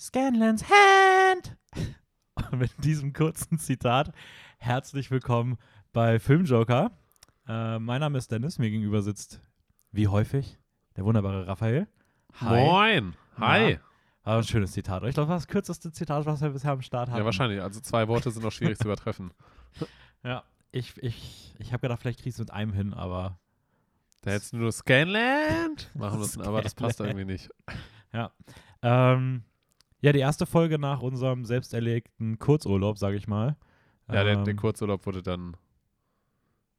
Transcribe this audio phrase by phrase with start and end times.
[0.00, 1.56] Scanlans Hand.
[2.50, 4.12] Und mit diesem kurzen Zitat
[4.56, 5.58] herzlich willkommen
[5.92, 6.90] bei Filmjoker.
[7.46, 9.42] Äh, mein Name ist Dennis, mir gegenüber sitzt,
[9.92, 10.58] wie häufig,
[10.96, 11.86] der wunderbare Raphael.
[12.40, 13.14] Moin.
[13.38, 13.72] Hi.
[13.72, 13.78] Ja,
[14.24, 15.02] war ein schönes Zitat.
[15.04, 17.18] Ich glaube, das war das kürzeste Zitat, was wir bisher am Start hatten.
[17.18, 17.60] Ja, wahrscheinlich.
[17.60, 19.34] Also zwei Worte sind noch schwierig zu übertreffen.
[20.24, 23.38] Ja, ich, ich, ich habe gedacht, vielleicht kriegst du mit einem hin, aber
[24.22, 27.50] Da hättest du nur Scanland machen müssen, aber das passt irgendwie nicht.
[28.14, 28.30] ja.
[28.82, 29.44] Ähm,
[30.00, 33.56] ja, die erste Folge nach unserem selbst erlegten Kurzurlaub, sage ich mal.
[34.08, 35.56] Ja, der, der Ähm, Kurzurlaub wurde dann.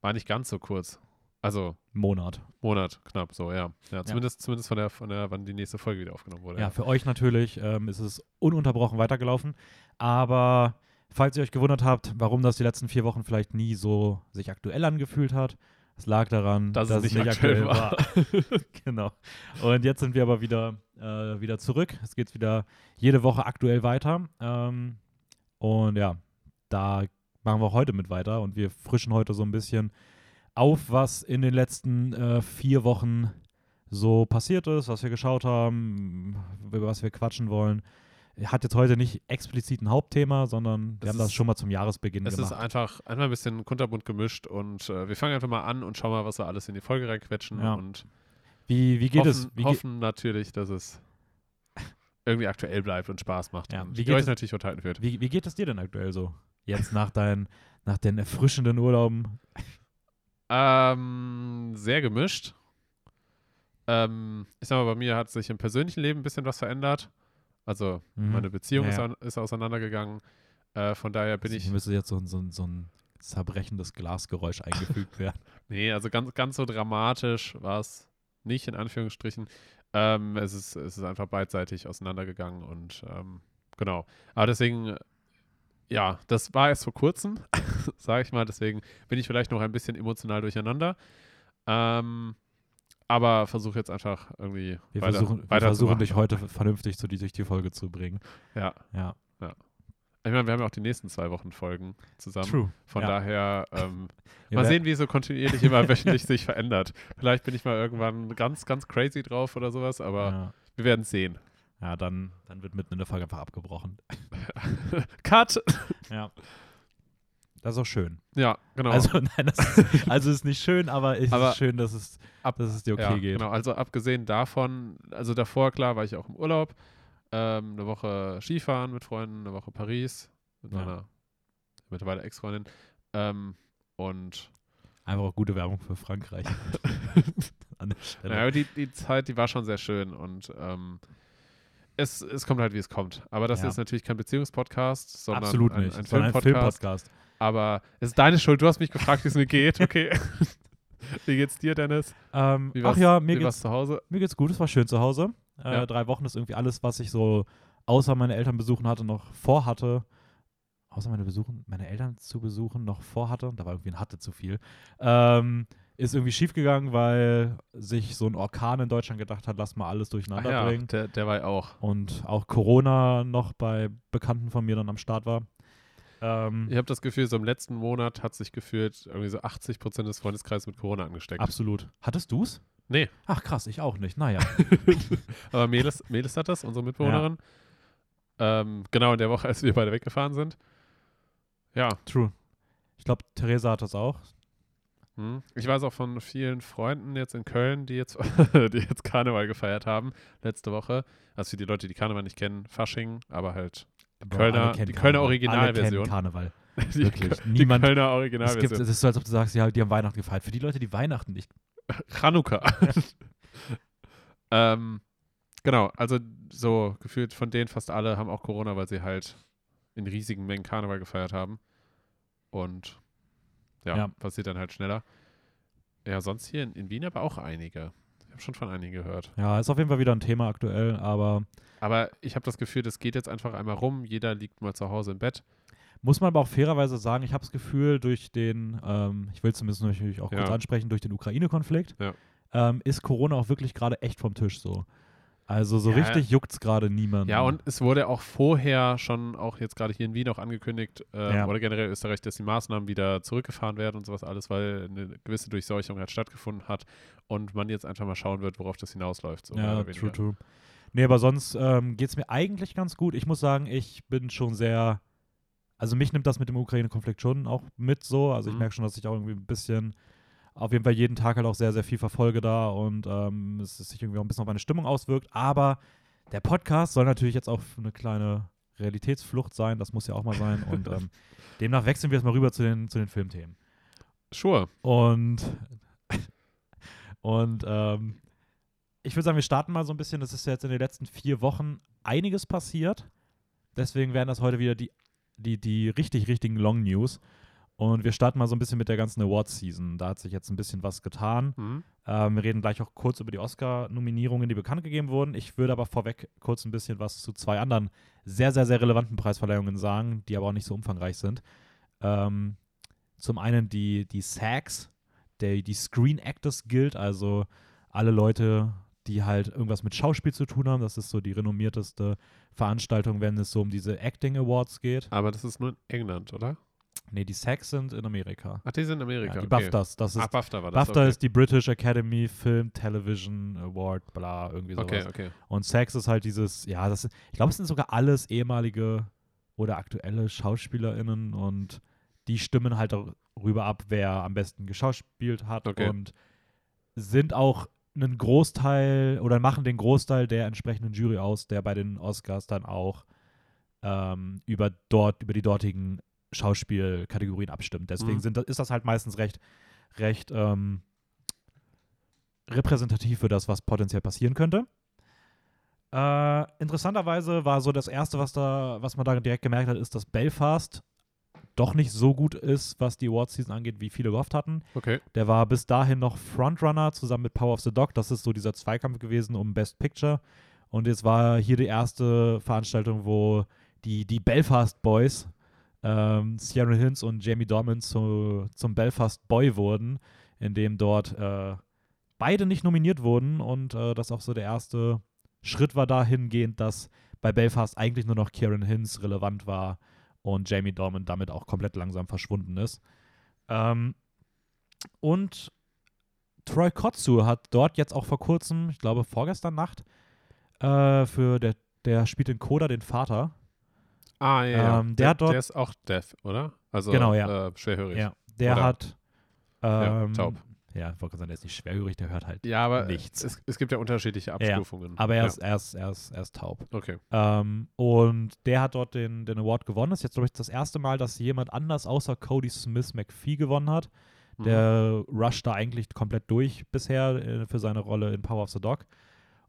[0.02, 1.00] War nicht ganz so kurz.
[1.42, 2.42] Also Monat.
[2.62, 3.72] Monat knapp so, ja.
[3.92, 6.60] Ja, zumindest, zumindest von der, von der, wann die nächste Folge wieder aufgenommen wurde.
[6.60, 9.56] Ja, für euch natürlich ähm, ist es ununterbrochen weitergelaufen.
[9.98, 10.76] Aber
[11.10, 14.52] falls ihr euch gewundert habt, warum das die letzten vier Wochen vielleicht nie so sich
[14.52, 15.58] aktuell angefühlt hat,
[16.02, 17.96] es lag daran, Dass dass, es nicht aktuell aktuell war.
[18.86, 19.12] genau.
[19.62, 22.00] Und jetzt sind wir aber wieder, äh, wieder zurück.
[22.02, 22.66] Es geht wieder
[22.98, 24.28] jede Woche aktuell weiter.
[24.40, 24.98] Ähm,
[25.60, 26.18] und ja,
[26.70, 27.04] da
[27.44, 29.92] machen wir auch heute mit weiter und wir frischen heute so ein bisschen
[30.56, 33.30] auf, was in den letzten äh, vier Wochen
[33.92, 36.36] so passiert ist, was wir geschaut haben,
[36.66, 37.84] über was wir quatschen wollen.
[38.46, 41.56] Hat jetzt heute nicht explizit ein Hauptthema, sondern wir Es haben das ist- schon mal
[41.56, 42.60] zum Jahresbeginn Es ist gemacht.
[42.64, 46.12] einfach, einfach ein bisschen kunterbunt gemischt und äh, wir fangen einfach mal an und schauen
[46.12, 47.74] mal, was wir alles in die Folge reinquetschen Ja.
[47.76, 48.06] und
[48.68, 49.50] Wie, wie geht hoffen, es?
[49.56, 51.02] Wie, ge hoffen natürlich, dass es
[52.26, 55.02] irgendwie aktuell bleibt und Spaß macht Ja, und wie geht euch es- natürlich unterhalten wird.
[55.02, 56.34] wie, wie geht es dir denn aktuell so?
[56.66, 57.48] Jetzt nach, dein,
[57.86, 59.40] nach den erfrischenden Urlauben?
[60.50, 62.54] Ähm, sehr gemischt.
[63.88, 67.10] Ähm, ich sag mal, bei mir hat sich im persönlichen Leben ein bisschen was verändert.
[67.66, 68.32] Also Mhm.
[68.34, 70.22] meine Beziehung Ja, ist, ist auseinandergegangen.
[70.74, 71.72] Äh, von daher bin Also ich.
[71.72, 75.40] Müsste jetzt so, ein- so, so ein zerbrechendes Glasgeräusch eingefügt werden.
[75.70, 78.08] Nee, also ganz, ganz so dramatisch war es
[78.44, 79.48] nicht, in Anführungsstrichen.
[79.94, 83.42] Ähm, es, ist, es ist einfach beidseitig auseinandergegangen und ähm,
[83.78, 84.06] genau.
[84.34, 84.96] Aber deswegen,
[85.90, 87.36] ja, das war erst vor kurzem,
[87.98, 88.46] sage ich mal.
[88.46, 90.96] Deswegen bin ich vielleicht noch ein bisschen emotional durcheinander.
[91.68, 92.36] Ähm,
[93.12, 97.08] aber versuche jetzt einfach irgendwie Wir weiter, versuchen, wir weiter versuchen dich heute vernünftig zu,
[97.08, 98.20] durch die Folge zu bringen.
[98.56, 99.16] Ja, Ja,
[100.24, 102.46] ich meine, wir haben ja auch die nächsten zwei Wochen Folgen zusammen.
[102.48, 102.72] true.
[102.86, 103.08] Von Ja.
[103.08, 104.08] daher, ähm,
[104.52, 106.94] Ja, mal sehen, wie es so kontinuierlich immer wöchentlich sich verändert.
[107.18, 111.06] Vielleicht bin ich mal irgendwann ganz, ganz crazy drauf oder sowas, aber Ja, wir werden
[111.06, 111.40] sehen.
[111.82, 113.98] ja dann, dann wird mitten in der Folge einfach abgebrochen.
[115.24, 115.60] Cut!
[116.12, 116.30] Ja.
[117.62, 118.20] Das ist auch schön.
[118.36, 118.90] Ja, genau.
[118.92, 122.58] Also, nein, ist, also ist nicht schön, aber es Aber ist schön, dass es, ab,
[122.58, 123.38] dass es dir okay ja, geht.
[123.38, 126.74] Genau, also abgesehen davon, also davor, klar, war ich auch im Urlaub.
[127.32, 130.30] Ähm, eine Woche Skifahren mit Freunden, eine Woche Paris
[130.64, 130.80] mit Ja.
[130.80, 131.06] meiner
[131.90, 132.66] mittlerweile Ex-Freundin.
[133.14, 133.56] Ähm,
[133.96, 134.50] und
[135.06, 136.46] Einfach auch gute Werbung für Frankreich.
[137.78, 138.36] An der Stelle.
[138.36, 141.00] naja, die, die Zeit, die war schon sehr schön und ähm,
[141.98, 143.22] es, es kommt halt, wie es kommt.
[143.32, 143.70] Aber das Ja.
[143.70, 145.94] ist natürlich kein Beziehungspodcast, sondern Absolut ein, nicht.
[145.94, 146.44] ein ein Filmpodcast.
[146.44, 147.12] Filmpodcast.
[147.42, 148.62] Aber es ist deine Schuld.
[148.62, 149.82] Du hast mich gefragt, wie es mir geht.
[149.82, 150.12] Okay.
[151.26, 152.14] wie geht's dir, Dennis?
[152.34, 154.04] Ähm, ach ja, mir geht's, zu Hause?
[154.10, 154.52] mir geht's gut.
[154.52, 155.34] Es war schön zu Hause.
[155.64, 155.86] Äh, Ja.
[155.88, 157.46] Drei Wochen ist irgendwie alles, was ich so
[157.88, 160.06] außer meine Eltern besuchen hatte, noch vorhatte.
[160.92, 163.52] Außer meine, besuchen, meine Eltern zu besuchen noch vorhatte.
[163.56, 164.60] Da war irgendwie ein Hatte zu viel.
[165.00, 165.66] Ähm,
[165.98, 170.10] ist irgendwie schiefgegangen, weil sich so ein Orkan in Deutschland gedacht hat, lass mal alles
[170.10, 170.86] Ach durcheinander ja, bringen.
[170.88, 171.82] der, der war ja auch.
[171.82, 175.42] Und auch Corona noch bei Bekannten von mir dann am Start war.
[176.22, 179.80] Ähm, Ich habe das Gefühl, so im letzten Monat hat sich gefühlt irgendwie so 80
[179.80, 181.42] Prozent des Freundeskreises mit Corona angesteckt.
[181.42, 181.90] Absolut.
[182.02, 182.62] Hattest du's?
[182.88, 183.10] Nee.
[183.26, 184.18] Ach krass, ich auch nicht.
[184.18, 184.40] Naja.
[185.52, 187.38] Aber Melis, Melis hat das, unsere Mitbewohnerin.
[188.38, 190.58] Ähm, genau in der Woche, als wir beide weggefahren sind.
[191.74, 191.90] Ja.
[192.06, 192.32] True.
[192.98, 194.20] Ich glaube, Theresa hat das auch.
[195.16, 195.42] Hm.
[195.56, 198.18] Ich weiß auch von vielen Freunden jetzt in Köln, die jetzt,
[198.54, 200.12] die jetzt Karneval gefeiert haben,
[200.42, 201.06] letzte Woche.
[201.36, 203.88] Also für die Leute, die Karneval nicht kennen, Fasching, aber halt
[204.26, 205.22] Boah, Kölner- die Kölner.
[205.22, 206.06] Originalversion.
[206.08, 206.52] Karneval.
[206.94, 207.40] die, Wirklich.
[207.42, 208.82] die Niemand- Kölner Es, gibt, Originalversion.
[208.82, 210.44] es ist so, als ob du sagst, ja, die haben Weihnachten gefeiert.
[210.44, 211.52] Für die Leute, die Weihnachten nicht.
[212.22, 212.62] Chanukka.
[214.52, 215.02] ähm,
[215.64, 216.20] genau, also
[216.52, 219.38] so gefühlt von denen fast alle haben auch Corona, weil sie halt
[219.96, 221.60] in riesigen Mengen Karneval gefeiert haben.
[222.50, 223.00] Und
[223.86, 224.08] ja, Ja.
[224.20, 225.04] passiert dann halt schneller.
[226.06, 227.92] Ja, sonst hier in, in Wien aber auch einige.
[228.32, 229.30] Ich habe schon von einigen gehört.
[229.36, 231.44] Ja, ist auf jeden Fall wieder ein Thema aktuell, aber
[231.82, 234.06] Aber ich habe das Gefühl, das geht jetzt einfach einmal rum.
[234.06, 235.44] Jeder liegt mal zu Hause im Bett.
[236.02, 239.54] muss man aber auch fairerweise sagen, ich habe das Gefühl, durch den, ähm, ich will
[239.54, 240.56] zumindest natürlich auch kurz Ja.
[240.56, 242.14] ansprechen, durch den Ukraine-Konflikt, Ja.
[242.54, 244.86] ähm, ist Corona auch wirklich gerade echt vom Tisch so.
[245.52, 245.98] Also so Ja.
[245.98, 247.30] richtig juckt es gerade niemanden.
[247.30, 251.06] Ja, und es wurde auch vorher schon, auch jetzt gerade hier in Wien auch angekündigt,
[251.14, 251.46] äh, Ja.
[251.46, 255.50] oder generell Österreich, dass die Maßnahmen wieder zurückgefahren werden und sowas alles, weil eine gewisse
[255.50, 256.86] Durchseuchung halt stattgefunden hat
[257.28, 259.46] und man jetzt einfach mal schauen wird, worauf das hinausläuft.
[259.48, 260.36] So Ja, true, true.
[260.94, 263.14] Nee, aber sonst ähm, geht es mir eigentlich ganz gut.
[263.14, 265.02] Ich muss sagen, ich bin schon sehr.
[265.78, 268.32] Also mich nimmt das mit dem Ukraine-Konflikt schon auch mit so.
[268.32, 268.60] Also ich Mhm.
[268.60, 269.96] merke schon, dass ich auch irgendwie ein bisschen,
[270.62, 273.78] auf jeden Fall jeden Tag halt auch sehr, sehr viel verfolge da und ähm, es
[273.78, 275.28] sich irgendwie auch ein bisschen auf meine Stimmung auswirkt.
[275.32, 275.80] Aber
[276.32, 278.48] der Podcast soll natürlich jetzt auch eine kleine
[278.78, 279.80] Realitätsflucht sein.
[279.80, 280.62] Das muss ja auch mal sein.
[280.72, 281.10] Und ähm,
[281.60, 283.56] demnach wechseln wir jetzt mal rüber zu den, zu den Filmthemen.
[284.32, 284.70] Sure.
[284.84, 285.38] Und,
[287.22, 288.22] und ähm,
[289.02, 290.22] ich würde sagen, wir starten mal so ein bisschen.
[290.22, 293.10] Es ist ja jetzt in den letzten vier Wochen einiges passiert.
[293.76, 294.92] Deswegen werden das heute wieder die,
[295.38, 297.20] die, die richtig, richtigen Long News.
[297.82, 299.98] Und wir starten mal so ein bisschen mit der ganzen Awards-Season.
[299.98, 301.56] Da hat sich jetzt ein bisschen was getan.
[301.58, 301.84] Mhm.
[302.06, 305.34] Ähm, wir reden gleich auch kurz über die Oscar-Nominierungen, die bekannt gegeben wurden.
[305.34, 307.90] Ich würde aber vorweg kurz ein bisschen was zu zwei anderen
[308.24, 311.42] sehr, sehr, sehr relevanten Preisverleihungen sagen, die aber auch nicht so umfangreich sind.
[312.02, 312.56] Ähm,
[313.18, 314.92] zum einen die, die SAGs,
[315.40, 317.46] der, die Screen Actors Guild, also
[317.90, 318.74] alle Leute,
[319.08, 320.84] die halt irgendwas mit Schauspiel zu tun haben.
[320.84, 322.20] Das ist so die renommierteste
[322.54, 325.08] Veranstaltung, wenn es so um diese Acting Awards geht.
[325.10, 326.58] Aber das ist nur in England, oder?
[327.12, 328.62] Nee, die SAGs sind in Amerika.
[328.64, 329.36] Ach, die sind in Amerika.
[329.36, 329.64] Ja, die okay.
[329.64, 330.88] BAFTAs, das ist Ach, BAFTA war das.
[330.88, 331.10] BAFTA okay.
[331.10, 334.86] ist die British Academy Film Television Award, bla, irgendwie sowas.
[334.86, 335.32] Okay, okay.
[335.50, 339.06] Und SAGs ist halt dieses, ja, das ich glaube, es sind sogar alles ehemalige
[339.58, 341.82] oder aktuelle SchauspielerInnen und
[342.28, 345.90] die stimmen halt darüber ab, wer am besten geschauspielt hat Okay.
[345.90, 346.14] und
[346.96, 351.98] sind auch einen Großteil oder machen den Großteil der entsprechenden Jury aus, der bei den
[351.98, 353.06] Oscars dann auch
[353.84, 356.00] ähm, über dort, über die dortigen
[356.32, 357.90] Schauspielkategorien abstimmt.
[357.90, 358.22] Deswegen Mhm.
[358.22, 359.40] sind, ist das halt meistens recht,
[359.98, 360.82] recht ähm,
[362.50, 364.66] repräsentativ für das, was potenziell passieren könnte.
[365.94, 369.94] Äh, interessanterweise war so das erste, was da, was man da direkt gemerkt hat, ist,
[369.96, 370.82] dass Belfast
[371.56, 374.64] doch nicht so gut ist, was die Awards-Season angeht, wie viele gehofft hatten.
[374.74, 375.00] Okay.
[375.16, 377.94] Der war bis dahin noch Frontrunner zusammen mit Power of the Dog.
[377.94, 380.22] Das ist so dieser Zweikampf gewesen um Best Picture.
[380.70, 383.46] Und jetzt war hier die erste Veranstaltung, wo
[383.84, 385.28] die, die Belfast Boys,
[385.84, 390.00] ähm, Sierra Hins und Jamie Dorman zu, zum Belfast Boy wurden,
[390.40, 391.56] in dem dort äh,
[392.18, 395.02] beide nicht nominiert wurden und äh, das auch so der erste
[395.42, 396.90] Schritt war dahingehend, dass
[397.22, 399.80] bei Belfast eigentlich nur noch Kieran Hins relevant war
[400.22, 402.82] und Jamie Dorman damit auch komplett langsam verschwunden ist.
[403.48, 403.96] Ähm,
[405.00, 405.52] und
[406.46, 409.84] Troy Kotsu hat dort jetzt auch vor kurzem, ich glaube vorgestern Nacht,
[410.60, 413.32] äh, für der, der spielt in Coda den Vater.
[414.22, 414.58] Ah, ja.
[414.58, 414.80] ja.
[414.80, 416.54] Ähm, der hat dort- der ist auch deaf, oder?
[416.72, 417.48] Also Genau, ja.
[417.48, 417.98] äh, schwerhörig.
[417.98, 418.98] Ja, der Oder- hat
[419.64, 420.36] Ja, ähm, taub.
[420.74, 422.46] Ja, ich wollte sagen, der ist nicht schwerhörig, der hört halt.
[422.46, 423.24] Ja, aber Nichts.
[423.26, 424.98] Es, es gibt ja unterschiedliche Abstufungen.
[424.98, 425.28] Aber er ja.
[425.28, 426.66] ist, er ist, er ist, er ist taub.
[426.72, 426.98] Okay.
[427.12, 429.90] Ähm, und der hat dort den, den Award gewonnen.
[429.90, 433.36] Das ist jetzt, glaube ich, das erste Mal, dass jemand anders außer Cody Smith McPhee
[433.36, 433.90] gewonnen hat.
[434.38, 434.44] Mhm.
[434.46, 438.62] Der rusht da eigentlich komplett durch bisher äh, für seine Rolle in Power of the
[438.62, 438.86] Dog.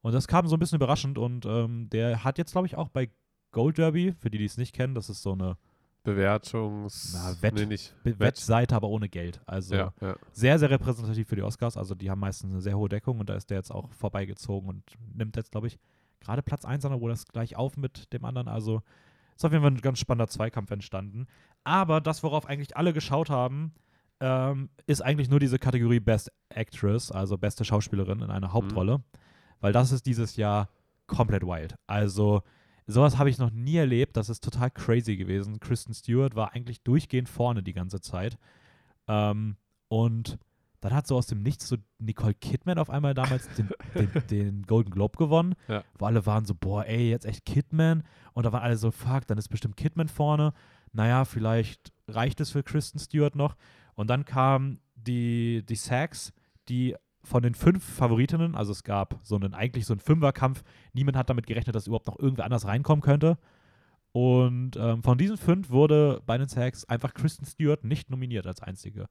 [0.01, 2.89] Und das kam so ein bisschen überraschend und ähm, der hat jetzt, glaube ich, auch
[2.89, 3.09] bei
[3.53, 5.57] Gold Derby, für die, die es nicht kennen, das ist so eine
[6.05, 7.13] Bewertungs...
[7.15, 7.95] Na, Wett- Nee, nicht.
[8.03, 9.41] Be- Wettseite, aber ohne Geld.
[9.47, 10.17] Also Ja, ja.
[10.33, 11.77] sehr, sehr repräsentativ für die Oscars.
[11.77, 14.69] Also die haben meistens eine sehr hohe Deckung und da ist der jetzt auch vorbeigezogen
[14.69, 14.83] und
[15.15, 15.79] nimmt jetzt, glaube ich,
[16.21, 18.49] gerade Platz 1 an, obwohl das gleich auf mit dem anderen.
[18.49, 18.83] Also
[19.37, 21.27] ist auf jeden Fall ein ganz spannender Zweikampf entstanden.
[21.65, 23.73] Aber das, worauf eigentlich alle geschaut haben,
[24.21, 29.03] ähm, ist eigentlich nur diese Kategorie Best Actress, also beste Schauspielerin in einer Hauptrolle.
[29.61, 30.69] Weil das ist dieses Jahr
[31.07, 31.77] komplett wild.
[31.87, 32.43] Also
[32.87, 34.17] sowas habe ich noch nie erlebt.
[34.17, 35.61] Das ist total crazy gewesen.
[35.61, 38.39] Kristen Stewart war eigentlich durchgehend vorne die ganze Zeit.
[39.09, 39.57] Ähm,
[39.89, 40.39] und
[40.81, 44.63] dann hat so aus dem Nichts so Nicole Kidman auf einmal damals den, den, den
[44.65, 45.85] Golden Globe gewonnen, Ja.
[45.99, 48.03] wo alle waren so, boah, ey, jetzt echt Kidman.
[48.33, 50.53] Und da waren alle so, fuck, dann ist bestimmt Kidman vorne.
[50.93, 53.57] Naja, vielleicht reicht es für Kristen Stewart noch.
[53.95, 56.33] Und dann kamen die, die Sacks,
[56.69, 60.63] die von den fünf Favoritinnen, also es gab so einen, eigentlich so einen Fünferkampf,
[60.93, 63.39] niemand hat damit gerechnet, dass überhaupt noch irgendwer anders reinkommen könnte.
[64.11, 68.61] Und ähm, von diesen fünf wurde bei den Sacks einfach Kristen Stewart nicht nominiert als
[68.61, 69.09] einzige.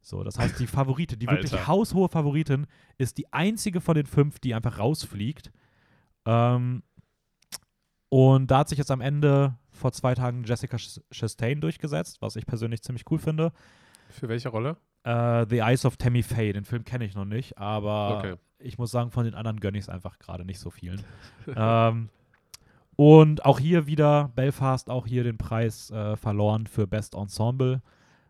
[0.00, 2.66] So, das heißt, die Favorite, die wirklich haushohe Favoritin,
[2.98, 5.52] ist die einzige von den fünf, die einfach rausfliegt.
[6.24, 6.82] Ähm,
[8.08, 12.34] und da hat sich jetzt am Ende vor zwei Tagen Jessica Ch- Chastain durchgesetzt, was
[12.34, 13.52] ich persönlich ziemlich cool finde.
[14.08, 14.76] Für welche Rolle?
[15.04, 18.34] Äh, The Eyes of Tammy Faye, den Film kenne ich noch nicht, aber Okay.
[18.58, 21.02] ich muss sagen, von den anderen gönne ich es einfach gerade nicht so vielen.
[21.56, 22.08] ähm,
[22.96, 27.82] und auch hier wieder Belfast, auch hier den Preis äh, verloren für Best Ensemble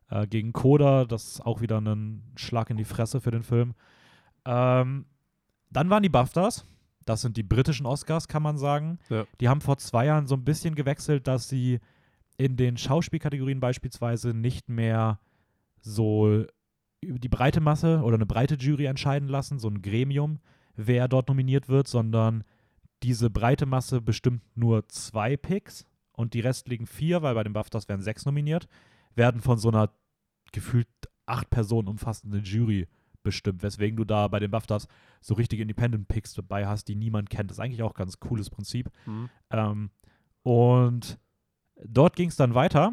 [0.09, 1.05] äh, gegen Coda.
[1.05, 3.75] Das ist auch wieder ein Schlag in die Fresse für den Film.
[4.45, 5.07] Ähm,
[5.71, 6.65] dann waren die BAFTAs.
[7.05, 9.01] Das sind die britischen Oscars, kann man sagen.
[9.11, 9.25] Ja.
[9.41, 11.81] Die haben vor zwei Jahren so ein bisschen gewechselt, dass sie
[12.37, 15.19] in den Schauspielkategorien beispielsweise nicht mehr
[15.81, 16.45] so
[17.03, 20.39] über die breite Masse oder eine breite Jury entscheiden lassen, so ein Gremium,
[20.77, 22.45] wer dort nominiert wird, sondern
[23.03, 27.89] diese breite Masse bestimmt nur zwei Picks und die restlichen vier, weil bei den BAFTAs
[27.89, 28.69] werden sechs nominiert,
[29.15, 29.91] werden von so einer
[30.53, 30.89] gefühlt
[31.27, 32.89] acht Personen umfassenden Jury
[33.23, 34.89] bestimmt, weswegen du da bei den BAFTAs
[35.21, 37.51] so richtige Independent-Picks dabei hast, die niemand kennt.
[37.51, 38.91] Das ist eigentlich auch ein ganz cooles Prinzip.
[39.07, 39.31] Mhm.
[39.51, 39.91] Ähm,
[40.43, 41.19] und
[41.85, 42.93] dort ging es dann weiter.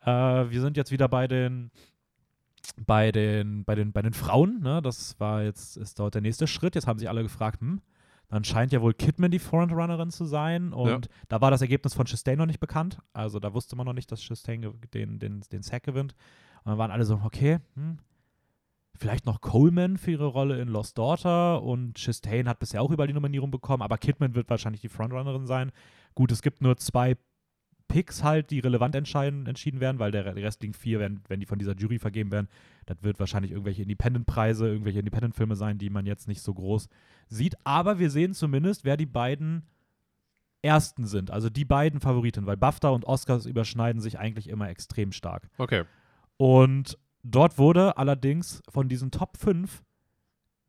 [0.00, 0.10] Äh,
[0.50, 1.70] wir sind jetzt wieder bei den
[2.86, 4.82] bei den, bei den, bei den Frauen, ne?
[4.82, 6.74] das war jetzt, ist dort der nächste Schritt.
[6.74, 7.80] Jetzt haben sich alle gefragt, hm,
[8.28, 10.72] dann scheint ja wohl Kidman die Frontrunnerin zu sein.
[10.72, 12.98] Und da war das Ergebnis von Chastain noch nicht bekannt.
[13.12, 16.14] Also da wusste man noch nicht, dass Chastain den, den, den Sack gewinnt.
[16.64, 17.98] Und dann waren alle so, okay, hm,
[18.96, 21.62] vielleicht noch Coleman für ihre Rolle in Lost Daughter.
[21.62, 25.46] Und Chastain hat bisher auch überall die Nominierung bekommen, aber Kidman wird wahrscheinlich die Frontrunnerin
[25.46, 25.72] sein.
[26.14, 27.16] Gut, es gibt nur zwei
[27.88, 31.58] Picks halt, die relevant entscheiden, entschieden werden, weil der, restlichen vier, werden, wenn die von
[31.58, 32.48] dieser Jury vergeben werden,
[32.86, 36.88] das wird wahrscheinlich irgendwelche Independent-Preise, irgendwelche Independent-Filme sein, die man jetzt nicht so groß
[37.28, 37.56] sieht.
[37.64, 39.62] Aber wir sehen zumindest, wer die beiden
[40.62, 45.10] Ersten sind, also die beiden Favoriten, weil BAFTA und Oscars überschneiden sich eigentlich immer extrem
[45.10, 45.48] stark.
[45.58, 45.84] Okay.
[46.36, 49.82] Und dort wurde allerdings von diesen Top 5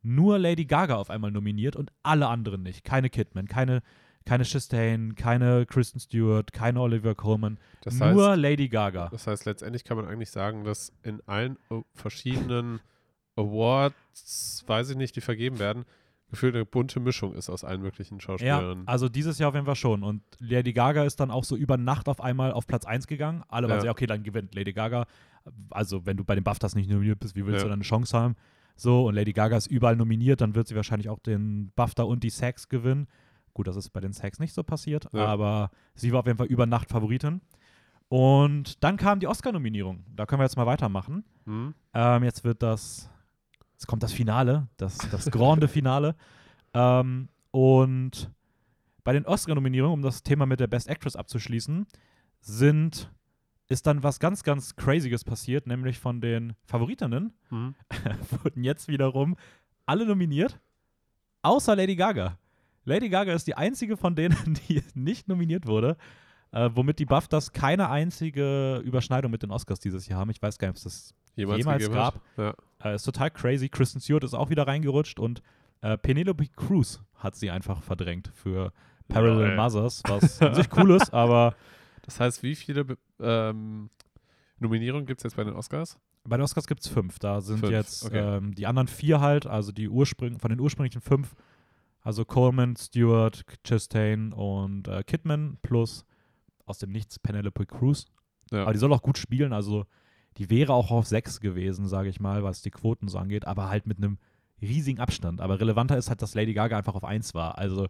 [0.02, 2.84] nur Lady Gaga auf einmal nominiert und alle anderen nicht.
[2.84, 3.82] Keine Kidman, keine,
[4.26, 9.08] keine Chastain, keine Kristen Stewart, keine Olivia Colman, Das heißt, nur Lady Gaga.
[9.10, 12.80] das heißt, letztendlich kann man eigentlich sagen, dass in allen äh, verschiedenen
[13.36, 15.84] Awards, weiß ich nicht, die vergeben werden,
[16.30, 18.88] gefühlt eine bunte Mischung ist aus allen möglichen Ja, Schauspielerinnen.
[18.88, 20.02] also dieses Jahr auf jeden Fall schon.
[20.02, 23.42] Und Lady Gaga ist dann auch so über Nacht auf einmal auf Platz 1 gegangen.
[23.48, 23.80] Alle waren Ja.
[23.82, 25.06] so, ja, okay, dann gewinnt Lady Gaga.
[25.70, 27.64] Also, wenn du bei den BAFTAs nicht nominiert bist, wie willst Ja.
[27.64, 28.34] du dann eine Chance haben?
[28.76, 32.24] So, und Lady Gaga ist überall nominiert, dann wird sie wahrscheinlich auch den BAFTA und
[32.24, 33.06] die Sags gewinnen.
[33.54, 35.26] Gut, das ist bei den Sags nicht so passiert, Ja.
[35.26, 37.40] aber sie war auf jeden Fall über Nacht Favoritin.
[38.08, 40.04] Und dann kam die Oscar-Nominierung.
[40.14, 41.24] Da können wir jetzt mal weitermachen.
[41.46, 41.74] Hm?
[41.94, 43.08] Ähm, jetzt wird das,
[43.72, 46.14] jetzt kommt das Finale, das, das grande Finale.
[46.76, 48.32] Ähm, und
[49.04, 51.86] bei den Oscar-Nominierungen, um das Thema mit der Best Actress abzuschließen,
[52.40, 53.12] sind,
[53.68, 57.76] ist dann was ganz, ganz Crazyes passiert, nämlich von den Favoritinnen Hm?
[58.42, 59.36] wurden jetzt wiederum
[59.86, 60.58] alle nominiert,
[61.42, 62.38] außer Lady Gaga.
[62.84, 64.36] Lady Gaga ist die einzige von denen,
[64.68, 65.96] die nicht nominiert wurde,
[66.52, 70.30] äh, womit die BAFTAs keine einzige Überschneidung mit den Oscars dieses Jahr haben.
[70.30, 72.20] Ich weiß gar nicht, ob es das Jemals, gab.
[72.36, 72.54] Ja.
[72.84, 73.68] äh, ist total crazy.
[73.68, 75.42] Kristen Stewart ist auch wieder reingerutscht und
[75.80, 78.72] äh, Penelope Cruz hat sie einfach verdrängt für
[79.08, 79.56] Parallel Lol.
[79.56, 81.54] Mothers, was an sich cool ist, aber
[82.02, 82.86] Das heißt, wie viele
[83.20, 83.90] ähm,
[84.58, 85.98] Nominierungen gibt es jetzt bei den Oscars?
[86.26, 87.18] bei den Oscars gibt es fünf.
[87.18, 88.36] Da sind Fünf, jetzt okay.
[88.36, 91.34] ähm, die anderen vier halt, also die Ursprung von den ursprünglichen fünf,
[92.04, 96.04] also Coleman, Stewart, Chastain und äh, Kidman plus
[96.66, 98.04] aus dem Nichts Penelope Cruz.
[98.52, 98.62] Ja.
[98.62, 99.86] Aber die soll auch gut spielen, also
[100.36, 103.68] die wäre auch auf sechs gewesen, sage ich mal, was die Quoten so angeht, aber
[103.68, 104.18] halt mit einem
[104.60, 105.40] riesigen Abstand.
[105.40, 107.58] Aber relevanter ist halt, dass Lady Gaga einfach auf eins war.
[107.58, 107.88] Also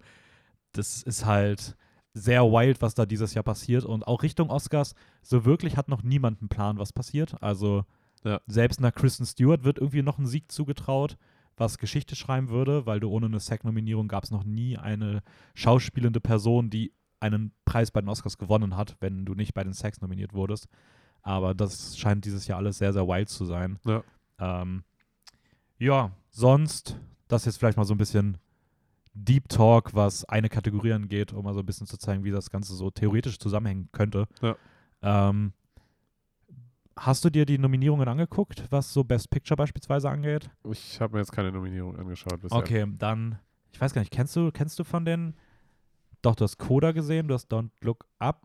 [0.73, 1.76] das ist halt
[2.12, 3.85] sehr wild, was da dieses Jahr passiert.
[3.85, 7.42] Und auch Richtung Oscars, so wirklich hat noch niemand einen Plan, was passiert.
[7.42, 7.85] Also
[8.25, 8.40] Ja.
[8.47, 11.16] selbst nach Kristen Stewart wird irgendwie noch ein Sieg zugetraut,
[11.56, 15.23] was Geschichte schreiben würde, weil du ohne eine SAG-Nominierung gab es noch nie eine
[15.54, 19.73] schauspielende Person, die einen Preis bei den Oscars gewonnen hat, wenn du nicht bei den
[19.73, 20.68] SAGs nominiert wurdest.
[21.23, 23.78] Aber das scheint dieses Jahr alles sehr, sehr wild zu sein.
[23.84, 24.02] Ja.
[24.38, 24.84] Ähm,
[25.78, 28.37] ja, sonst, das jetzt vielleicht mal so ein bisschen
[29.14, 32.50] Deep Talk, was eine Kategorie angeht, um mal so ein bisschen zu zeigen, wie das
[32.50, 34.26] Ganze so theoretisch zusammenhängen könnte.
[34.42, 34.56] Ja.
[35.02, 35.52] Ähm,
[36.96, 40.50] hast du dir die Nominierungen angeguckt, was so Best Picture beispielsweise angeht?
[40.70, 42.56] Ich habe mir jetzt keine Nominierung angeschaut bisher.
[42.58, 43.38] Okay, dann,
[43.72, 45.34] ich weiß gar nicht, kennst du, kennst du von den,
[46.22, 48.42] doch, du hast Coda gesehen, du hast Don't Look Up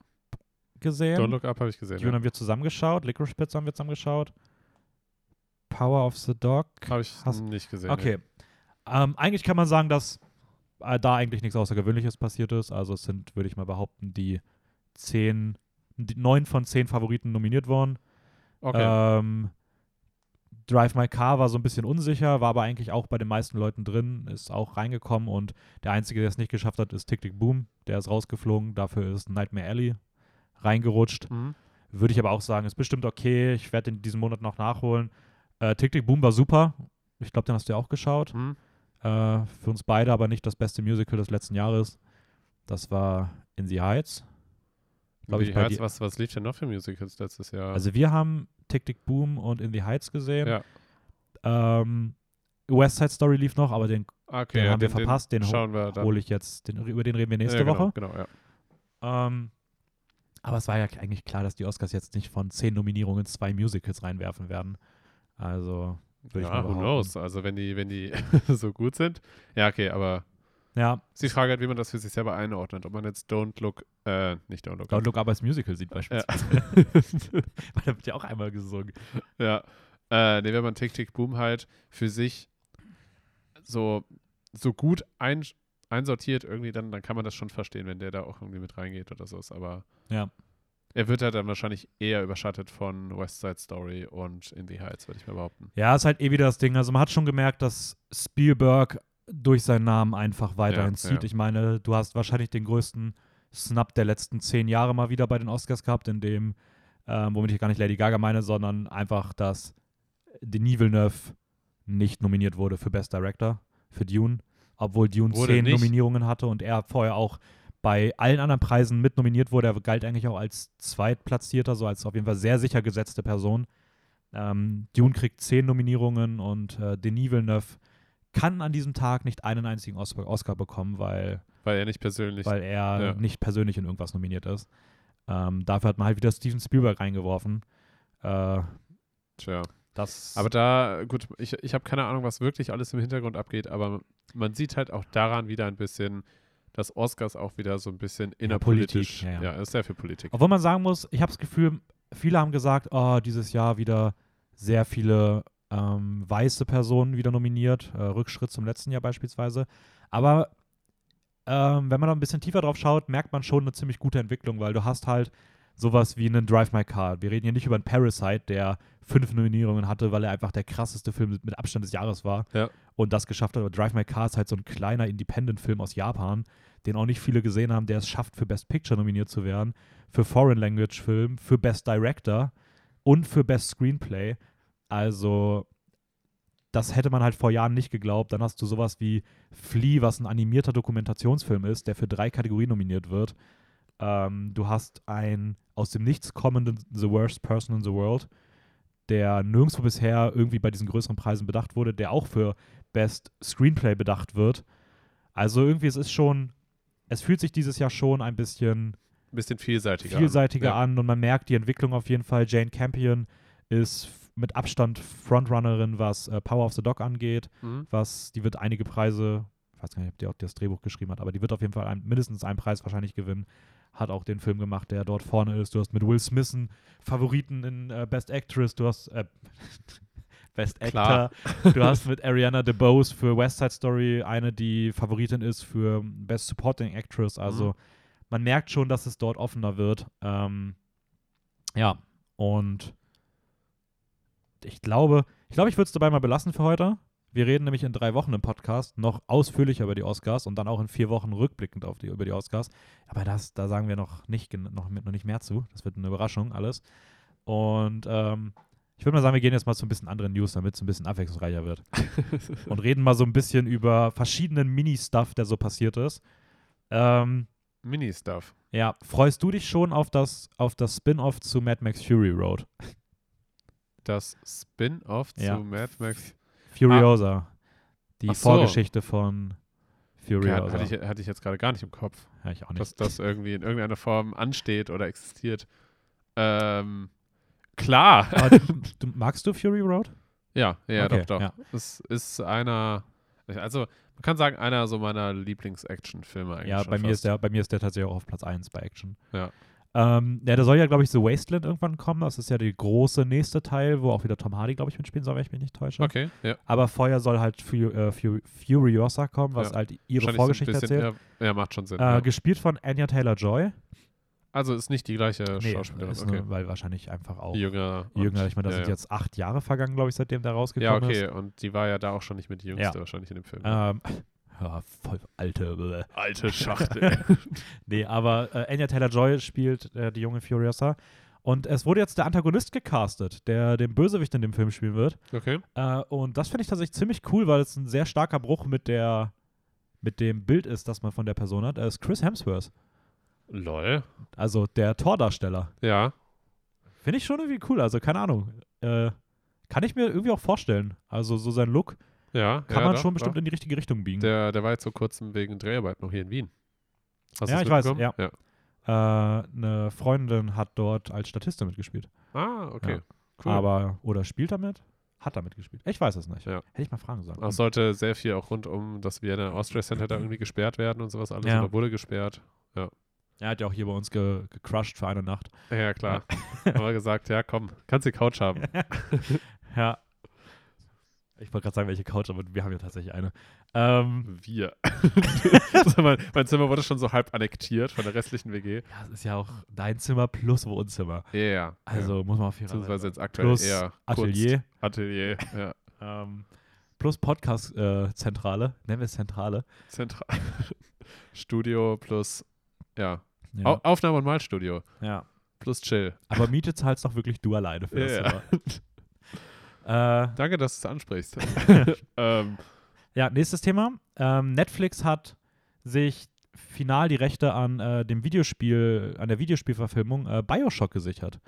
[0.79, 1.19] gesehen.
[1.19, 1.97] Don't Look Up habe ich gesehen.
[1.97, 2.15] Dune Ja.
[2.15, 4.33] haben wir zusammengeschaut, Licorice Pizza haben wir zusammengeschaut.
[5.69, 6.67] Power of the Dog.
[6.89, 7.91] Habe ich Hast- nicht gesehen.
[7.91, 8.17] Okay.
[8.87, 10.19] Ähm, eigentlich kann man sagen, dass
[10.79, 12.71] äh, da eigentlich nichts Außergewöhnliches passiert ist.
[12.71, 14.41] Also es sind, würde ich mal behaupten, die
[14.95, 15.57] zehn,
[15.97, 17.99] die neun von zehn Favoriten nominiert worden.
[18.61, 19.17] Okay.
[19.19, 19.49] Ähm,
[20.67, 23.57] Drive My Car war so ein bisschen unsicher, war aber eigentlich auch bei den meisten
[23.57, 27.21] Leuten drin, ist auch reingekommen und der Einzige, der es nicht geschafft hat, ist Tick
[27.21, 27.65] Tick Boom.
[27.87, 29.95] Der ist rausgeflogen, dafür ist Nightmare Alley
[30.61, 31.29] reingerutscht.
[31.31, 31.55] Mhm.
[31.91, 33.53] Würde ich aber auch sagen, ist bestimmt okay.
[33.53, 35.09] Ich werde den diesen Monat noch nachholen.
[35.59, 36.75] Äh, Tick Tick Boom war super.
[37.19, 38.33] Ich glaube, den hast du ja auch geschaut.
[38.33, 38.55] Mhm.
[39.01, 41.97] Äh, für uns beide aber nicht das beste Musical des letzten Jahres.
[42.67, 44.23] Das war In the Heights.
[45.29, 47.73] Glaub ich, dir- was, was lief denn noch für Musicals letztes Jahr?
[47.73, 50.47] Also wir haben Tick Tick Boom und In the Heights gesehen.
[50.47, 50.63] ja.
[51.43, 52.15] Ähm,
[52.67, 55.49] West Side Story lief noch, aber den Okay, den ja, haben wir verpasst, den ho-
[55.49, 56.03] schauen wir dann.
[56.05, 57.91] hole ich jetzt, den, über den reden wir nächste ja, genau, Woche.
[57.95, 59.27] Genau, ja.
[59.27, 59.49] Ähm,
[60.43, 63.53] aber es war ja eigentlich klar, dass die Oscars jetzt nicht von zehn Nominierungen zwei
[63.53, 64.77] Musicals reinwerfen werden.
[65.37, 67.17] Also würde ich Ja, mal who knows?
[67.17, 68.11] Also wenn die, wenn die
[68.47, 69.21] so gut sind.
[69.55, 70.25] Ja, okay, aber
[70.75, 72.85] Ja, Ist die Frage halt, wie man das für sich selber einordnet.
[72.85, 75.03] Ob man jetzt Don't Look, äh, nicht Don't Look Don't.
[75.03, 76.45] Look Up als Musical sieht beispielsweise.
[77.73, 78.93] Weil da wird ja auch einmal gesungen.
[79.39, 79.63] Ja.
[80.11, 82.49] Äh, nee, wenn man Tick Tick Boom halt für sich
[83.63, 84.05] so,
[84.53, 85.43] so gut ein,
[85.89, 88.77] einsortiert irgendwie, dann, dann kann man das schon verstehen, wenn der da auch irgendwie mit
[88.77, 89.39] reingeht oder so.
[89.53, 90.29] Aber Ja.
[90.93, 95.07] er wird halt dann wahrscheinlich eher überschattet von West Side Story und In the Heights,
[95.07, 95.71] würde ich mal behaupten.
[95.75, 96.75] Ja, ist halt eh wieder das Ding.
[96.77, 98.99] Also man hat schon gemerkt, dass Spielberg
[99.31, 101.11] durch seinen Namen einfach weiterhin Ja, zieht.
[101.11, 101.23] ja.
[101.23, 103.13] Ich meine, du hast wahrscheinlich den größten
[103.53, 106.55] Snap der letzten zehn Jahre mal wieder bei den Oscars gehabt, in dem,
[107.07, 109.73] ähm, womit ich gar nicht Lady Gaga meine, sondern einfach, dass
[110.41, 111.33] Denis Villeneuve
[111.85, 113.59] nicht nominiert wurde für Best Director,
[113.89, 114.37] für Dune,
[114.77, 115.73] obwohl Dune Wurde zehn nicht?
[115.79, 117.39] Nominierungen hatte und er vorher auch
[117.81, 119.67] bei allen anderen Preisen mit nominiert wurde.
[119.69, 123.65] Er galt eigentlich auch als Zweitplatzierter, so als auf jeden Fall sehr sicher gesetzte Person.
[124.33, 127.77] Ähm, Dune kriegt zehn Nominierungen und äh, Denis Villeneuve
[128.33, 132.45] kann an diesem Tag nicht einen einzigen Oscar, bekommen, weil, Weil er nicht persönlich.
[132.45, 133.13] weil er ja.
[133.13, 134.69] nicht persönlich in irgendwas nominiert ist.
[135.27, 137.61] Ähm, dafür hat man halt wieder Steven Spielberg reingeworfen.
[138.21, 138.61] Äh,
[139.37, 139.61] Tja.
[139.93, 143.67] das Aber da, gut, ich, ich habe keine Ahnung, was wirklich alles im Hintergrund abgeht,
[143.67, 144.01] aber
[144.33, 146.23] man sieht halt auch daran wieder ein bisschen,
[146.73, 149.21] dass Oscars auch wieder so ein bisschen innerpolitisch.
[149.21, 149.61] Politik, ja, ja.
[149.61, 150.31] ist sehr viel Politik.
[150.33, 151.79] Obwohl man sagen muss, ich habe das Gefühl,
[152.13, 154.13] viele haben gesagt, oh, dieses Jahr wieder
[154.53, 159.65] sehr viele ähm, weiße Personen wieder nominiert, äh, Rückschritt zum letzten Jahr beispielsweise.
[160.09, 160.49] Aber
[161.45, 164.19] ähm, wenn man da ein bisschen tiefer drauf schaut, merkt man schon eine ziemlich gute
[164.19, 165.31] Entwicklung, weil du hast halt
[165.75, 167.21] sowas wie einen Drive My Car.
[167.21, 170.63] Wir reden hier nicht über einen Parasite, der fünf Nominierungen hatte, weil er einfach der
[170.65, 172.69] krasseste Film mit- Abstand des Jahres war Ja.
[172.95, 173.61] und das geschafft hat.
[173.61, 176.43] Aber Drive My Car ist halt so ein kleiner Independent-Film aus Japan,
[176.85, 179.73] den auch nicht viele gesehen haben, der es schafft, für Best Picture nominiert zu werden,
[180.11, 182.51] für Foreign Language Film, für Best Director
[183.03, 184.35] und für Best Screenplay.
[184.89, 185.67] Also,
[186.71, 188.33] das hätte man halt vor Jahren nicht geglaubt.
[188.33, 192.69] Dann hast du sowas wie Flea, was ein animierter Dokumentationsfilm ist, der für drei Kategorien
[192.69, 193.35] nominiert wird.
[193.99, 198.27] Ähm, du hast einen aus dem Nichts kommenden The Worst Person in the World,
[199.09, 202.55] der nirgendwo bisher irgendwie bei diesen größeren Preisen bedacht wurde, der auch für
[202.93, 204.63] Best Screenplay bedacht wird.
[205.33, 206.51] Also irgendwie, es ist schon,
[207.07, 208.95] es fühlt sich dieses Jahr schon ein bisschen
[209.31, 210.17] Ein bisschen vielseitiger.
[210.17, 210.81] vielseitiger ja.
[210.81, 212.45] an und man merkt die Entwicklung auf jeden Fall.
[212.47, 213.27] Jane Campion
[213.69, 217.87] ist mit Abstand Frontrunnerin, was äh, Power of the Dog angeht, Mhm.
[217.89, 221.11] was, die wird einige Preise, ich weiß gar nicht, ob die auch das Drehbuch geschrieben
[221.11, 223.45] hat, aber die wird auf jeden Fall ein, mindestens einen Preis wahrscheinlich gewinnen.
[223.93, 225.73] Hat auch den Film gemacht, der dort vorne ist.
[225.75, 226.69] Du hast mit Will Smith einen
[227.01, 229.25] Favoriten in äh, Best Actress, du hast äh,
[230.55, 231.31] Best Actor, Klar.
[231.73, 236.47] du hast mit Ariana DeBose für West Side Story eine, die Favoritin ist für Best
[236.47, 237.37] Supporting Actress.
[237.37, 237.73] Also Mhm.
[238.29, 240.05] man merkt schon, dass es dort offener wird.
[240.21, 240.75] Ähm,
[241.75, 241.97] ja,
[242.35, 242.93] und
[244.65, 246.97] ich glaube, ich glaube, ich würde es dabei mal belassen für heute.
[247.31, 250.67] Wir reden nämlich in drei Wochen im Podcast noch ausführlicher über die Oscars und dann
[250.67, 252.69] auch in vier Wochen rückblickend auf die, über die Oscars.
[253.07, 255.65] Aber das, da sagen wir noch nicht, noch, noch nicht mehr zu.
[255.71, 256.81] Das wird eine Überraschung alles.
[257.43, 258.53] Und ähm,
[258.97, 260.81] ich würde mal sagen, wir gehen jetzt mal zu ein bisschen anderen News, damit es
[260.81, 261.83] ein bisschen abwechslungsreicher wird.
[262.67, 266.21] und reden mal so ein bisschen über verschiedenen Mini-Stuff, der so passiert ist.
[266.89, 267.47] Ähm,
[267.83, 268.55] Mini-Stuff.
[268.71, 272.65] ja, freust du dich schon auf das, auf das Spin-off zu Mad Max Fury Road?
[274.09, 275.55] Das Spin-off Ja.
[275.57, 276.33] zu Mad Max.
[276.71, 277.47] Furiosa.
[278.21, 278.49] Die Ach so.
[278.49, 279.53] Vorgeschichte von
[280.15, 280.71] Furiosa.
[280.71, 282.81] hatte, ich, hatte ich jetzt gerade gar nicht im Kopf, ja, ich auch nicht.
[282.81, 285.67] dass das irgendwie in irgendeiner Form ansteht oder existiert.
[286.35, 287.09] Ähm,
[287.75, 288.27] klar.
[288.49, 288.59] Du,
[288.99, 290.11] du, magst du Fury Road?
[290.55, 291.41] Ja, ja, Okay, doch, doch.
[291.41, 291.53] ja.
[291.71, 293.03] Es ist einer,
[293.47, 293.79] also
[294.15, 296.69] man kann sagen, einer so meiner Lieblings-Action-Filme eigentlich.
[296.69, 297.11] Ja, bei mir, fast.
[297.13, 299.15] ist der, bei mir ist der tatsächlich auch auf Platz 1 bei Action.
[299.31, 299.51] Ja.
[299.95, 302.21] Ähm, ja, da soll ja, glaube ich, The Wasteland irgendwann kommen.
[302.21, 305.23] Das ist ja der große nächste Teil, wo auch wieder Tom Hardy, glaube ich, mitspielen
[305.23, 306.03] soll, wenn ich mich nicht täusche.
[306.03, 306.55] Okay, ja.
[306.65, 309.77] Aber vorher soll halt Fu äh, Fu Furiosa kommen, was Ja.
[309.77, 311.15] halt ihre Vorgeschichte bisschen, erzählt.
[311.39, 311.99] Ja, ja, macht schon Sinn.
[311.99, 312.19] Äh, ja.
[312.19, 313.71] Gespielt von Anya Taylor-Joy.
[314.51, 316.11] Also ist nicht die gleiche Nee, Schauspielerin.
[316.11, 316.37] ist Okay.
[316.37, 318.05] nur, weil wahrscheinlich einfach auch Jünger.
[318.15, 318.47] jünger.
[318.47, 318.89] Ich meine, das ja, sind ja.
[318.89, 321.25] jetzt acht Jahre vergangen, glaube ich, seitdem der Ja, rausgekommen okay.
[321.25, 321.31] ist.
[321.31, 322.99] Und die war ja da auch schon nicht mit die Jüngste Ja.
[322.99, 323.61] wahrscheinlich in dem Film.
[323.65, 324.01] Ähm,
[324.61, 325.75] ja, voll alte.
[325.75, 326.03] bläh.
[326.13, 327.23] Alte Schachtel.
[327.85, 330.95] Nee, aber äh, Anya Taylor-Joy spielt äh, die junge Furiosa.
[331.41, 335.17] Und es wurde jetzt der Antagonist gecastet, der den Bösewicht in dem Film spielen wird.
[335.33, 335.59] okay.
[335.73, 338.87] Äh, und das finde ich tatsächlich ziemlich cool, weil es ein sehr starker Bruch mit
[338.87, 339.33] der
[340.01, 341.77] mit dem Bild ist, das man von der Person hat.
[341.77, 342.71] Er ist Chris Hemsworth,
[343.49, 344.03] Lol.
[344.37, 345.71] also der Tordarsteller.
[345.81, 346.13] Ja.
[347.03, 347.81] Finde ich schon irgendwie cool.
[347.81, 348.53] Also keine Ahnung.
[348.81, 349.11] Äh,
[349.67, 350.93] kann ich mir irgendwie auch vorstellen.
[351.09, 351.97] Also so sein Look
[352.33, 352.61] Ja.
[352.61, 353.39] kann ja, man doch, schon bestimmt doch.
[353.39, 354.21] in die richtige Richtung biegen.
[354.21, 356.49] Der, der war jetzt vor kurzem wegen Dreharbeit noch hier in Wien.
[357.39, 358.31] Hast Ja, ich weiß, mitbekommen?
[358.87, 359.41] ja.
[359.41, 362.09] äh, eine Freundin hat dort als Statistin mitgespielt.
[362.33, 362.95] Ah, okay.
[362.95, 363.01] Ja.
[363.43, 363.51] Cool.
[363.51, 364.83] Aber, oder spielt damit?
[365.19, 365.81] hat da mitgespielt.
[365.85, 366.45] Ich weiß es nicht.
[366.45, 366.63] Ja.
[366.71, 367.43] Hätte ich mal fragen sollen.
[367.43, 371.01] Es sollte sehr viel auch rund um das Vienna Austria Center da irgendwie gesperrt werden
[371.01, 371.45] und sowas alles.
[371.45, 371.59] Ja.
[371.59, 372.41] Oder wurde gesperrt.
[373.39, 375.49] Er hat ja auch hier bei uns ge gecrushed für eine Nacht.
[375.69, 376.23] Ja, klar.
[376.65, 378.61] Haben wir gesagt, ja, komm, kannst die Couch haben.
[379.75, 379.99] Ja.
[381.41, 383.31] Ich wollte gerade sagen, welche Couch, aber wir haben ja tatsächlich eine.
[383.73, 384.75] Ähm, Wir.
[385.73, 388.77] also mein, mein Zimmer wurde schon so halb annektiert von der restlichen WG.
[388.77, 391.23] ja, es ist ja auch dein Zimmer plus Wohnzimmer.
[391.31, 392.79] Ja, yeah, Also muss man auf jeden Fall.
[392.79, 394.57] Beziehungsweise jetzt aktuell Plus eher Atelier.
[394.57, 394.65] Kunst.
[394.81, 395.73] Atelier, ja.
[396.01, 396.45] Ähm,
[396.97, 398.75] plus Podcast-Zentrale.
[398.85, 399.65] Nennen wir es Zentrale.
[399.87, 400.27] Zentral.
[401.33, 402.45] Studio plus,
[402.97, 403.21] ja.
[403.53, 403.65] Ja.
[403.65, 405.25] Au Aufnahme- und Malstudio ja.
[405.59, 406.13] plus Chill.
[406.27, 408.13] Aber Miete zahlst doch wirklich du alleine für das.
[408.13, 408.43] Zimmer.
[409.89, 411.37] Äh, Danke, dass du es ansprichst.
[412.17, 412.57] ähm,
[413.15, 413.93] Ja, nächstes Thema.
[414.17, 415.35] Ähm, Netflix hat
[415.83, 421.39] sich final die Rechte an äh, dem Videospiel, an der Videospielverfilmung äh, Bioshock gesichert.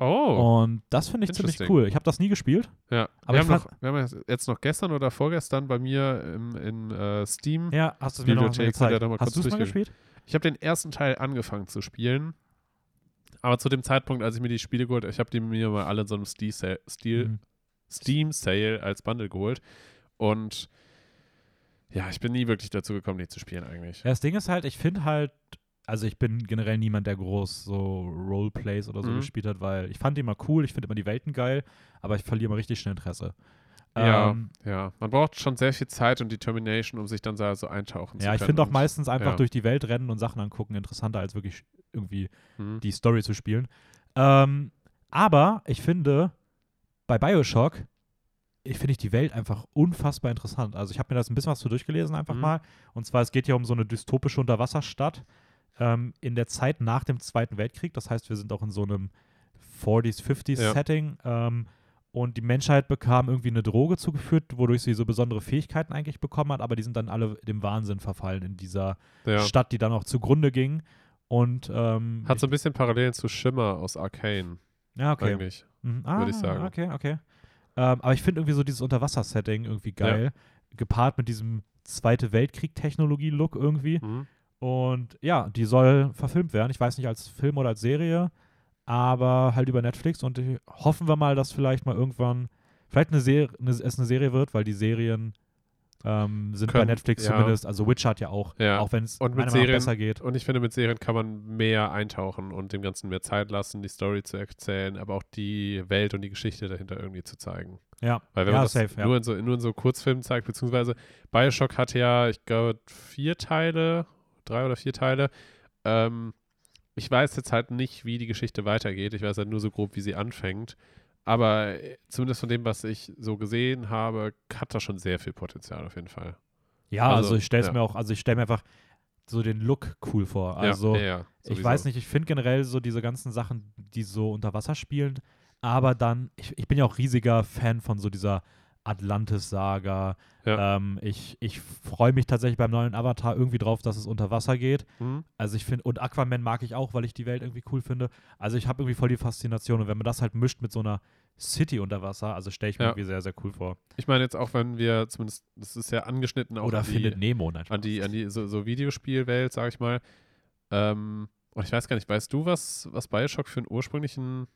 [0.00, 1.86] oh, Und das finde ich ziemlich cool.
[1.86, 2.68] Ich habe das nie gespielt.
[2.90, 3.08] ja.
[3.26, 6.90] aber wir, haben noch, wir haben jetzt noch gestern oder vorgestern bei mir im, in
[6.90, 7.70] äh, Steam.
[7.72, 9.00] Ja, hast du es mir noch mal gezeigt.
[9.00, 9.92] da mal Hast du es mal gespielt?
[10.26, 12.34] Ich habe den ersten Teil angefangen zu spielen.
[13.40, 15.68] Aber zu dem Zeitpunkt, als ich mir die Spiele geholt habe, ich habe die mir
[15.68, 17.38] mal alle in so einem Steam Sale, Stil, Mhm.
[17.92, 19.60] Steam Sale als Bundle geholt.
[20.16, 20.68] Und
[21.90, 23.98] ja, ich bin nie wirklich dazu gekommen, die zu spielen eigentlich.
[24.02, 25.32] Ja, das Ding ist halt, ich finde halt,
[25.86, 29.16] also ich bin generell niemand, der groß so Roleplays oder so Mhm.
[29.16, 31.64] gespielt hat, weil ich fand die immer cool, ich finde immer die Welten geil,
[32.00, 33.34] aber ich verliere immer richtig schnell Interesse.
[33.94, 34.92] Ja, Ähm, ja.
[35.00, 38.24] Man braucht schon sehr viel Zeit und Determination, um sich dann da so eintauchen zu
[38.24, 38.40] ja, können.
[38.40, 39.36] ich finde auch meistens einfach ja.
[39.36, 42.80] durch die Welt rennen und Sachen angucken interessanter, als wirklich irgendwie Mhm.
[42.80, 43.68] die Story zu spielen.
[44.16, 44.70] Ähm,
[45.10, 46.32] aber ich finde,
[47.18, 47.84] bei Bioshock,
[48.64, 50.76] ich finde ich die Welt einfach unfassbar interessant.
[50.76, 52.40] Also ich habe mir das ein bisschen was zu durchgelesen einfach Mhm.
[52.40, 52.60] mal.
[52.94, 55.24] Und zwar, es geht ja um so eine dystopische Unterwasserstadt
[55.78, 57.92] ähm, in der Zeit nach dem Zweiten Weltkrieg.
[57.94, 59.10] Das heißt, wir sind auch in so einem
[59.84, 60.72] 40s, 50s Ja.
[60.72, 61.18] Setting.
[61.24, 61.66] Ähm,
[62.12, 66.52] und die Menschheit bekam irgendwie eine Droge zugeführt, wodurch sie so besondere Fähigkeiten eigentlich bekommen
[66.52, 69.38] hat, aber die sind dann alle dem Wahnsinn verfallen in dieser ja.
[69.40, 70.82] Stadt, die dann auch zugrunde ging.
[71.28, 74.58] Und ähm, Hat so ein bisschen Parallelen zu Schimmer aus Arcane,
[74.94, 75.32] ja, okay.
[75.32, 75.64] eigentlich.
[75.82, 76.02] Mhm.
[76.04, 76.64] Ah, würd ich sagen.
[76.64, 77.18] Okay, okay.
[77.76, 80.32] Ähm, aber ich finde irgendwie so dieses Unterwasser-Setting irgendwie geil.
[80.76, 83.98] Gepaart mit diesem Zweite Weltkrieg-Technologie-Look irgendwie.
[84.02, 84.26] Mhm.
[84.58, 86.70] Und ja, die soll verfilmt werden.
[86.70, 88.30] Ich weiß nicht, als Film oder als Serie,
[88.84, 90.22] aber halt über Netflix.
[90.22, 92.48] Und hoffen wir mal, dass vielleicht mal irgendwann,
[92.88, 95.34] vielleicht eine Serie, eine, es eine Serie wird, weil die Serien
[96.04, 97.32] ähm, sind bei Können- Netflix ja.
[97.32, 97.66] zumindest.
[97.66, 98.78] Also Witcher hat ja auch, Ja.
[98.80, 100.20] auch wenn es besser geht.
[100.20, 103.82] Und ich finde, mit Serien kann man mehr eintauchen und dem Ganzen mehr Zeit lassen,
[103.82, 107.78] die Story zu erzählen, aber auch die Welt und die Geschichte dahinter irgendwie zu zeigen.
[108.00, 110.46] Ja, Weil wenn ja man das safe, nur, in so, nur in so Kurzfilmen zeigt,
[110.46, 110.94] beziehungsweise
[111.30, 114.06] Bioshock hat ja, ich glaube, vier Teile,
[114.44, 115.30] drei oder vier Teile.
[115.84, 116.34] Ähm,
[116.94, 119.14] ich weiß jetzt halt nicht, wie die Geschichte weitergeht.
[119.14, 120.76] Ich weiß halt nur so grob, wie sie anfängt.
[121.24, 125.32] Aber äh, zumindest von dem, was ich so gesehen habe, hat da schon sehr viel
[125.32, 126.36] Potenzial auf jeden Fall.
[126.90, 127.72] Ja, also, Also, ich stelle es ja.
[127.72, 128.62] mir auch, also ich stelle mir einfach
[129.26, 130.56] so den Look cool vor.
[130.58, 134.32] Also ja, ja, ich weiß nicht, ich finde generell so diese ganzen Sachen, die so
[134.32, 135.20] unter Wasser spielen,
[135.60, 138.42] aber dann, ich, ich bin ja auch riesiger Fan von so dieser
[138.84, 140.16] Atlantis-Saga.
[140.44, 140.76] Ja.
[140.76, 144.58] Ähm, ich ich freue mich tatsächlich beim neuen Avatar irgendwie drauf, dass es unter Wasser
[144.58, 144.84] geht.
[144.98, 145.24] Hm?
[145.38, 148.08] Also ich finde, und Aquaman mag ich auch, weil ich die Welt irgendwie cool finde.
[148.38, 150.80] Also ich habe irgendwie voll die Faszination und wenn man das halt mischt mit so
[150.80, 151.00] einer
[151.38, 152.90] City unter Wasser, also stelle ich mir Ja.
[152.90, 153.76] irgendwie sehr, sehr cool vor.
[153.96, 156.92] Ich meine jetzt auch, wenn wir zumindest, das ist ja angeschnitten auch Oder an die,
[156.92, 160.00] findet Nemo nein, an die, an die so, so Videospielwelt, sag ich mal.
[160.70, 164.46] Ähm, und ich weiß gar nicht, weißt du, was, was Bioshock für einen ursprünglichen,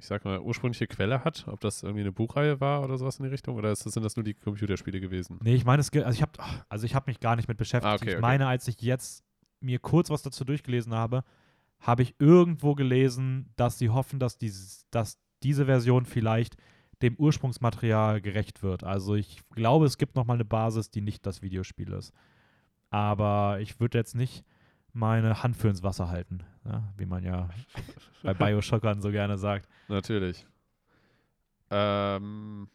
[0.00, 1.46] ich sag mal, ursprüngliche Quelle hat?
[1.46, 3.56] Ob das irgendwie eine Buchreihe war oder sowas in die Richtung?
[3.56, 5.38] Oder ist das, sind das nur die Computerspiele gewesen?
[5.42, 6.32] Nee, ich meine, also ich habe
[6.68, 7.92] also ich hab mich gar nicht mit beschäftigt.
[7.92, 8.22] Ah, okay, ich okay.
[8.22, 9.24] meine, als ich jetzt
[9.60, 11.22] mir kurz was dazu durchgelesen habe,
[11.80, 16.56] habe ich irgendwo gelesen, dass sie hoffen, dass, dies, dass diese Version vielleicht
[17.02, 18.82] dem Ursprungsmaterial gerecht wird.
[18.82, 22.12] Also ich glaube, es gibt nochmal eine Basis, die nicht das Videospiel ist.
[22.88, 24.44] Aber ich würde jetzt nicht
[24.92, 27.48] meine Hand für ins Wasser halten, ja, wie man ja
[28.22, 29.68] bei Bioshockern so gerne sagt.
[29.88, 30.46] Natürlich.
[31.70, 32.68] Ähm,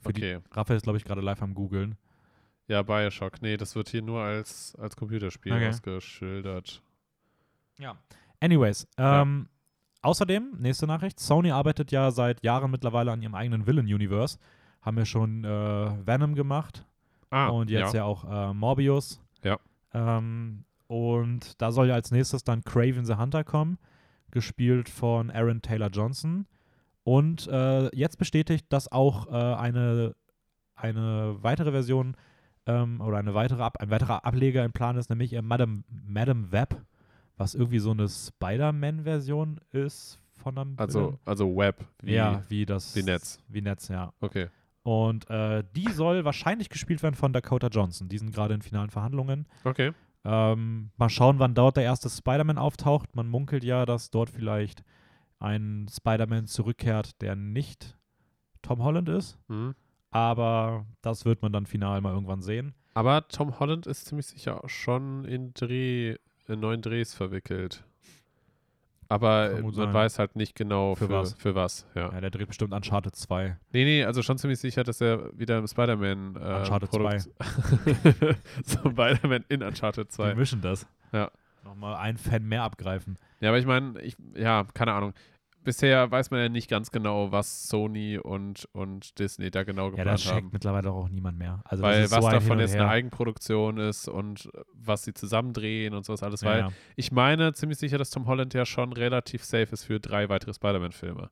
[0.00, 0.38] Für die- okay.
[0.52, 1.96] Raphael ist, glaube ich, gerade live am googeln.
[2.66, 3.40] Ja, Bioshock.
[3.42, 5.68] Nee, das wird hier nur als, als Computerspiel Okay.
[5.68, 6.82] ausgeschildert.
[7.78, 7.96] Ja.
[8.40, 9.22] Anyways, Ja.
[9.22, 9.48] ähm,
[10.02, 14.38] außerdem, nächste Nachricht, Sony arbeitet ja seit Jahren mittlerweile an ihrem eigenen Villain-Universe.
[14.82, 16.84] Haben ja schon äh, Venom gemacht
[17.30, 19.20] Ah, und jetzt ja, auch äh, Morbius.
[19.42, 19.58] Ja.
[19.92, 23.78] Ähm, und da soll ja als nächstes dann Craven the Hunter kommen,
[24.30, 26.46] gespielt von Aaron Taylor Johnson.
[27.04, 30.14] Und äh, jetzt bestätigt, dass auch äh, eine,
[30.74, 32.16] eine weitere Version
[32.66, 36.52] ähm, oder eine weitere Ab ein weiterer Ableger im Plan ist, nämlich äh, Madame, Madame
[36.52, 36.76] Web,
[37.38, 41.18] was irgendwie so eine Spider-Man-Version ist von einem Also, Film.
[41.24, 43.38] also Web, wie, ja, wie das wie Netz.
[43.48, 44.12] Wie Netz, ja.
[44.20, 44.48] Okay.
[44.82, 48.08] Und äh, die soll wahrscheinlich gespielt werden von Dakota Johnson.
[48.08, 49.46] Die sind gerade in finalen Verhandlungen.
[49.64, 49.92] Okay.
[50.30, 53.16] Ähm, mal schauen, wann dort der erste Spider-Man auftaucht.
[53.16, 54.84] Man munkelt ja, dass dort vielleicht
[55.38, 57.96] ein Spider-Man zurückkehrt, der nicht
[58.60, 59.38] Tom Holland ist.
[59.48, 59.74] Mhm.
[60.10, 62.74] Aber das wird man dann final mal irgendwann sehen.
[62.92, 67.84] Aber Tom Holland ist ziemlich sicher auch schon in Dreh, in neuen Drehs verwickelt.
[69.10, 69.94] Aber man sein.
[69.94, 71.32] weiß halt nicht genau Für für, was.
[71.34, 72.12] Für was ja.
[72.12, 73.56] Ja, der dreht bestimmt Uncharted 2.
[73.72, 77.28] Nee, nee, also schon ziemlich sicher, dass er wieder im Spider-Man äh, Uncharted Produkt-
[78.64, 80.34] so Spider-Man in Uncharted Die 2.
[80.34, 80.86] mischen das.
[81.12, 81.30] Ja.
[81.64, 83.16] Nochmal einen Fan mehr abgreifen.
[83.40, 85.14] Ja, aber ich meine, ich, ja, keine Ahnung.
[85.64, 89.90] Bisher weiß man ja nicht ganz genau, was Sony und, und Disney da genau Ja,
[89.90, 90.50] geplant das checkt haben.
[90.52, 91.60] mittlerweile auch niemand mehr.
[91.64, 92.82] Also Weil was so davon jetzt her.
[92.82, 96.40] eine Eigenproduktion ist und äh, was sie zusammendrehen und sowas alles.
[96.40, 96.68] ja, Weil ja.
[96.96, 100.54] ich meine ziemlich sicher, dass Tom Holland ja schon relativ safe ist für drei weitere
[100.54, 101.28] Spider-Man-Filme.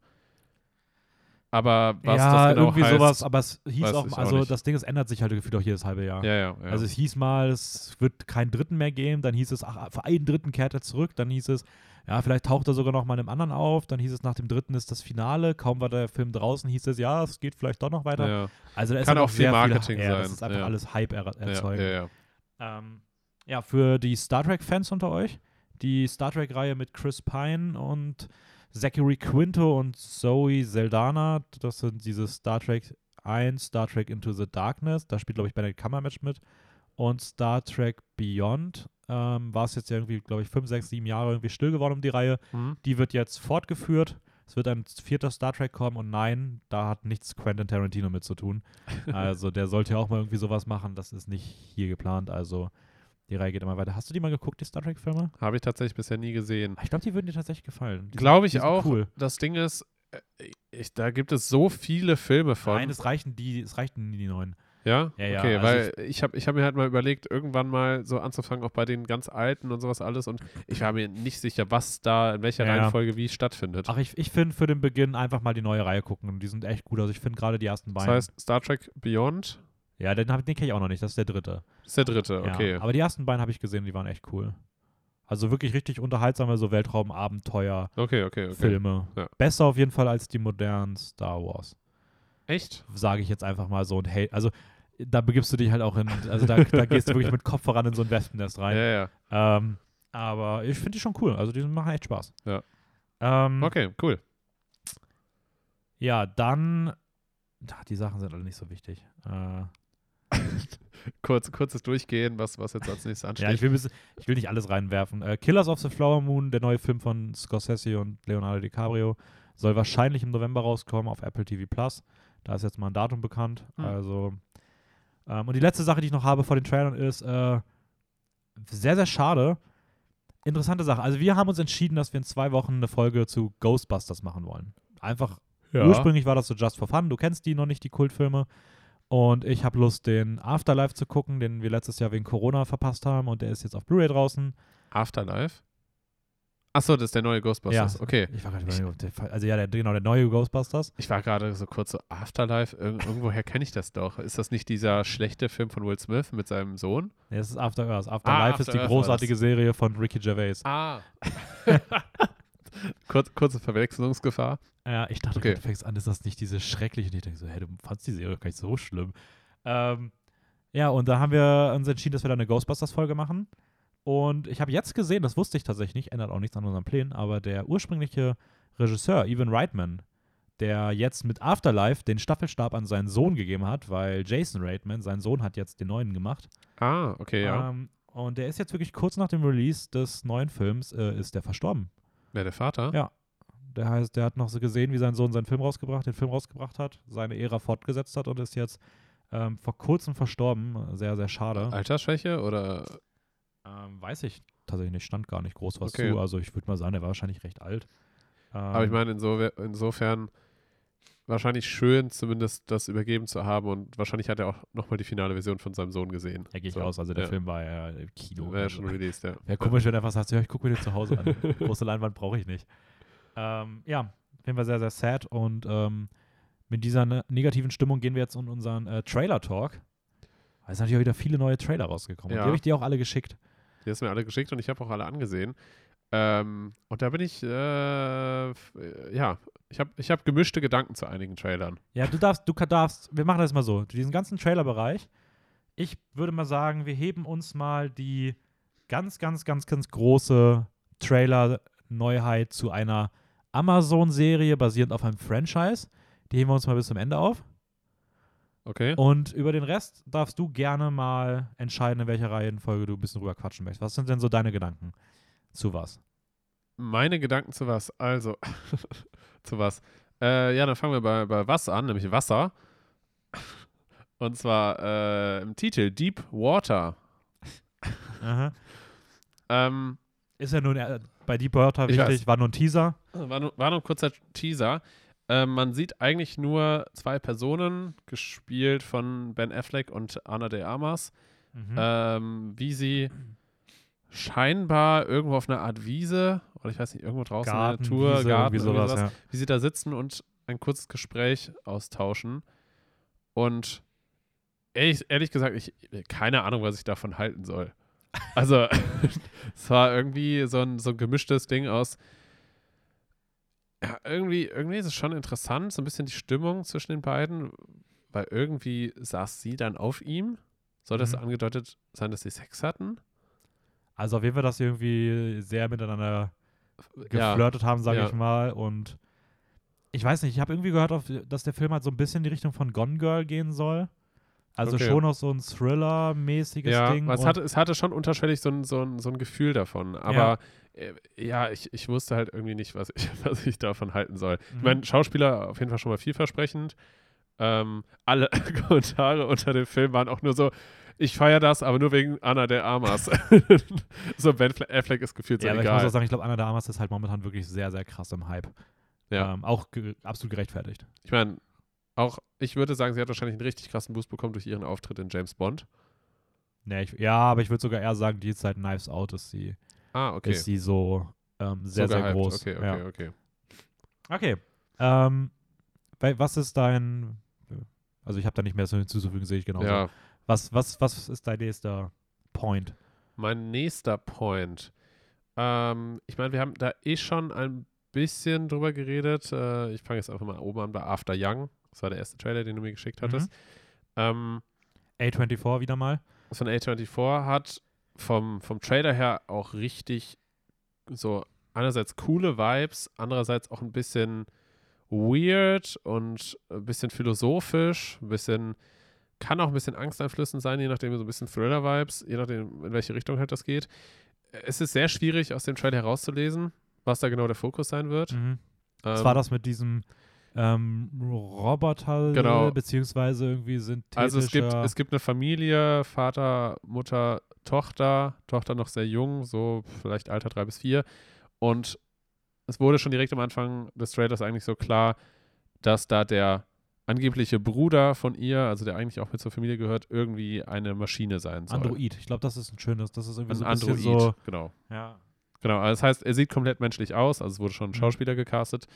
[1.56, 4.50] Aber was ja, das genau irgendwie heißt, sowas, aber es hieß auch, auch also nicht.
[4.50, 6.22] das Ding, es ändert sich halt gefühlt auch jedes halbe Jahr.
[6.22, 6.70] ja, ja, ja.
[6.70, 10.04] Also es hieß mal, es wird keinen dritten mehr geben, dann hieß es, ach, für
[10.04, 11.64] einen dritten kehrt er zurück, dann hieß es,
[12.06, 14.34] ja, vielleicht taucht er sogar noch mal in einem anderen auf, dann hieß es, nach
[14.34, 17.54] dem dritten ist das Finale, kaum war der Film draußen, hieß es, ja, es geht
[17.54, 18.28] vielleicht doch noch weiter.
[18.28, 18.46] ja.
[18.74, 21.26] Also da ist Kann auch viel Marketing ja, Das sein, ist einfach alles Hype er
[21.38, 21.82] erzeugen.
[21.82, 22.08] ja, ja.
[22.60, 23.00] Ähm,
[23.46, 25.38] ja, für die Star Trek-Fans unter euch,
[25.80, 28.28] die Star Trek-Reihe mit Chris Pine und
[28.80, 34.46] Zachary Quinto und Zoe Saldana, das sind diese Star Trek 1, Star Trek Into the
[34.50, 36.40] Darkness, da spielt, glaube ich, Benedict Cumberbatch mit
[36.94, 41.30] und Star Trek Beyond, ähm, war es jetzt irgendwie, glaube ich, 5, 6, 7 Jahre
[41.30, 42.38] irgendwie still geworden um die Reihe.
[42.52, 42.76] Mhm.
[42.84, 44.18] Die wird jetzt fortgeführt.
[44.46, 48.24] Es wird ein vierter Star Trek kommen und nein, da hat nichts Quentin Tarantino mit
[48.24, 48.62] zu tun.
[49.12, 50.94] Also der sollte ja auch mal irgendwie sowas machen.
[50.94, 52.30] Das ist nicht hier geplant.
[52.30, 52.70] Also
[53.30, 53.94] die Reihe geht immer weiter.
[53.96, 55.30] Hast du die mal geguckt, die Star Trek-Filme?
[55.40, 56.76] Habe ich tatsächlich bisher nie gesehen.
[56.82, 58.10] Ich glaube, die würden dir tatsächlich gefallen.
[58.12, 58.84] Glaube ich auch.
[58.84, 59.08] Cool.
[59.16, 60.18] Das Ding ist, äh,
[60.70, 62.74] ich, da gibt es so viele Filme von.
[62.76, 64.54] Nein, es reichen die, es reichten die neuen.
[64.84, 65.12] Ja?
[65.18, 68.06] Ja, ja, Okay, also weil ich habe ich hab mir halt mal überlegt, irgendwann mal
[68.06, 70.28] so anzufangen, auch bei den ganz alten und sowas alles.
[70.28, 72.82] Und ich war mir nicht sicher, was da, in welcher Ja, ja.
[72.82, 73.86] Reihenfolge wie stattfindet.
[73.88, 76.38] Ach, ich, ich finde für den Beginn einfach mal die neue Reihe gucken.
[76.38, 77.00] Die sind echt gut.
[77.00, 78.14] Also ich finde gerade die ersten das beiden.
[78.14, 79.60] heißt, Star Trek Beyond
[79.98, 81.02] ja, den, hab- den kenne ich auch noch nicht.
[81.02, 81.62] Das ist der dritte.
[81.84, 82.72] ist der dritte, okay.
[82.72, 84.54] Ja, aber die ersten beiden habe ich gesehen, die waren echt cool.
[85.26, 87.90] Also wirklich richtig unterhaltsame so Weltraumabenteuer.
[87.96, 88.54] okay, okay, okay.
[88.54, 89.08] Filme.
[89.16, 89.26] Ja.
[89.38, 91.74] Besser auf jeden Fall als die modernen Star Wars.
[92.46, 92.84] Echt?
[92.94, 93.96] Sage ich jetzt einfach mal so.
[93.98, 94.50] Und hey, also
[94.98, 97.62] da begibst du dich halt auch in, also da, da gehst du wirklich mit Kopf
[97.62, 98.76] voran in so ein Wespennest Ja, rein.
[99.30, 99.56] ja.
[99.56, 99.76] Ähm,
[100.12, 101.34] aber ich finde die schon cool.
[101.34, 102.32] Also die machen echt Spaß.
[102.44, 102.62] Ja.
[103.20, 104.20] Ähm, Okay, cool.
[105.98, 106.92] Ja, dann.
[107.72, 109.04] Ach, die Sachen sind alle nicht so wichtig.
[109.24, 109.62] Äh,
[111.22, 113.46] Kurz, kurzes Durchgehen, was, was jetzt als nächstes ansteht.
[113.46, 115.22] ja, ich will, bis- ich will nicht alles reinwerfen.
[115.22, 119.16] Äh, Killers of the Flower Moon, der neue Film von Scorsese und Leonardo DiCaprio,
[119.54, 122.02] soll wahrscheinlich im November rauskommen auf Apple TV Plus.
[122.42, 123.64] Da ist jetzt mal ein Datum bekannt.
[123.76, 123.84] Hm.
[123.84, 124.34] Also.
[125.28, 127.60] Ähm, und die letzte Sache, die ich noch habe vor den Trailern, ist äh,
[128.70, 129.58] sehr, sehr schade.
[130.44, 131.02] Interessante Sache.
[131.02, 134.44] Also, wir haben uns entschieden, dass wir in zwei Wochen eine Folge zu Ghostbusters machen
[134.44, 134.74] wollen.
[135.00, 135.38] Einfach
[135.72, 135.86] ja.
[135.86, 137.08] Ursprünglich war das so Just for Fun.
[137.10, 138.46] Du kennst die noch nicht, die Kultfilme.
[139.08, 143.06] Und ich habe Lust, den Afterlife zu gucken, den wir letztes Jahr wegen Corona verpasst
[143.06, 143.28] haben.
[143.28, 144.54] Und der ist jetzt auf Blu-ray draußen.
[144.90, 145.62] Afterlife?
[146.72, 147.98] Achso, das ist der neue Ghostbusters.
[148.00, 148.28] Okay.
[148.34, 148.66] Ich war gerade
[149.30, 150.92] also ja, der, genau, der neue Ghostbusters.
[150.98, 154.18] Ich war gerade so kurz so, Afterlife, irg irgendwoher kenne ich das doch.
[154.18, 157.12] Ist das nicht dieser schlechte Film von Will Smith mit seinem Sohn?
[157.30, 158.08] Nee, das ist After Earth.
[158.08, 159.36] Afterlife ist After die Earth war großartige.
[159.36, 160.60] Serie von Ricky Gervais.
[160.64, 161.00] Ah.
[163.08, 164.58] Kurz, kurze Verwechslungsgefahr.
[164.86, 165.54] Ja, ich dachte, Okay.
[165.54, 167.08] du fängst an, ist das nicht diese schreckliche?
[167.10, 169.12] Und ich denke so, hey, du fandst die Serie gar nicht so schlimm.
[169.64, 170.12] Ähm,
[170.72, 173.48] ja, und da haben wir uns entschieden, dass wir da eine Ghostbusters-Folge machen.
[174.04, 176.84] Und ich habe jetzt gesehen, das wusste ich tatsächlich nicht, ändert auch nichts an unseren
[176.84, 178.36] Plänen, aber der ursprüngliche
[178.78, 180.02] Regisseur, Evan Reitman,
[180.60, 185.20] der jetzt mit Afterlife den Staffelstab an seinen Sohn gegeben hat, weil Jason Reitman, sein
[185.20, 186.48] Sohn, hat jetzt den neuen gemacht.
[186.78, 187.70] Ah, okay, ja.
[187.70, 191.34] Ähm, und der ist jetzt wirklich kurz nach dem Release des neuen Films, äh, ist
[191.34, 191.90] der verstorben.
[192.32, 192.92] Wer der Vater?
[192.94, 193.10] Ja.
[193.76, 196.30] Der heißt, der hat noch so gesehen, wie sein Sohn seinen Film rausgebracht, den Film
[196.30, 198.80] rausgebracht hat, seine Ära fortgesetzt hat und ist jetzt
[199.32, 200.76] ähm, vor kurzem verstorben.
[200.96, 201.68] Sehr, sehr schade.
[201.72, 202.84] Altersschwäche oder?
[203.66, 206.10] Ähm, weiß ich tatsächlich nicht, stand gar nicht groß was Okay.
[206.12, 206.18] zu.
[206.18, 207.86] Also ich würde mal sagen, der war wahrscheinlich recht alt.
[208.54, 210.30] Ähm, Aber ich meine, inso, insofern
[211.26, 215.34] wahrscheinlich schön, zumindest das übergeben zu haben und wahrscheinlich hat er auch nochmal die finale
[215.34, 216.44] Version von seinem Sohn gesehen.
[216.52, 216.98] da gehe ich So, aus.
[217.00, 217.28] Also der ja.
[217.30, 218.46] Film war ja im Kino.
[218.52, 218.76] Wäre ja also.
[218.76, 219.34] schon released, ja.
[219.44, 221.34] Wäre komisch, wenn er einfach sagt, ja, ich gucke mir den zu Hause an.
[221.58, 222.64] Große Leinwand brauche ich nicht.
[223.36, 225.26] Ähm, ja, auf jeden Fall sehr, sehr sad.
[225.26, 226.08] Und ähm,
[226.68, 229.80] mit dieser ne negativen Stimmung gehen wir jetzt in unseren äh, Trailer-Talk.
[230.66, 232.32] Da sind natürlich auch wieder viele neue Trailer rausgekommen.
[232.32, 232.42] Und Ja.
[232.44, 233.36] die habe ich dir auch alle geschickt.
[233.84, 235.54] Die hast du mir alle geschickt und ich habe auch alle angesehen.
[236.12, 238.54] Ähm, und da bin ich, äh, äh,
[239.12, 241.78] ja, ich habe ich hab gemischte Gedanken zu einigen Trailern.
[241.94, 245.08] Ja, du darfst, du darfst, wir machen das mal so, diesen ganzen Trailer-Bereich,
[245.74, 248.34] ich würde mal sagen, wir heben uns mal die
[248.88, 250.66] ganz, ganz, ganz, ganz große
[251.00, 253.10] Trailer-Neuheit zu einer
[253.56, 255.88] Amazon-Serie basierend auf einem Franchise.
[256.30, 257.42] Die heben wir uns mal bis zum Ende auf.
[258.64, 258.94] Okay.
[258.96, 263.20] Und über den Rest darfst du gerne mal entscheiden, in welcher Reihenfolge du ein bisschen
[263.20, 263.80] rüber quatschen möchtest.
[263.80, 264.92] Was sind denn so deine Gedanken
[265.52, 266.00] zu was?
[266.76, 267.90] Meine Gedanken zu was?
[267.98, 268.36] Also,
[269.44, 269.80] zu was?
[270.20, 272.52] Äh, ja, dann fangen wir bei, bei was an, nämlich Wasser.
[274.18, 276.96] Und zwar äh, im Titel Deep Water.
[278.22, 278.52] Aha.
[279.48, 279.96] Ähm,
[280.38, 282.94] Ist ja nun äh, bei Deep Water Ich wichtig, war nur ein Teaser.
[283.12, 284.80] war, nur, war nur ein kurzer Teaser.
[285.28, 291.12] Ähm, man sieht eigentlich nur zwei Personen, gespielt von Ben Affleck und Ana de Armas,
[291.52, 291.74] Mhm.
[291.78, 293.08] ähm, wie sie
[294.08, 297.90] scheinbar irgendwo auf einer Art Wiese, oder ich weiß nicht, irgendwo draußen in Garten, der
[297.92, 299.12] Natur, Wiese, Garten, irgendwie sowas, ja.
[299.30, 302.42] wie sie da sitzen und ein kurzes Gespräch austauschen.
[303.34, 303.82] Und
[304.74, 305.74] ehrlich, ehrlich gesagt, ich
[306.08, 307.72] keine Ahnung, was ich davon halten soll.
[308.34, 308.66] Also,
[309.54, 311.98] es war irgendwie so ein, so ein gemischtes Ding aus.
[313.82, 317.52] Ja, irgendwie, irgendwie ist es schon interessant, so ein bisschen die Stimmung zwischen den beiden,
[318.10, 320.38] weil irgendwie saß sie dann auf ihm.
[320.82, 321.20] Soll das Mhm.
[321.24, 322.98] angedeutet sein, dass sie Sex hatten?
[323.94, 326.32] Also auf jeden Fall, dass sie irgendwie sehr miteinander
[327.12, 328.06] Ja, geflirtet haben, sage ja.
[328.06, 328.52] ich mal.
[328.52, 328.98] Und
[329.92, 330.92] ich weiß nicht, ich habe irgendwie gehört,
[331.28, 333.88] dass der Film halt so ein bisschen in die Richtung von Gone Girl gehen soll.
[334.56, 334.86] Also Okay.
[334.88, 337.08] schon noch so ein Thriller-mäßiges ja, Ding.
[337.10, 339.96] es hatte, es hatte schon unterschwellig so ein, so ein, so ein Gefühl davon.
[339.96, 340.38] Aber
[340.72, 344.38] äh, ja, ich, ich wusste halt irgendwie nicht, was ich, was ich davon halten soll.
[344.48, 344.62] Ich Mhm.
[344.62, 346.74] meine, Schauspieler auf jeden Fall schon mal vielversprechend.
[347.38, 348.30] Ähm, alle
[348.68, 350.50] Kommentare unter dem Film waren auch nur so,
[350.96, 353.10] ich feiere das, aber nur wegen Anna der Armas.
[354.16, 355.86] so Ben Fle- Affleck ist gefühlt so ja, aber ich muss egal.
[355.86, 358.26] auch sagen, ich glaube, Anna de Armas ist halt momentan wirklich sehr, sehr krass im
[358.28, 358.48] Hype.
[359.10, 359.34] Ja.
[359.34, 360.86] Ähm, auch ge absolut gerechtfertigt.
[361.04, 361.36] Ich meine,
[361.96, 364.98] auch ich würde sagen, sie hat wahrscheinlich einen richtig krassen Boost bekommen durch ihren Auftritt
[364.98, 365.66] in James Bond.
[366.64, 369.56] Nee, ich, ja, aber ich würde sogar eher sagen, die Zeit Knives Out ist sie,
[369.92, 370.30] Ah, okay.
[370.30, 372.40] ist sie so ähm, sehr, so sehr groß.
[372.42, 372.86] Okay, okay, ja.
[372.86, 373.10] okay.
[374.08, 374.36] Okay.
[374.78, 375.30] Ähm,
[376.00, 377.16] was ist dein.
[378.04, 379.66] Also, ich habe da nicht mehr so hinzuzufügen, sehe ich genauso.
[379.66, 379.90] Ja,
[380.26, 381.90] Was, was, was ist dein nächster
[382.32, 382.74] Point?
[383.16, 384.72] Mein nächster Point.
[385.36, 389.32] Ähm, ich meine, wir haben da eh schon ein bisschen drüber geredet.
[389.32, 391.48] Äh, ich fange jetzt einfach mal oben an bei After Young.
[391.76, 393.30] Das war der erste Trailer, den du mir geschickt hattest.
[393.96, 394.40] Ähm,
[394.98, 396.00] A24 wieder mal.
[396.32, 397.60] von A24 hat
[397.96, 400.16] vom, vom Trailer her auch richtig
[400.90, 404.24] so einerseits coole Vibes, andererseits auch ein bisschen
[404.88, 408.54] weird und ein bisschen philosophisch, ein bisschen
[409.18, 412.72] kann auch ein bisschen angsteinflößend sein, je nachdem so ein bisschen Thriller-Vibes, je nachdem, in
[412.72, 413.68] welche Richtung halt das geht.
[414.44, 416.52] Es ist sehr schwierig, aus dem Trailer herauszulesen,
[416.84, 418.12] was da genau der Fokus sein wird.
[418.12, 418.38] Mhm.
[418.82, 419.82] Das Ähm, war das mit diesem
[420.36, 422.50] ähm, Roboter, Genau.
[422.50, 424.00] beziehungsweise irgendwie synthetischer.
[424.00, 429.62] Also es gibt, es gibt eine Familie, Vater, Mutter, Tochter, Tochter noch sehr jung, so
[429.80, 430.84] vielleicht Alter drei bis vier.
[431.38, 431.78] Und
[432.46, 434.96] es wurde schon direkt am Anfang des Trailers eigentlich so klar,
[435.62, 436.44] dass da der
[436.86, 441.18] angebliche Bruder von ihr, also der eigentlich auch mit zur Familie gehört, irgendwie eine Maschine
[441.18, 441.58] sein soll.
[441.60, 441.96] Android.
[441.98, 444.14] Ich glaube, das ist ein schönes, das ist irgendwie Ein so ein Android, so.
[444.24, 444.52] genau.
[444.70, 444.96] Ja.
[445.40, 447.74] Genau, also das heißt, er sieht komplett menschlich aus, also es wurde schon ein Mhm.
[447.74, 448.66] Schauspieler gecastet,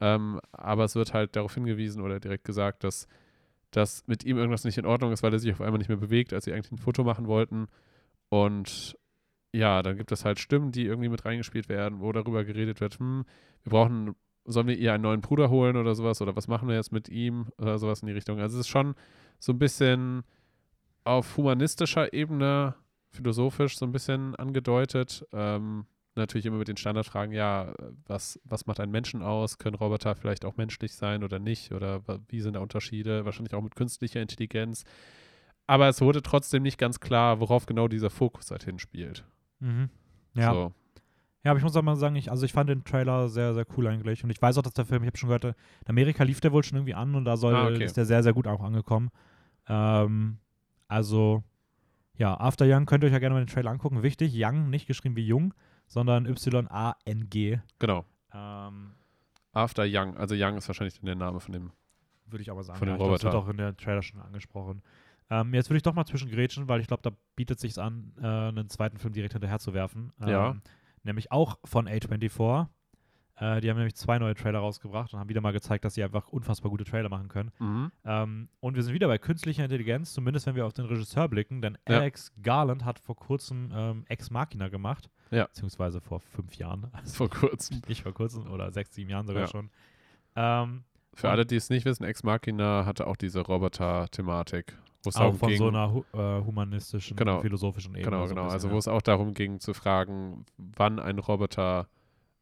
[0.00, 3.06] ähm, aber es wird halt darauf hingewiesen oder direkt gesagt, dass,
[3.70, 5.96] dass mit ihm irgendwas nicht in Ordnung ist, weil er sich auf einmal nicht mehr
[5.96, 7.68] bewegt, als sie eigentlich ein Foto machen wollten.
[8.28, 8.96] Und
[9.52, 12.98] ja, dann gibt es halt Stimmen, die irgendwie mit reingespielt werden, wo darüber geredet wird,
[12.98, 13.24] hm,
[13.64, 16.76] wir brauchen, sollen wir ihr einen neuen Bruder holen oder sowas, oder was machen wir
[16.76, 18.38] jetzt mit ihm oder sowas in die Richtung.
[18.38, 18.94] Also es ist schon
[19.38, 20.24] so ein bisschen
[21.04, 22.74] auf humanistischer Ebene,
[23.10, 25.24] philosophisch so ein bisschen angedeutet.
[25.32, 27.72] Ähm, natürlich immer mit den Standardfragen, ja,
[28.06, 29.58] was, was macht einen Menschen aus?
[29.58, 31.72] Können Roboter vielleicht auch menschlich sein oder nicht?
[31.72, 33.24] Oder wie sind da Unterschiede?
[33.24, 34.84] Wahrscheinlich auch mit künstlicher Intelligenz.
[35.66, 39.24] Aber es wurde trotzdem nicht ganz klar, worauf genau dieser Fokus halt hinspielt.
[39.60, 39.90] Mhm.
[40.34, 40.52] Ja.
[40.52, 40.72] So.
[41.44, 43.64] Ja, aber ich muss auch mal sagen, ich, also ich fand den Trailer sehr, sehr
[43.76, 44.24] cool eigentlich.
[44.24, 45.54] Und ich weiß auch, dass der Film, ich habe schon gehört, in
[45.86, 47.84] Amerika lief der wohl schon irgendwie an und da soll, Ah, okay.
[47.84, 49.10] ist der sehr, sehr gut auch angekommen.
[49.68, 50.38] Ähm,
[50.88, 51.44] also,
[52.16, 54.02] ja, After Young könnt ihr euch ja gerne mal den Trailer angucken.
[54.02, 55.54] Wichtig, Young, nicht geschrieben wie Jung,
[55.86, 57.58] sondern Y-A-N-G.
[57.78, 58.04] Genau.
[58.32, 58.92] Ähm,
[59.52, 60.16] After Young.
[60.16, 61.72] Also Young ist wahrscheinlich der Name von dem.
[62.26, 62.78] würde ich aber sagen.
[62.78, 63.46] Von dem ja, ich glaub, das wird Roboter.
[63.46, 64.82] auch in der Trailer schon angesprochen.
[65.30, 68.26] Ähm, jetzt würde ich doch mal zwischengrätschen, weil ich glaube, da bietet sich an, äh,
[68.26, 70.12] einen zweiten Film direkt hinterher zu werfen.
[70.20, 70.56] Ähm, Ja.
[71.02, 72.66] Nämlich auch von A24.
[73.38, 76.02] Äh, die haben nämlich zwei neue Trailer rausgebracht und haben wieder mal gezeigt, dass sie
[76.02, 77.52] einfach unfassbar gute Trailer machen können.
[77.58, 77.92] Mhm.
[78.04, 81.60] Ähm, und wir sind wieder bei künstlicher Intelligenz, zumindest wenn wir auf den Regisseur blicken,
[81.60, 81.96] denn Ja.
[81.98, 85.10] Alex Garland hat vor kurzem ähm, Ex Machina gemacht.
[85.30, 85.44] Ja.
[85.46, 86.86] Beziehungsweise vor fünf Jahren.
[86.92, 87.82] Also Vor kurzem.
[87.88, 89.48] nicht vor kurzem oder sechs, sieben Jahren sogar Ja.
[89.48, 89.70] schon.
[90.36, 90.84] Ähm,
[91.14, 94.76] Für alle, die es nicht wissen, Ex Machina hatte auch diese Roboter-Thematik.
[95.14, 97.40] Auch von ging, so einer hu äh, humanistischen, Genau.
[97.40, 98.04] philosophischen Ebene.
[98.10, 98.48] Genau, so genau.
[98.48, 98.74] Also ja.
[98.74, 101.86] wo es auch darum ging zu fragen, wann ein Roboter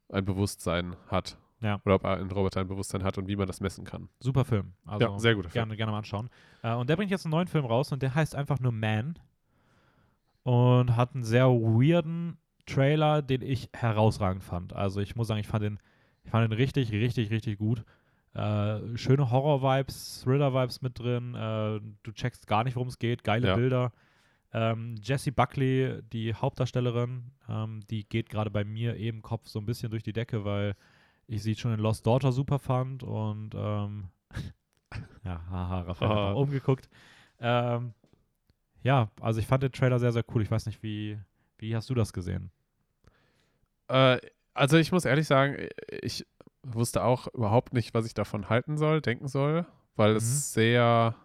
[0.09, 1.37] ein Bewusstsein hat.
[1.61, 1.79] Ja.
[1.85, 4.09] Oder ob ein Roboter ein Bewusstsein hat und wie man das messen kann.
[4.19, 4.73] Super Film.
[4.85, 5.63] Also ja, sehr guter Film.
[5.63, 6.29] gerne, gerne mal anschauen.
[6.61, 9.17] Äh, und der bringt jetzt einen neuen Film raus und der heißt einfach nur Man.
[10.43, 12.37] Und hat einen sehr weirden
[12.67, 14.73] Trailer, den ich herausragend fand.
[14.73, 15.79] Also ich muss sagen, ich fand den,
[16.23, 17.83] ich fand den richtig, richtig, richtig gut.
[18.33, 21.33] Äh, schöne Horror-Vibes, Thriller-Vibes mit drin.
[21.33, 23.23] Äh, du checkst gar nicht, worum es geht.
[23.23, 23.55] Geile Ja.
[23.55, 23.91] Bilder.
[24.57, 29.65] Ähm, Jessie Buckley, die Hauptdarstellerin, ähm, die geht gerade bei mir eben Kopf so ein
[29.65, 30.75] bisschen durch die Decke, weil
[31.27, 34.07] ich sie schon in Lost Daughter super fand und ähm,
[35.25, 36.87] ja, haha, Raphael hat auch umgeguckt.
[37.39, 37.93] Ähm,
[38.81, 40.41] ja, also ich fand den Trailer sehr, sehr cool.
[40.41, 41.19] Ich weiß nicht, wie,
[41.57, 42.49] wie hast du das gesehen?
[43.89, 44.19] Äh,
[44.53, 45.67] also ich muss ehrlich sagen,
[46.01, 46.25] ich
[46.63, 49.65] wusste auch überhaupt nicht, was ich davon halten soll, denken soll,
[49.97, 50.17] weil Mhm.
[50.17, 51.15] es sehr,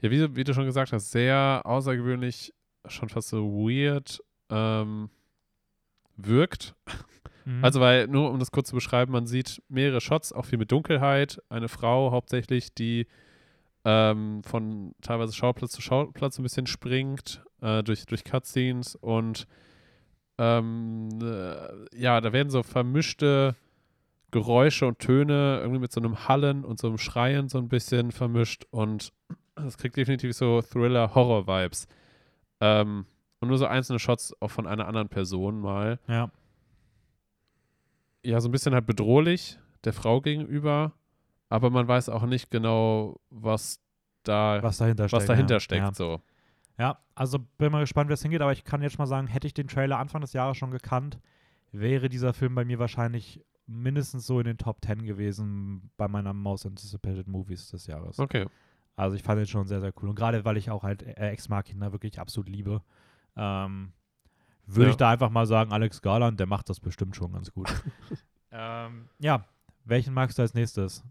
[0.00, 2.54] ja, wie, du- wie du schon gesagt hast, sehr außergewöhnlich,
[2.86, 5.10] schon fast so weird ähm,
[6.16, 6.74] wirkt.
[7.44, 7.64] Mhm.
[7.64, 10.70] Also, weil, nur um das kurz zu beschreiben, man sieht mehrere Shots, auch viel mit
[10.72, 11.42] Dunkelheit.
[11.48, 13.06] Eine Frau hauptsächlich, die
[13.84, 19.46] ähm, von teilweise Schauplatz zu Schauplatz ein bisschen springt, äh, durch, durch Cutscenes und
[20.38, 23.56] ähm, äh, ja, da werden so vermischte
[24.30, 28.12] Geräusche und Töne irgendwie mit so einem Hallen und so einem Schreien so ein bisschen
[28.12, 29.12] vermischt und
[29.66, 31.86] es kriegt definitiv so Thriller-Horror-Vibes.
[32.60, 33.06] Ähm,
[33.40, 36.30] und nur so einzelne Shots auch von einer anderen Person mal ja,
[38.24, 40.92] ja, so ein bisschen halt bedrohlich der Frau gegenüber,
[41.48, 43.80] aber man weiß auch nicht genau, was
[44.24, 45.28] da, was dahinter was steckt.
[45.28, 45.60] dahinter ja.
[45.60, 45.82] steckt.
[45.82, 45.94] Ja.
[45.94, 46.20] So.
[46.78, 49.46] Ja, also bin mal gespannt, wie es hingeht, aber ich kann jetzt mal sagen, hätte
[49.46, 51.18] ich den Trailer Anfang des Jahres schon gekannt,
[51.72, 56.32] wäre dieser Film bei mir wahrscheinlich mindestens so in den Top 10 gewesen bei meiner
[56.32, 58.18] Most Anticipated Movies des Jahres.
[58.18, 58.46] Okay.
[58.98, 60.08] Also ich fand den schon sehr, sehr cool.
[60.08, 62.82] Und gerade weil ich auch halt äh, Ex Machina wirklich absolut liebe,
[63.36, 63.92] ähm,
[64.66, 64.90] würde Ja.
[64.90, 67.68] ich da einfach mal sagen, Alex Garland, der macht das bestimmt schon ganz gut.
[68.50, 69.44] ähm, ja,
[69.84, 71.04] welchen magst du als nächstes?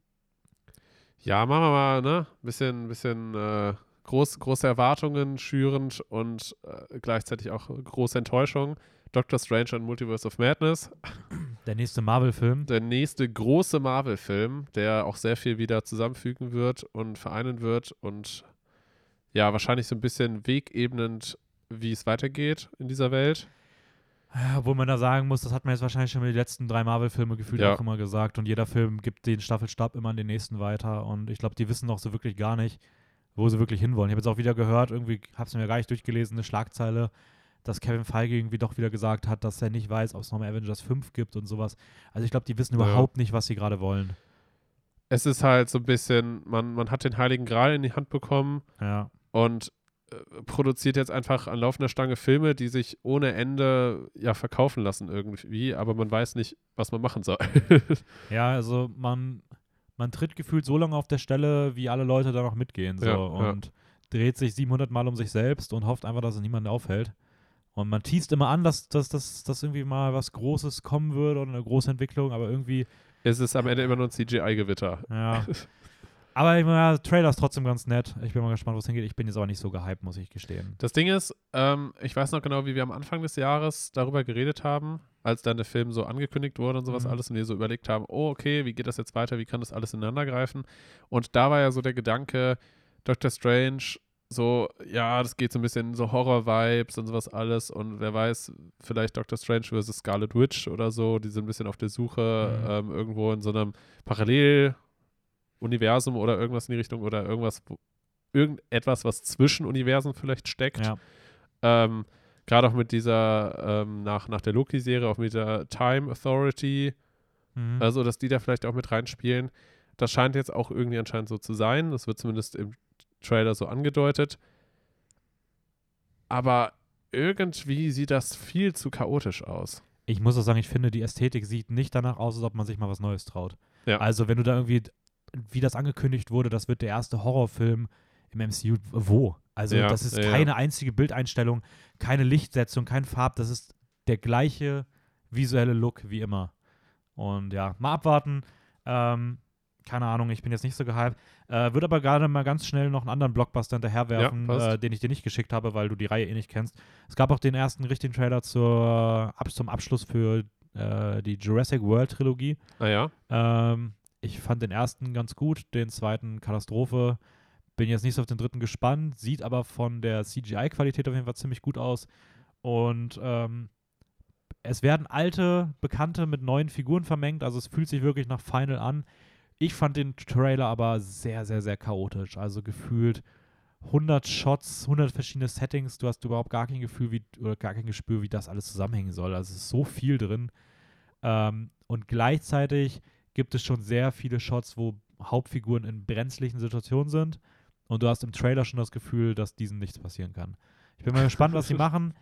[1.20, 2.28] Ja, machen wir mal, ne?
[2.44, 3.74] Bisschen, bisschen äh,
[4.04, 8.76] groß, große Erwartungen schürend und äh, gleichzeitig auch große Enttäuschung.
[9.14, 10.92] Doctor Strange und Multiverse of Madness.
[11.68, 12.66] Der nächste Marvel-Film.
[12.66, 18.46] Der nächste große Marvel-Film, der auch sehr viel wieder zusammenfügen wird und vereinen wird und
[19.34, 21.38] ja, wahrscheinlich so ein bisschen wegebnend,
[21.70, 23.50] wie es weitergeht in dieser Welt.
[24.58, 26.84] Obwohl man da sagen muss, das hat man jetzt wahrscheinlich schon mit den letzten drei
[26.86, 27.74] Marvel-Filme gefühlt Ja.
[27.74, 28.38] auch immer gesagt.
[28.38, 31.06] Und jeder Film gibt den Staffelstab immer an den nächsten weiter.
[31.06, 32.82] Und ich glaube, die wissen noch so wirklich gar nicht,
[33.36, 34.10] wo sie wirklich hinwollen.
[34.10, 37.12] Ich habe jetzt auch wieder gehört, irgendwie habe es mir gar nicht durchgelesen, eine Schlagzeile,
[37.64, 40.50] dass Kevin Feige irgendwie doch wieder gesagt hat, dass er nicht weiß, ob es nochmal
[40.50, 41.76] Avengers 5 gibt und sowas.
[42.14, 42.86] Also ich glaube, die wissen Ja.
[42.86, 44.16] überhaupt nicht, was sie gerade wollen.
[45.10, 48.10] Es ist halt so ein bisschen, man, man hat den Heiligen Gral in die Hand
[48.10, 49.10] bekommen Ja.
[49.32, 49.72] und
[50.12, 55.10] äh, produziert jetzt einfach an laufender Stange Filme, die sich ohne Ende ja verkaufen lassen
[55.10, 57.38] irgendwie, aber man weiß nicht, was man machen soll.
[58.30, 59.42] Ja, also man,
[59.98, 62.98] man tritt gefühlt so lange auf der Stelle, wie alle Leute da noch mitgehen.
[62.98, 63.50] So, Ja, ja.
[63.50, 63.72] und
[64.10, 67.12] dreht sich 700 Mal um sich selbst und hofft einfach, dass es niemanden aufhält.
[67.78, 71.42] Und man teast immer an, dass, dass, dass, dass irgendwie mal was Großes kommen würde
[71.42, 72.88] oder eine große Entwicklung, aber irgendwie,
[73.24, 75.04] es ist am Ende immer nur ein CGI-Gewitter.
[75.12, 75.46] ja.
[76.34, 78.16] aber ich meine, ja, Trailer ist trotzdem ganz nett.
[78.24, 79.06] Ich bin mal gespannt, wo es hingeht.
[79.06, 80.74] Ich bin jetzt aber nicht so gehypt, muss ich gestehen.
[80.80, 84.24] Das Ding ist, ähm, ich weiß noch genau, wie wir am Anfang des Jahres darüber
[84.24, 87.12] geredet haben, als dann der Film so angekündigt wurde und sowas Mhm.
[87.12, 89.60] alles und wir so überlegt haben, oh, okay, wie geht das jetzt weiter, wie kann
[89.60, 90.64] das alles ineinander greifen?
[91.10, 92.58] Und da war ja so der Gedanke,
[93.04, 93.84] Doctor Strange,
[94.30, 98.14] so, ja, das geht so ein bisschen in so Horror-Vibes und sowas alles und wer
[98.14, 98.52] weiß,
[98.82, 102.60] vielleicht Doctor Strange versus Scarlet Witch oder so, die sind ein bisschen auf der Suche
[102.62, 102.70] Mhm.
[102.70, 103.72] ähm, irgendwo in so einem
[105.60, 107.62] Parallel-Universum oder irgendwas in die Richtung oder irgendwas,
[108.34, 110.86] irgendetwas, was zwischen Universen vielleicht steckt.
[110.86, 110.98] Ja.
[111.62, 112.06] Ähm,
[112.46, 116.94] Gerade auch mit dieser, ähm, nach, nach der Loki-Serie, auch mit der Time Authority,
[117.56, 117.82] Mhm.
[117.82, 119.50] also dass die da vielleicht auch mit reinspielen.
[119.98, 121.90] Das scheint jetzt auch irgendwie anscheinend so zu sein.
[121.92, 122.74] Das wird zumindest im
[123.22, 124.38] Trailer so angedeutet.
[126.30, 126.74] Aber
[127.12, 129.84] irgendwie sieht das viel zu chaotisch aus.
[130.06, 132.66] Ich muss auch sagen, ich finde, die Ästhetik sieht nicht danach aus, als ob man
[132.66, 133.58] sich mal was Neues traut.
[133.86, 133.98] Ja.
[134.00, 134.84] Also, wenn du da irgendwie,
[135.52, 137.88] wie das angekündigt wurde, das wird der erste Horrorfilm
[138.32, 139.36] im MCU, wo?
[139.56, 141.62] Also, Ja, das ist ja, keine einzige Bildeinstellung,
[142.00, 143.76] keine Lichtsetzung, kein Farb, das ist
[144.08, 144.86] der gleiche
[145.30, 146.54] visuelle Look wie immer.
[147.16, 148.44] Und ja, mal abwarten.
[148.86, 149.40] Ähm,
[149.88, 151.18] keine Ahnung, ich bin jetzt nicht so gehypt.
[151.48, 154.92] Äh, Würde aber gerade mal ganz schnell noch einen anderen Blockbuster hinterherwerfen, Ja, äh, den
[154.94, 156.76] ich dir nicht geschickt habe, weil du die Reihe eh nicht kennst.
[157.08, 161.82] Es gab auch den ersten richtigen Trailer zur, ab, zum Abschluss für äh, die Jurassic
[161.82, 162.58] World Trilogie.
[162.80, 167.18] Naja, Ähm, ich fand den ersten ganz gut, den zweiten Katastrophe.
[167.76, 171.26] Bin jetzt nicht so auf den dritten gespannt, sieht aber von der CGI-Qualität auf jeden
[171.26, 172.08] Fall ziemlich gut aus.
[172.62, 173.70] Und ähm,
[174.64, 178.80] es werden alte Bekannte mit neuen Figuren vermengt, also es fühlt sich wirklich nach Final
[178.80, 179.06] an.
[179.60, 182.38] Ich fand den Trailer aber sehr, sehr, sehr chaotisch.
[182.38, 183.24] Also gefühlt
[183.86, 185.98] 100 Shots, 100 verschiedene Settings.
[185.98, 189.12] Du hast überhaupt gar kein Gefühl, wie, oder gar kein Gespür, wie das alles zusammenhängen
[189.12, 189.34] soll.
[189.34, 190.52] Also es ist so viel drin.
[191.24, 193.02] Ähm, und gleichzeitig
[193.34, 197.40] gibt es schon sehr viele Shots, wo Hauptfiguren in brenzlichen Situationen sind.
[197.88, 200.58] Und du hast im Trailer schon das Gefühl, dass diesen nichts passieren kann.
[200.98, 202.14] Ich bin mal gespannt, was sie machen.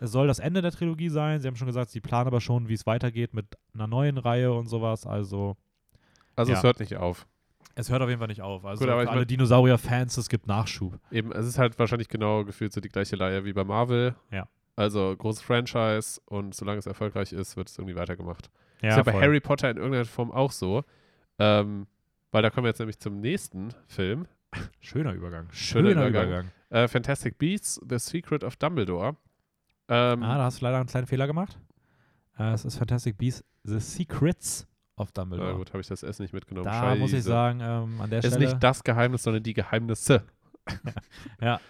[0.00, 1.40] Es soll das Ende der Trilogie sein.
[1.40, 4.52] Sie haben schon gesagt, sie planen aber schon, wie es weitergeht mit einer neuen Reihe
[4.52, 5.06] und sowas.
[5.06, 5.56] Also
[6.36, 6.58] also Ja.
[6.58, 7.26] es hört nicht auf.
[7.76, 8.64] es hört auf jeden Fall nicht auf.
[8.64, 10.98] Also Gut, für alle Dinosaurier-Fans, es gibt Nachschub.
[11.10, 14.14] Eben, es ist halt wahrscheinlich genau gefühlt so die gleiche Leier wie bei Marvel.
[14.30, 14.46] Ja.
[14.76, 18.50] Also großes Franchise und solange es erfolgreich ist, wird es irgendwie weitergemacht.
[18.82, 19.22] Ja, ist ja bei voll.
[19.22, 20.82] Harry Potter in irgendeiner Form auch so.
[21.38, 21.86] Ähm,
[22.32, 24.26] weil da kommen wir jetzt nämlich zum nächsten Film.
[24.80, 25.46] Schöner Übergang.
[25.50, 26.26] Schöner Schöner, Übergang.
[26.28, 26.50] Übergang.
[26.70, 29.16] Äh, Fantastic Beasts, The Secret of Dumbledore.
[29.88, 31.58] Ähm, Ah, da hast du leider einen kleinen Fehler gemacht.
[32.38, 34.66] Äh, es ist Fantastic Beasts The Secrets
[34.96, 35.54] na Dumbledore.
[35.56, 36.64] gut, habe ich das S nicht mitgenommen.
[36.66, 37.28] da muss ich Scheiße.
[37.28, 38.44] sagen, ähm, an der ist Stelle.
[38.46, 40.22] nicht das Geheimnis, sondern die Geheimnisse.
[41.40, 41.60] Ja.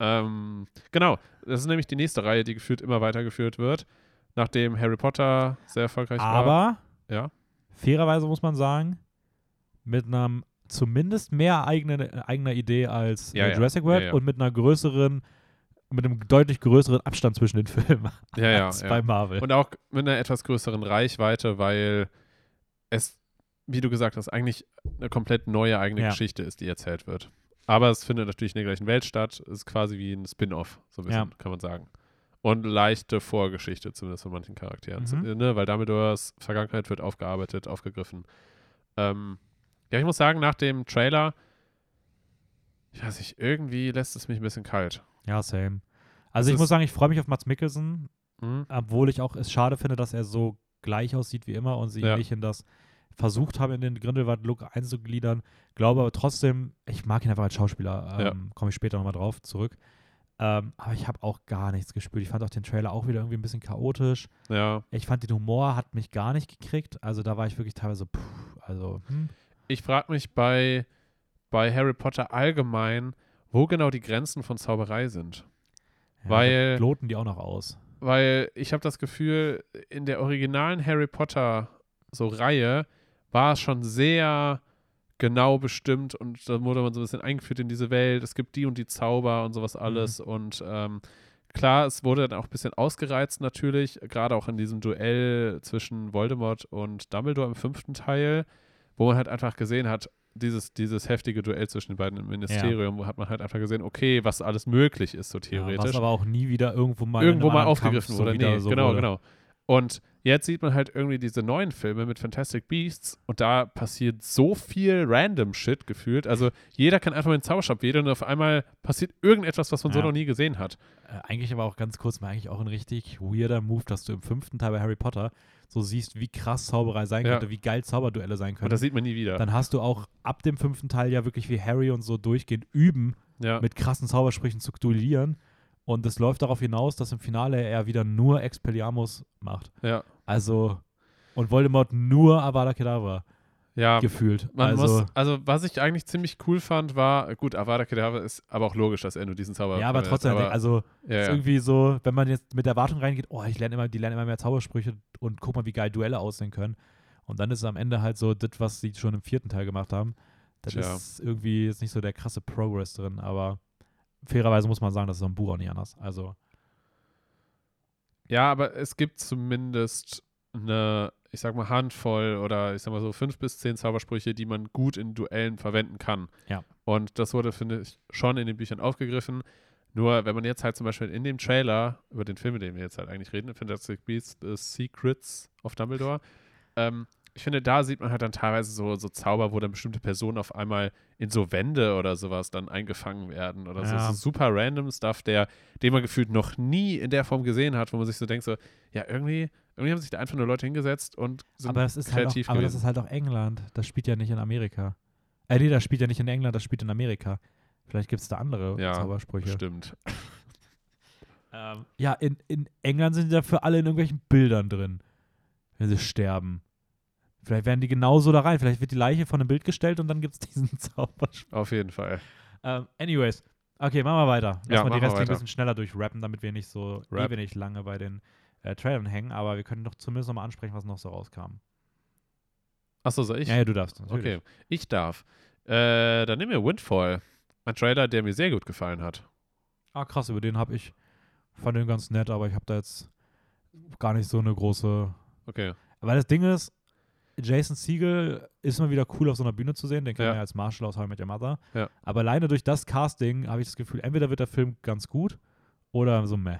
[0.00, 3.86] Ähm, genau, das ist nämlich die nächste Reihe, die geführt immer weitergeführt wird.
[4.34, 6.26] Nachdem Harry Potter sehr erfolgreich war.
[6.34, 7.30] aber Ja.
[7.70, 8.98] fairerweise muss man sagen,
[9.84, 13.54] mit einem zumindest mehr eigene, eigener Idee als Ja, ja.
[13.54, 15.22] Jurassic World Ja, und mit einer größeren,
[15.90, 19.40] mit einem deutlich größeren Abstand zwischen den Filmen als bei Marvel.
[19.40, 22.08] Und auch mit einer etwas größeren Reichweite, weil
[22.94, 23.18] es,
[23.66, 24.66] wie du gesagt hast, eigentlich
[24.98, 26.08] eine komplett neue eigene Ja.
[26.10, 27.30] Geschichte ist, die erzählt wird.
[27.66, 29.40] Aber es findet natürlich in der gleichen Welt statt.
[29.46, 31.36] Es ist quasi wie ein Spin-off, so ein bisschen, Ja.
[31.38, 31.88] kann man sagen.
[32.42, 35.04] Und leichte Vorgeschichte, zumindest von manchen Charakteren.
[35.10, 35.38] Mhm.
[35.38, 35.56] Ne?
[35.56, 38.24] Weil Dumbledores Vergangenheit wird aufgearbeitet, aufgegriffen.
[38.98, 39.38] Ähm,
[39.90, 41.34] ja, ich muss sagen, nach dem Trailer,
[42.92, 45.02] ich weiß nicht, irgendwie lässt es mich ein bisschen kalt.
[45.26, 45.80] ja, same.
[46.32, 48.08] Also Es ich muss sagen, ich freue mich auf Mats Mikkelsen,
[48.40, 48.66] Hm?
[48.68, 52.00] obwohl ich auch es schade finde, dass er so gleich aussieht wie immer und sie
[52.02, 52.16] Ja.
[52.16, 52.64] nicht in das
[53.16, 55.42] versucht haben, in den Grindelwald-Look einzugliedern.
[55.74, 58.16] Glaube aber trotzdem, ich mag ihn einfach als Schauspieler.
[58.18, 58.30] Ja.
[58.32, 59.76] Ähm, Komme ich später nochmal drauf zurück.
[60.38, 62.22] Ähm, aber ich habe auch gar nichts gespürt.
[62.22, 64.26] Ich fand auch den Trailer auch wieder irgendwie ein bisschen chaotisch.
[64.48, 64.82] Ja.
[64.90, 67.02] Ich fand den Humor hat mich gar nicht gekriegt.
[67.02, 68.20] Also da war ich wirklich teilweise, puh,
[68.60, 69.28] also, hm.
[69.68, 70.86] ich frage mich bei,
[71.50, 73.14] bei Harry Potter allgemein,
[73.52, 75.44] wo genau die Grenzen von Zauberei sind.
[76.24, 77.78] Ja, Weil- loten die auch noch aus.
[78.00, 81.68] Weil ich habe das Gefühl, in der originalen Harry Potter
[82.10, 82.86] so Reihe
[83.34, 84.60] war es schon sehr
[85.18, 88.22] genau bestimmt und da wurde man so ein bisschen eingeführt in diese Welt.
[88.22, 90.20] Es gibt die und die Zauber und sowas alles.
[90.20, 91.00] Und ähm,
[91.52, 96.12] klar, es wurde dann auch ein bisschen ausgereizt natürlich, gerade auch in diesem Duell zwischen
[96.12, 98.44] Voldemort und Dumbledore im fünften Teil,
[98.96, 102.98] wo man halt einfach gesehen hat, dieses, dieses heftige Duell zwischen den beiden im Ministerium,
[102.98, 105.96] wo hat man halt einfach gesehen, okay, was alles möglich ist, so Ja, theoretisch was
[105.96, 108.34] aber auch nie wieder irgendwo mal irgendwo mal aufgegriffen so wurde.
[108.34, 108.96] wieder Nee, so genau, wurde.
[108.96, 109.20] genau.
[109.66, 114.22] Und jetzt sieht man halt irgendwie diese neuen Filme mit Fantastic Beasts und da passiert
[114.22, 116.26] so viel random Shit gefühlt.
[116.26, 119.82] Also jeder kann einfach mal in den Zauberstab wählen und auf einmal passiert irgendetwas, was
[119.82, 120.04] man so Ja.
[120.04, 120.76] noch nie gesehen hat.
[121.08, 124.12] Äh, eigentlich aber auch ganz kurz mal eigentlich auch ein richtig weirder Move, dass du
[124.12, 125.30] im fünften Teil bei Harry Potter
[125.68, 127.32] so siehst, wie krass Zauberei sein Ja.
[127.32, 128.70] könnte, wie geil Zauberduelle sein Und können.
[128.70, 129.38] das sieht man nie wieder.
[129.38, 132.66] Dann hast du auch ab dem fünften Teil ja wirklich wie Harry und so durchgehend
[132.72, 133.60] üben, ja.
[133.60, 135.36] mit krassen Zaubersprüchen zu duellieren.
[135.84, 139.70] Und es läuft darauf hinaus, dass im Finale er wieder nur Expelliarmus macht.
[139.82, 140.02] ja.
[140.26, 140.78] Also,
[141.34, 143.24] und Voldemort nur Avada Kedavra
[143.74, 143.98] Ja.
[143.98, 144.48] gefühlt.
[144.54, 148.42] Man also, muss, also was ich eigentlich ziemlich cool fand, war, gut, Avada Kedavra ist
[148.48, 151.26] aber auch logisch, dass er nur diesen Zauber ja, aber trotzdem, aber, also ja, ist
[151.26, 151.32] ja.
[151.34, 154.14] irgendwie so, wenn man jetzt mit der Erwartung reingeht, oh, ich lerne immer, die lernen
[154.14, 156.76] immer mehr Zaubersprüche und guck mal, wie geil Duelle aussehen können.
[157.26, 159.66] Und dann ist es am Ende halt so das, was sie schon im vierten Teil
[159.66, 160.14] gemacht haben.
[160.62, 160.94] Das Tja.
[160.94, 163.58] ist irgendwie jetzt nicht so der krasse Progress drin, aber
[164.26, 165.96] fairerweise muss man sagen, das ist am Buch auch nicht anders.
[166.00, 166.34] Also,
[168.28, 170.22] Ja, aber es gibt zumindest
[170.52, 174.46] eine, ich sag mal, Handvoll oder ich sag mal so fünf bis zehn Zaubersprüche, die
[174.46, 176.28] man gut in Duellen verwenden kann.
[176.48, 176.64] Ja.
[176.84, 179.42] Und das wurde, finde ich, schon in den Büchern aufgegriffen.
[179.94, 182.74] Nur, wenn man jetzt halt zum Beispiel in dem Trailer über den Film, über den
[182.74, 186.20] wir jetzt halt eigentlich reden, Fantastic Beasts, The Secrets of Dumbledore,
[186.76, 187.06] ähm,
[187.36, 190.38] ich finde, da sieht man halt dann teilweise so, so Zauber, wo dann bestimmte Personen
[190.38, 194.08] auf einmal in so Wände oder sowas dann eingefangen werden oder so, Ja.
[194.08, 195.48] so super random Stuff, der,
[195.82, 198.44] den man gefühlt noch nie in der Form gesehen hat, wo man sich so denkt,
[198.44, 198.56] so,
[198.92, 202.12] ja, irgendwie Irgendwie haben sich da einfach nur Leute hingesetzt und sind aber das ist
[202.12, 202.76] halt auch, kreativ aber das gewesen.
[202.82, 203.64] ist halt auch England.
[203.74, 204.94] Das spielt ja nicht in Amerika.
[205.48, 207.40] Äh, nee, das spielt ja nicht in England, das spielt in Amerika.
[207.88, 209.48] Vielleicht gibt es da andere Ja, Zaubersprüche.
[209.48, 209.96] Stimmt.
[211.52, 215.00] Ähm, ja, in, in England sind die dafür alle in irgendwelchen Bildern drin,
[215.78, 216.62] wenn sie sterben.
[217.44, 218.58] Vielleicht werden die genauso da rein.
[218.58, 221.52] Vielleicht wird die Leiche von einem Bild gestellt und dann gibt es diesen Zauberspruch.
[221.52, 222.20] Auf jeden Fall.
[222.62, 223.42] Ähm, anyways,
[223.78, 224.62] okay, machen wir weiter.
[224.68, 227.30] Lass Ja, mal die Restlichen ein bisschen schneller durchrappen, damit wir nicht so Rap.
[227.30, 228.22] ewig lange bei den
[228.62, 229.32] äh, Trailern hängen.
[229.32, 231.60] Aber wir können doch zumindest nochmal ansprechen, was noch so rauskam.
[233.02, 233.48] Achso, soll ich?
[233.48, 234.00] ja, ja, du darfst.
[234.00, 234.36] natürlich.
[234.36, 235.24] okay, ich darf.
[235.66, 237.20] Äh, dann nehmen wir Windfall.
[237.66, 239.28] Ein Trailer, der mir sehr gut gefallen hat.
[239.92, 240.92] Ah, krass, über den habe ich,
[241.52, 243.10] fand den ganz nett, aber ich habe da jetzt
[243.98, 245.14] gar nicht so eine große.
[245.46, 245.74] Okay.
[246.00, 246.72] Weil das Ding ist,
[247.42, 250.34] Jason Siegel ist immer wieder cool auf so einer Bühne zu sehen, den kennen Ja.
[250.34, 251.58] wir als Marshall aus How I Met Your Mother.
[251.74, 251.88] Ja.
[252.02, 255.38] Aber alleine durch das Casting habe ich das Gefühl, entweder wird der Film ganz gut
[255.92, 256.58] oder so meh.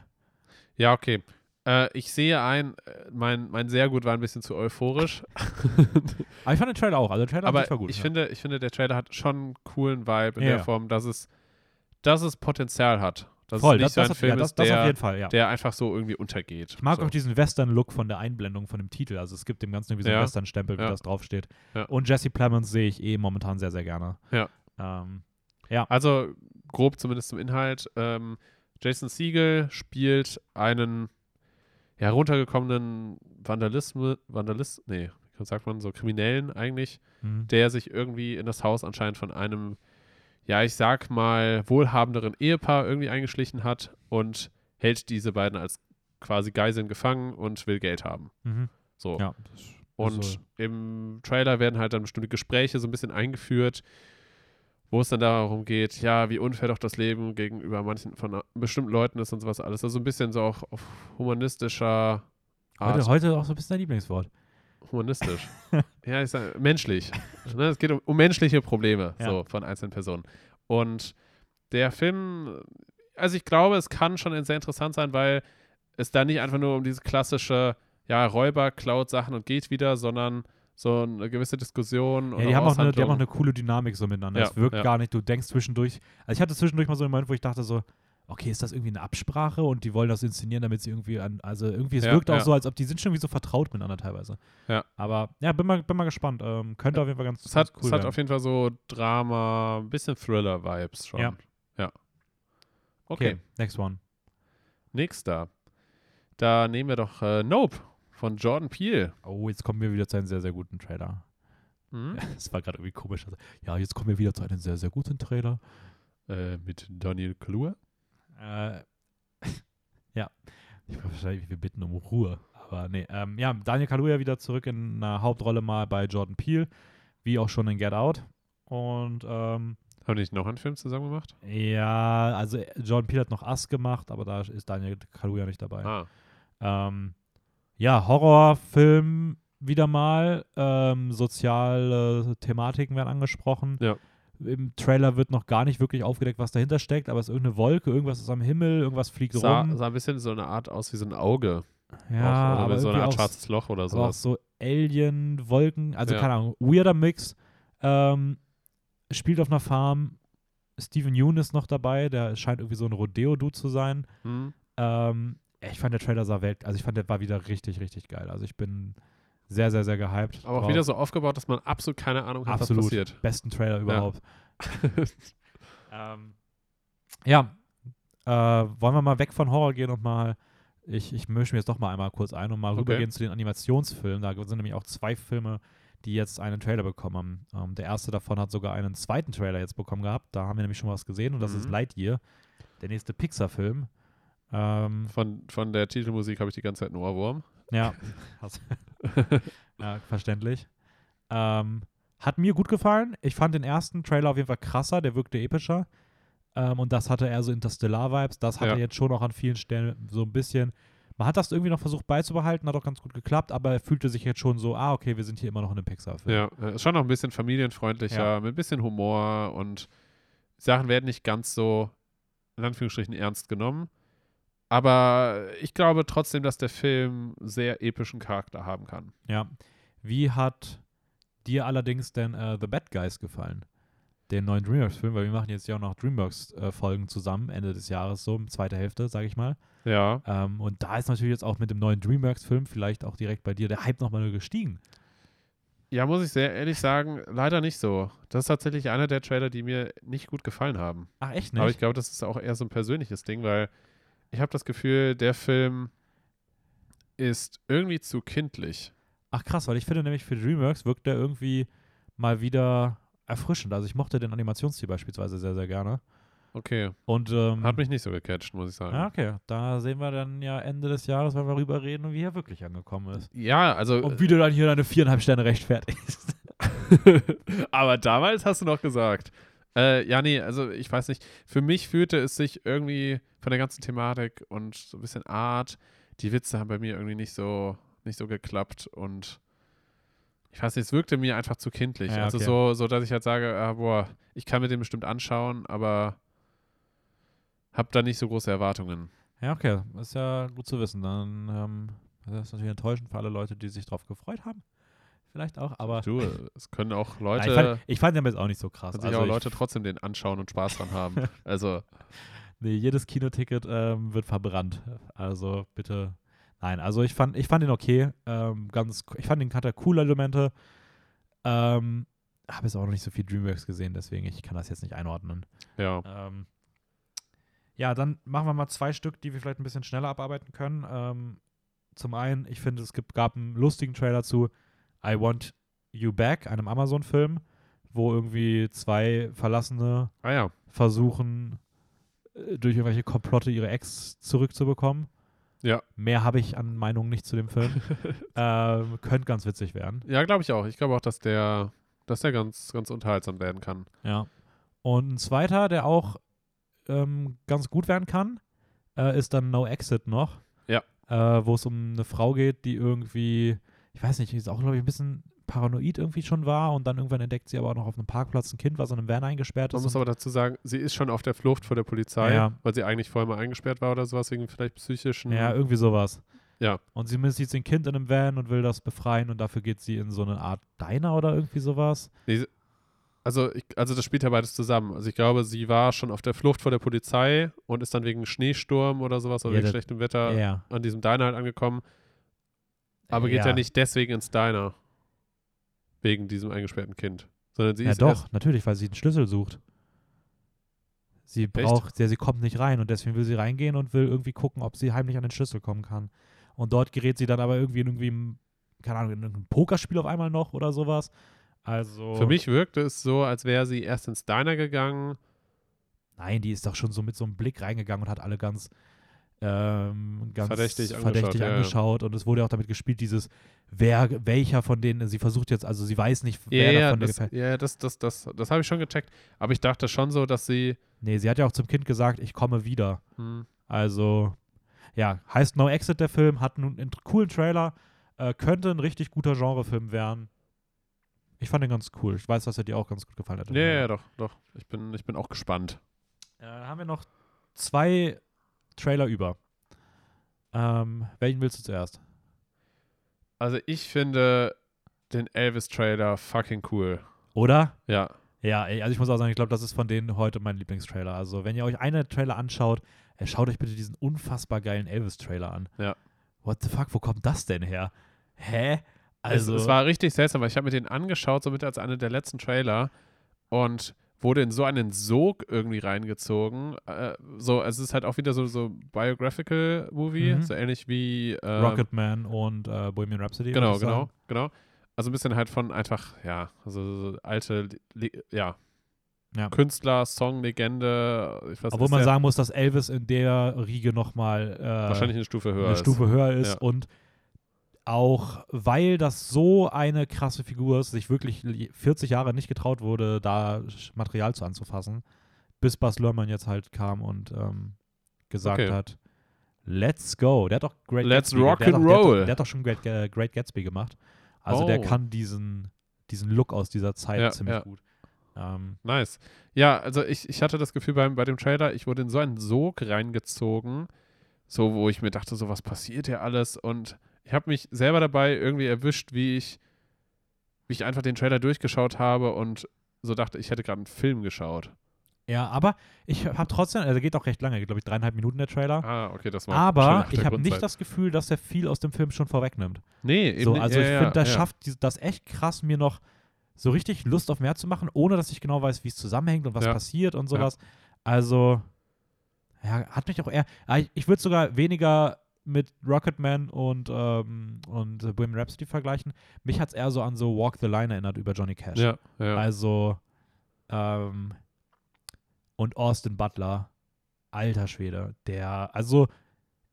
[0.76, 1.22] Ja, okay.
[1.66, 5.22] Äh, ich sehe ein, äh, mein, mein sehr gut war ein bisschen zu euphorisch.
[6.44, 7.90] Aber ich fand den Trailer auch, also der Trailer Aber war gut.
[7.90, 8.02] ich, ja.
[8.02, 10.58] finde, ich finde, der Trailer hat schon einen coolen Vibe in der.
[10.58, 11.28] Form, dass es,
[12.02, 13.30] dass es Potenzial hat.
[13.54, 14.76] Dass Voll, es nicht das, so das, ein auf, Film ja, das, ist, das auf
[14.76, 15.28] der, jeden Fall, ja.
[15.28, 16.74] der einfach so irgendwie untergeht.
[16.76, 17.04] Ich mag so.
[17.04, 19.16] auch diesen Western-Look von der Einblendung von dem Titel.
[19.16, 20.24] Also es gibt dem Ganzen irgendwie so einen Ja.
[20.24, 20.90] Western-Stempel, wie Ja.
[20.90, 21.48] das draufsteht.
[21.74, 21.84] Ja.
[21.84, 24.16] Und Jesse Plemons sehe ich eh momentan sehr, sehr gerne.
[24.30, 24.48] Ja.
[24.78, 25.22] Ähm,
[25.88, 26.34] Also
[26.68, 27.90] grob zumindest zum Inhalt.
[27.96, 28.36] Ähm,
[28.82, 31.08] Jason Siegel spielt einen
[31.96, 37.46] heruntergekommenen Vandalismus, Vandalist, nee, wie sagt man so, Kriminellen eigentlich, hm.
[37.48, 39.76] der sich irgendwie in das Haus anscheinend von einem,
[40.46, 45.80] ja, ich sag mal, wohlhabenderen Ehepaar irgendwie eingeschlichen hat und hält diese beiden als
[46.20, 48.30] quasi Geiseln gefangen und will Geld haben.
[48.42, 48.68] Mhm.
[48.96, 49.18] So.
[49.18, 49.34] Ja.
[49.96, 53.82] Und also- im Trailer werden halt dann bestimmte Gespräche so ein bisschen eingeführt,
[54.90, 58.90] wo es dann darum geht, ja, wie unfair doch das Leben gegenüber manchen von bestimmten
[58.90, 59.82] Leuten ist und sowas alles.
[59.84, 60.82] Also so ein bisschen so auch auf
[61.18, 62.22] humanistischer
[62.78, 62.94] Art.
[62.96, 64.28] Heute, heute auch so ein bisschen dein Lieblingswort.
[64.92, 65.48] Humanistisch.
[66.06, 67.10] ja, ich sag, menschlich.
[67.56, 69.30] ne, es geht um, um menschliche Probleme Ja.
[69.30, 70.24] so, von einzelnen Personen.
[70.66, 71.14] Und
[71.72, 72.60] der Film,
[73.16, 75.42] also ich glaube, es kann schon sehr interessant sein, weil
[75.96, 77.76] es da nicht einfach nur um diese klassische,
[78.08, 82.66] ja, Räuber klaut Sachen und geht wieder, sondern so eine gewisse Diskussion Ja, die haben,
[82.66, 84.40] auch eine, die haben auch eine coole Dynamik so miteinander.
[84.40, 84.82] Ja, es wirkt ja.
[84.82, 87.40] gar nicht, du denkst zwischendurch, also ich hatte zwischendurch mal so einen Moment, wo ich
[87.40, 87.82] dachte so,
[88.26, 91.40] okay, ist das irgendwie eine Absprache und die wollen das inszenieren, damit sie irgendwie an,
[91.42, 92.40] also irgendwie, es Ja, wirkt auch ja.
[92.40, 94.38] so, als ob die sind schon irgendwie so vertraut miteinander teilweise.
[94.66, 94.84] Ja.
[94.96, 96.40] Aber ja, bin mal, bin mal gespannt.
[96.44, 98.08] Ähm, könnte auf jeden Fall ganz, es hat, ganz cool es hat werden.
[98.08, 101.20] auf jeden Fall so Drama, ein bisschen Thriller-Vibes schon.
[101.20, 101.34] Ja.
[101.78, 101.92] ja.
[103.06, 103.34] okay.
[103.34, 103.98] Okay, next one.
[104.92, 105.48] nächster.
[106.36, 107.76] Da nehmen wir doch äh, Nope
[108.10, 109.12] von Jordan Peele.
[109.22, 111.24] Oh, jetzt kommen wir wieder zu einem sehr, sehr guten Trailer.
[111.90, 112.16] Mhm.
[112.34, 113.24] Das war gerade irgendwie komisch.
[113.24, 115.60] Also, ja, jetzt kommen wir wieder zu einem sehr, sehr guten Trailer.
[116.28, 117.76] Äh, mit Daniel Kaluuya.
[118.40, 118.80] Äh,
[120.14, 120.30] ja,
[120.86, 122.40] ich glaube wahrscheinlich, wir bitten um Ruhe.
[122.52, 126.68] Aber nee, ähm, ja, Daniel Kaluuya wieder zurück in einer Hauptrolle mal bei Jordan Peele,
[127.22, 128.24] wie auch schon in Get Out.
[128.64, 129.76] Und ähm,
[130.06, 131.36] Haben die nicht noch einen Film zusammen gemacht?
[131.46, 135.84] ja, also Jordan Peele hat noch Ass gemacht, aber da ist Daniel Kaluuya nicht dabei.
[135.84, 136.06] Ah,
[136.60, 137.14] Ähm,
[137.76, 140.44] ja, Horrorfilm wieder mal.
[140.56, 143.76] Ähm, soziale Thematiken werden angesprochen.
[143.80, 143.96] Ja.
[144.40, 147.56] Im Trailer wird noch gar nicht wirklich aufgedeckt, was dahinter steckt, aber es ist irgendeine
[147.56, 149.76] Wolke, irgendwas ist am Himmel, irgendwas fliegt sah, rum.
[149.76, 151.62] sah ein bisschen so eine Art aus wie so ein Auge.
[152.10, 154.22] ja, auch, oder aber so eine Art schwarzes Loch oder aber auch sowas.
[154.22, 156.20] so Alien-Wolken, also Ja.
[156.20, 157.36] keine Ahnung, weirder Mix.
[157.80, 158.38] Ähm,
[159.10, 160.18] spielt auf einer Farm.
[160.78, 164.06] Steven Yeun ist noch dabei, der scheint irgendwie so ein Rodeo-Dude zu sein.
[164.22, 164.52] Hm?
[164.76, 168.08] Ähm, ich fand der Trailer sah Welt, also ich fand der war wieder richtig, richtig
[168.08, 168.28] geil.
[168.28, 168.94] Also ich bin
[169.54, 170.40] sehr, sehr, sehr gehypt.
[170.44, 170.68] Aber auch drauf.
[170.70, 172.82] wieder so aufgebaut, dass man absolut keine Ahnung hat, Absolut.
[172.84, 173.22] was passiert.
[173.22, 174.20] besten Trailer überhaupt.
[175.92, 176.34] ähm,
[177.24, 177.54] ja,
[178.26, 180.36] äh, wollen wir mal weg von Horror gehen und mal,
[180.86, 182.80] ich, ich mische mir jetzt doch mal einmal kurz ein und mal Okay.
[182.80, 184.22] rübergehen zu den Animationsfilmen.
[184.22, 185.60] Da sind nämlich auch zwei Filme,
[186.04, 187.64] die jetzt einen Trailer bekommen haben.
[187.70, 190.26] Ähm, der erste davon hat sogar einen zweiten Trailer jetzt bekommen gehabt.
[190.32, 191.72] Da haben wir nämlich schon was gesehen und das ist Mhm.
[191.72, 192.20] Lightyear,
[192.82, 193.86] der nächste Pixar-Film.
[194.52, 197.42] Ähm, Von, von der Titelmusik habe ich die ganze Zeit einen Ohrwurm.
[197.70, 197.94] Ja,
[199.78, 200.66] ja, verständlich.
[201.30, 201.82] Ähm,
[202.18, 203.16] hat mir gut gefallen.
[203.20, 205.86] Ich fand den ersten Trailer auf jeden Fall krasser, der wirkte epischer.
[206.56, 208.38] Ähm, und das hatte eher so Interstellar-Vibes.
[208.38, 208.76] Das hatte Ja.
[208.78, 210.72] jetzt schon auch an vielen Stellen so ein bisschen.
[211.16, 214.08] Man hat das irgendwie noch versucht beizubehalten, hat auch ganz gut geklappt, aber er fühlte
[214.08, 216.34] sich jetzt schon so, ah, okay, wir sind hier immer noch in einem Pixar-Film.
[216.34, 218.40] Ja, äh, ist schon noch ein bisschen familienfreundlicher, Ja.
[218.40, 219.88] mit ein bisschen Humor und
[220.56, 221.90] Sachen werden nicht ganz so,
[222.56, 223.88] in Anführungsstrichen, ernst genommen.
[224.74, 229.12] Aber ich glaube trotzdem, dass der Film sehr epischen Charakter haben kann.
[229.28, 229.48] Ja.
[230.02, 230.80] Wie hat
[231.46, 233.64] dir allerdings denn äh, The Bad Guys gefallen?
[234.30, 238.24] den neuen DreamWorks-Film, weil wir machen jetzt ja auch noch DreamWorks-Folgen zusammen, Ende des Jahres,
[238.24, 239.56] so, zweite Hälfte, sage ich mal.
[239.84, 240.22] Ja.
[240.26, 243.54] Ähm, und da ist natürlich jetzt auch mit dem neuen DreamWorks-Film, vielleicht auch direkt bei
[243.54, 244.80] dir, der Hype nochmal gestiegen.
[245.90, 248.10] Ja, muss ich sehr ehrlich sagen, leider nicht so.
[248.30, 251.08] Das ist tatsächlich einer der Trailer, die mir nicht gut gefallen haben.
[251.20, 251.60] Ach, echt nicht?
[251.60, 253.68] Aber ich glaube, das ist auch eher so ein persönliches Ding, weil
[254.34, 255.88] ich habe das Gefühl, der Film
[257.16, 258.92] ist irgendwie zu kindlich.
[259.30, 261.66] Ach krass, weil ich finde nämlich für DreamWorks wirkt der irgendwie
[262.16, 263.72] mal wieder erfrischend.
[263.72, 266.00] Also ich mochte den Animationsstil beispielsweise sehr, sehr gerne.
[266.52, 266.90] Okay.
[267.04, 268.94] Und ähm, Hat mich nicht so gecatcht, muss ich sagen.
[268.94, 269.34] ja, okay.
[269.46, 272.64] Da sehen wir dann ja Ende des Jahres, wenn wir darüber reden, wie er wirklich
[272.64, 273.28] angekommen ist.
[273.34, 273.98] Ja, also.
[273.98, 276.36] Und wie du dann hier deine viereinhalb Sterne rechtfertigst.
[277.72, 279.32] Aber damals hast du noch gesagt.
[279.76, 281.24] Äh, ja, nee, also ich weiß nicht.
[281.46, 285.78] Für mich fühlte es sich irgendwie von der ganzen Thematik und so ein bisschen Art,
[286.20, 289.40] die Witze haben bei mir irgendwie nicht so, nicht so geklappt und
[290.52, 292.12] ich weiß nicht, es wirkte mir einfach zu kindlich.
[292.12, 292.44] Ja, Also okay.
[292.44, 296.16] so, so, dass ich halt sage, ah, boah, ich kann mir den bestimmt anschauen, aber
[297.72, 299.10] hab da nicht so große Erwartungen.
[299.40, 299.80] Ja, okay.
[300.00, 301.02] Ist ja gut zu wissen.
[301.02, 301.88] Dann ähm,
[302.26, 304.62] das ist natürlich enttäuschend für alle Leute, die sich drauf gefreut haben.
[305.34, 306.20] Vielleicht auch, aber Du,
[306.54, 308.92] es können auch Leute, ich, fand, ich fand den jetzt auch nicht so krass.
[308.92, 311.16] können sich Also auch Leute trotzdem den anschauen und Spaß dran haben.
[311.44, 311.82] Also,
[312.60, 314.80] Nee, jedes Kinoticket ähm, wird verbrannt.
[315.12, 316.14] Also bitte.
[316.60, 318.10] Nein, also ich fand, ich fand ihn okay.
[318.26, 320.52] Ähm, ganz, ich fand ihn hatte coole Elemente.
[321.42, 322.06] Ähm,
[322.48, 324.94] habe jetzt auch noch nicht so viel Dreamworks gesehen, deswegen ich kann das jetzt nicht
[324.94, 325.44] einordnen.
[325.76, 326.00] ja.
[326.06, 326.46] Ähm,
[327.76, 330.86] ja, dann machen wir mal zwei Stück, die wir vielleicht ein bisschen schneller abarbeiten können.
[330.88, 331.40] Ähm,
[331.96, 334.48] zum einen, ich finde, es gibt, gab einen lustigen Trailer zu
[335.06, 335.54] I Want
[335.92, 337.40] You Back, einem Amazon-Film,
[337.92, 340.50] wo irgendwie zwei Verlassene Ah ja.
[340.68, 341.58] versuchen,
[342.34, 345.08] äh, durch irgendwelche Komplotte ihre Ex zurückzubekommen.
[345.62, 345.82] Ja.
[345.96, 347.72] Mehr habe ich an Meinungen nicht zu dem Film.
[348.36, 350.02] ähm, könnte ganz witzig werden.
[350.06, 350.66] Ja, glaube ich auch.
[350.66, 351.72] Ich glaube auch, dass der,
[352.06, 353.86] dass der ganz, ganz unterhaltsam werden kann.
[354.02, 354.26] Ja.
[354.82, 356.16] Und ein zweiter, der auch
[356.88, 358.40] ähm, ganz gut werden kann,
[358.98, 360.42] äh, ist dann No Exit noch.
[360.68, 360.82] Ja.
[361.08, 363.58] Äh, wo es um eine Frau geht, die irgendwie,
[363.94, 366.96] ich weiß nicht, ist auch, glaube ich, ein bisschen paranoid irgendwie schon war und dann
[366.96, 369.22] irgendwann entdeckt sie aber auch noch auf einem Parkplatz ein Kind, was in einem Van
[369.24, 369.84] eingesperrt Man ist.
[369.84, 372.52] muss und- aber dazu sagen, sie ist schon auf der Flucht vor der Polizei, Ja.
[372.62, 375.32] weil sie eigentlich vorher mal eingesperrt war oder sowas, wegen vielleicht psychischen.
[375.32, 376.20] Ja, irgendwie sowas.
[376.60, 376.78] Ja.
[376.94, 379.80] Und sie sieht ein Kind in einem Van und will das befreien und dafür geht
[379.80, 382.10] sie in so eine Art Diner oder irgendwie sowas.
[383.22, 384.92] Also, ich, also das spielt ja beides zusammen.
[384.94, 388.04] Also ich glaube, sie war schon auf der Flucht vor der Polizei und ist dann
[388.04, 390.64] wegen Schneesturm oder sowas oder Ja, wegen schlechtem Wetter Ja.
[390.70, 391.80] an diesem Diner halt angekommen.
[393.08, 393.52] Aber geht ja.
[393.52, 394.74] nicht deswegen ins Diner.
[396.02, 397.28] Wegen diesem eingesperrten Kind.
[397.52, 399.58] Sondern sie Ja, ist doch, natürlich, weil sie den Schlüssel sucht.
[401.24, 404.32] Sie braucht, ja, sie kommt nicht rein und deswegen will sie reingehen und will irgendwie
[404.32, 406.10] gucken, ob sie heimlich an den Schlüssel kommen kann.
[406.54, 408.36] Und dort gerät sie dann aber irgendwie in irgendwie,
[408.82, 411.10] keine Ahnung, in irgendein Pokerspiel auf einmal noch oder sowas.
[411.62, 412.14] Also.
[412.16, 415.16] Für mich wirkte es so, als wäre sie erst ins Diner gegangen.
[416.16, 418.70] Nein, die ist doch schon so mit so einem Blick reingegangen und hat alle ganz,
[419.40, 421.54] ähm, ganz Verdächtig verdächtig angeschaut, ja, ja.
[421.56, 422.02] angeschaut.
[422.02, 423.28] Und es wurde ja auch damit gespielt, dieses,
[423.70, 427.10] wer, welcher von denen, sie versucht jetzt, also sie weiß nicht, wer Ja, davon das,
[427.10, 427.32] gefällt.
[427.32, 429.10] ja, das, das, das, das habe ich schon gecheckt.
[429.38, 430.76] Aber ich dachte schon so, dass sie.
[431.00, 433.02] Nee, sie hat ja auch zum Kind gesagt, ich komme wieder.
[433.16, 434.34] Hm, Also,
[434.94, 437.74] ja, heißt No Exit der Film, hat nun einen coolen Trailer,
[438.16, 440.28] äh, könnte ein richtig guter Genrefilm werden.
[441.40, 442.14] Ich fand den ganz cool.
[442.14, 443.50] Ich weiß, dass er dir auch ganz gut gefallen hat.
[443.50, 444.36] ja, ja, doch, doch.
[444.54, 445.78] Ich bin, ich bin auch gespannt.
[446.38, 447.04] Äh, haben wir noch
[447.54, 448.18] zwei
[448.76, 449.36] Trailer über.
[450.52, 452.00] Ähm, welchen willst du zuerst?
[453.38, 454.54] Also ich finde
[455.12, 457.00] den Elvis-Trailer fucking cool.
[457.34, 457.76] Oder?
[457.86, 458.10] Ja.
[458.42, 461.14] Ja, also ich muss auch sagen, ich glaube, das ist von denen heute mein Lieblingstrailer.
[461.14, 462.82] Also, wenn ihr euch einen Trailer anschaut,
[463.16, 465.68] äh, schaut euch bitte diesen unfassbar geilen Elvis-Trailer an.
[465.78, 465.96] Ja.
[466.42, 467.90] What the fuck, wo kommt das denn her?
[468.34, 468.80] Hä?
[469.22, 471.96] Also, es, es war richtig seltsam, weil ich habe mir den angeschaut, somit als einer
[471.96, 472.90] der letzten Trailer
[473.48, 473.94] und
[474.24, 476.74] wurde in so einen Sog irgendwie reingezogen.
[476.86, 480.42] Äh, so, es ist halt auch wieder so so Biographical Movie, Mhm.
[480.42, 483.52] so ähnlich wie äh, Rocketman und äh, Bohemian Rhapsody.
[483.52, 484.50] Genau, genau, genau.
[484.96, 487.68] Also ein bisschen halt von einfach, ja, also so alte,
[488.32, 488.56] ja,
[489.36, 489.48] Ja.
[489.50, 491.40] Künstler, Song, Legende.
[491.52, 495.16] Ich weiß, Obwohl man der sagen muss, dass Elvis in der Riege nochmal äh, wahrscheinlich
[495.16, 495.80] eine Stufe höher eine ist.
[495.80, 496.58] Stufe höher ist Ja.
[496.60, 496.86] und
[497.84, 502.80] auch weil das so eine krasse Figur ist, sich wirklich li- 40 Jahre nicht getraut
[502.80, 503.62] wurde, da
[503.94, 505.02] Material zu anzufassen,
[505.60, 507.74] bis Bas Luhrmann jetzt halt kam und ähm,
[508.30, 508.70] gesagt Okay.
[508.72, 508.96] hat,
[509.64, 510.48] let's go.
[510.48, 512.18] Der hat doch Great Let's Gatsby, rock der, and doch- der, roll.
[512.24, 513.96] der hat doch schon Great, äh, Great Gatsby gemacht.
[514.42, 514.82] Also der Oh.
[514.82, 515.68] kann diesen,
[516.10, 517.60] diesen Look aus dieser Zeit Ja, ziemlich ja.
[517.62, 517.80] gut.
[518.36, 519.18] Ähm, Nice.
[519.54, 522.18] Ja, also ich, ich hatte das Gefühl beim, bei dem Trailer, ich wurde in so
[522.18, 523.86] einen Sog reingezogen,
[524.46, 528.00] so wo ich mir dachte, so was passiert hier alles und ich habe mich selber
[528.00, 529.58] dabei irgendwie erwischt, wie ich,
[530.68, 532.68] wie ich einfach den Trailer durchgeschaut habe und
[533.02, 534.70] so dachte, ich hätte gerade einen Film geschaut.
[535.26, 538.46] Ja, aber ich habe trotzdem, also geht auch recht lange, glaube ich dreieinhalb Minuten der
[538.46, 538.84] Trailer.
[538.84, 541.92] Ah, okay, das war Aber ich habe nicht das Gefühl, dass er viel aus dem
[541.92, 542.82] Film schon vorwegnimmt.
[543.02, 543.62] Nee, eben So, nicht.
[543.62, 544.34] also ja, ich ja, finde, das ja.
[544.34, 546.00] schafft das echt krass, mir noch
[546.56, 549.46] so richtig Lust auf mehr zu machen, ohne dass ich genau weiß, wie es zusammenhängt
[549.46, 549.72] und was Ja.
[549.72, 550.58] passiert und sowas.
[551.04, 551.62] Also,
[552.62, 553.46] ja, hat mich auch eher.
[553.66, 559.12] ah, ich würde sogar weniger mit Rocketman und, ähm, und Bohemian Rhapsody vergleichen.
[559.42, 561.78] Mich hat es eher so an so Walk the Line erinnert über Johnny Cash.
[561.78, 562.36] Ja, ja.
[562.36, 562.98] Also,
[563.68, 564.32] ähm,
[565.56, 566.70] und Austin Butler,
[567.30, 569.06] alter Schwede, der, also,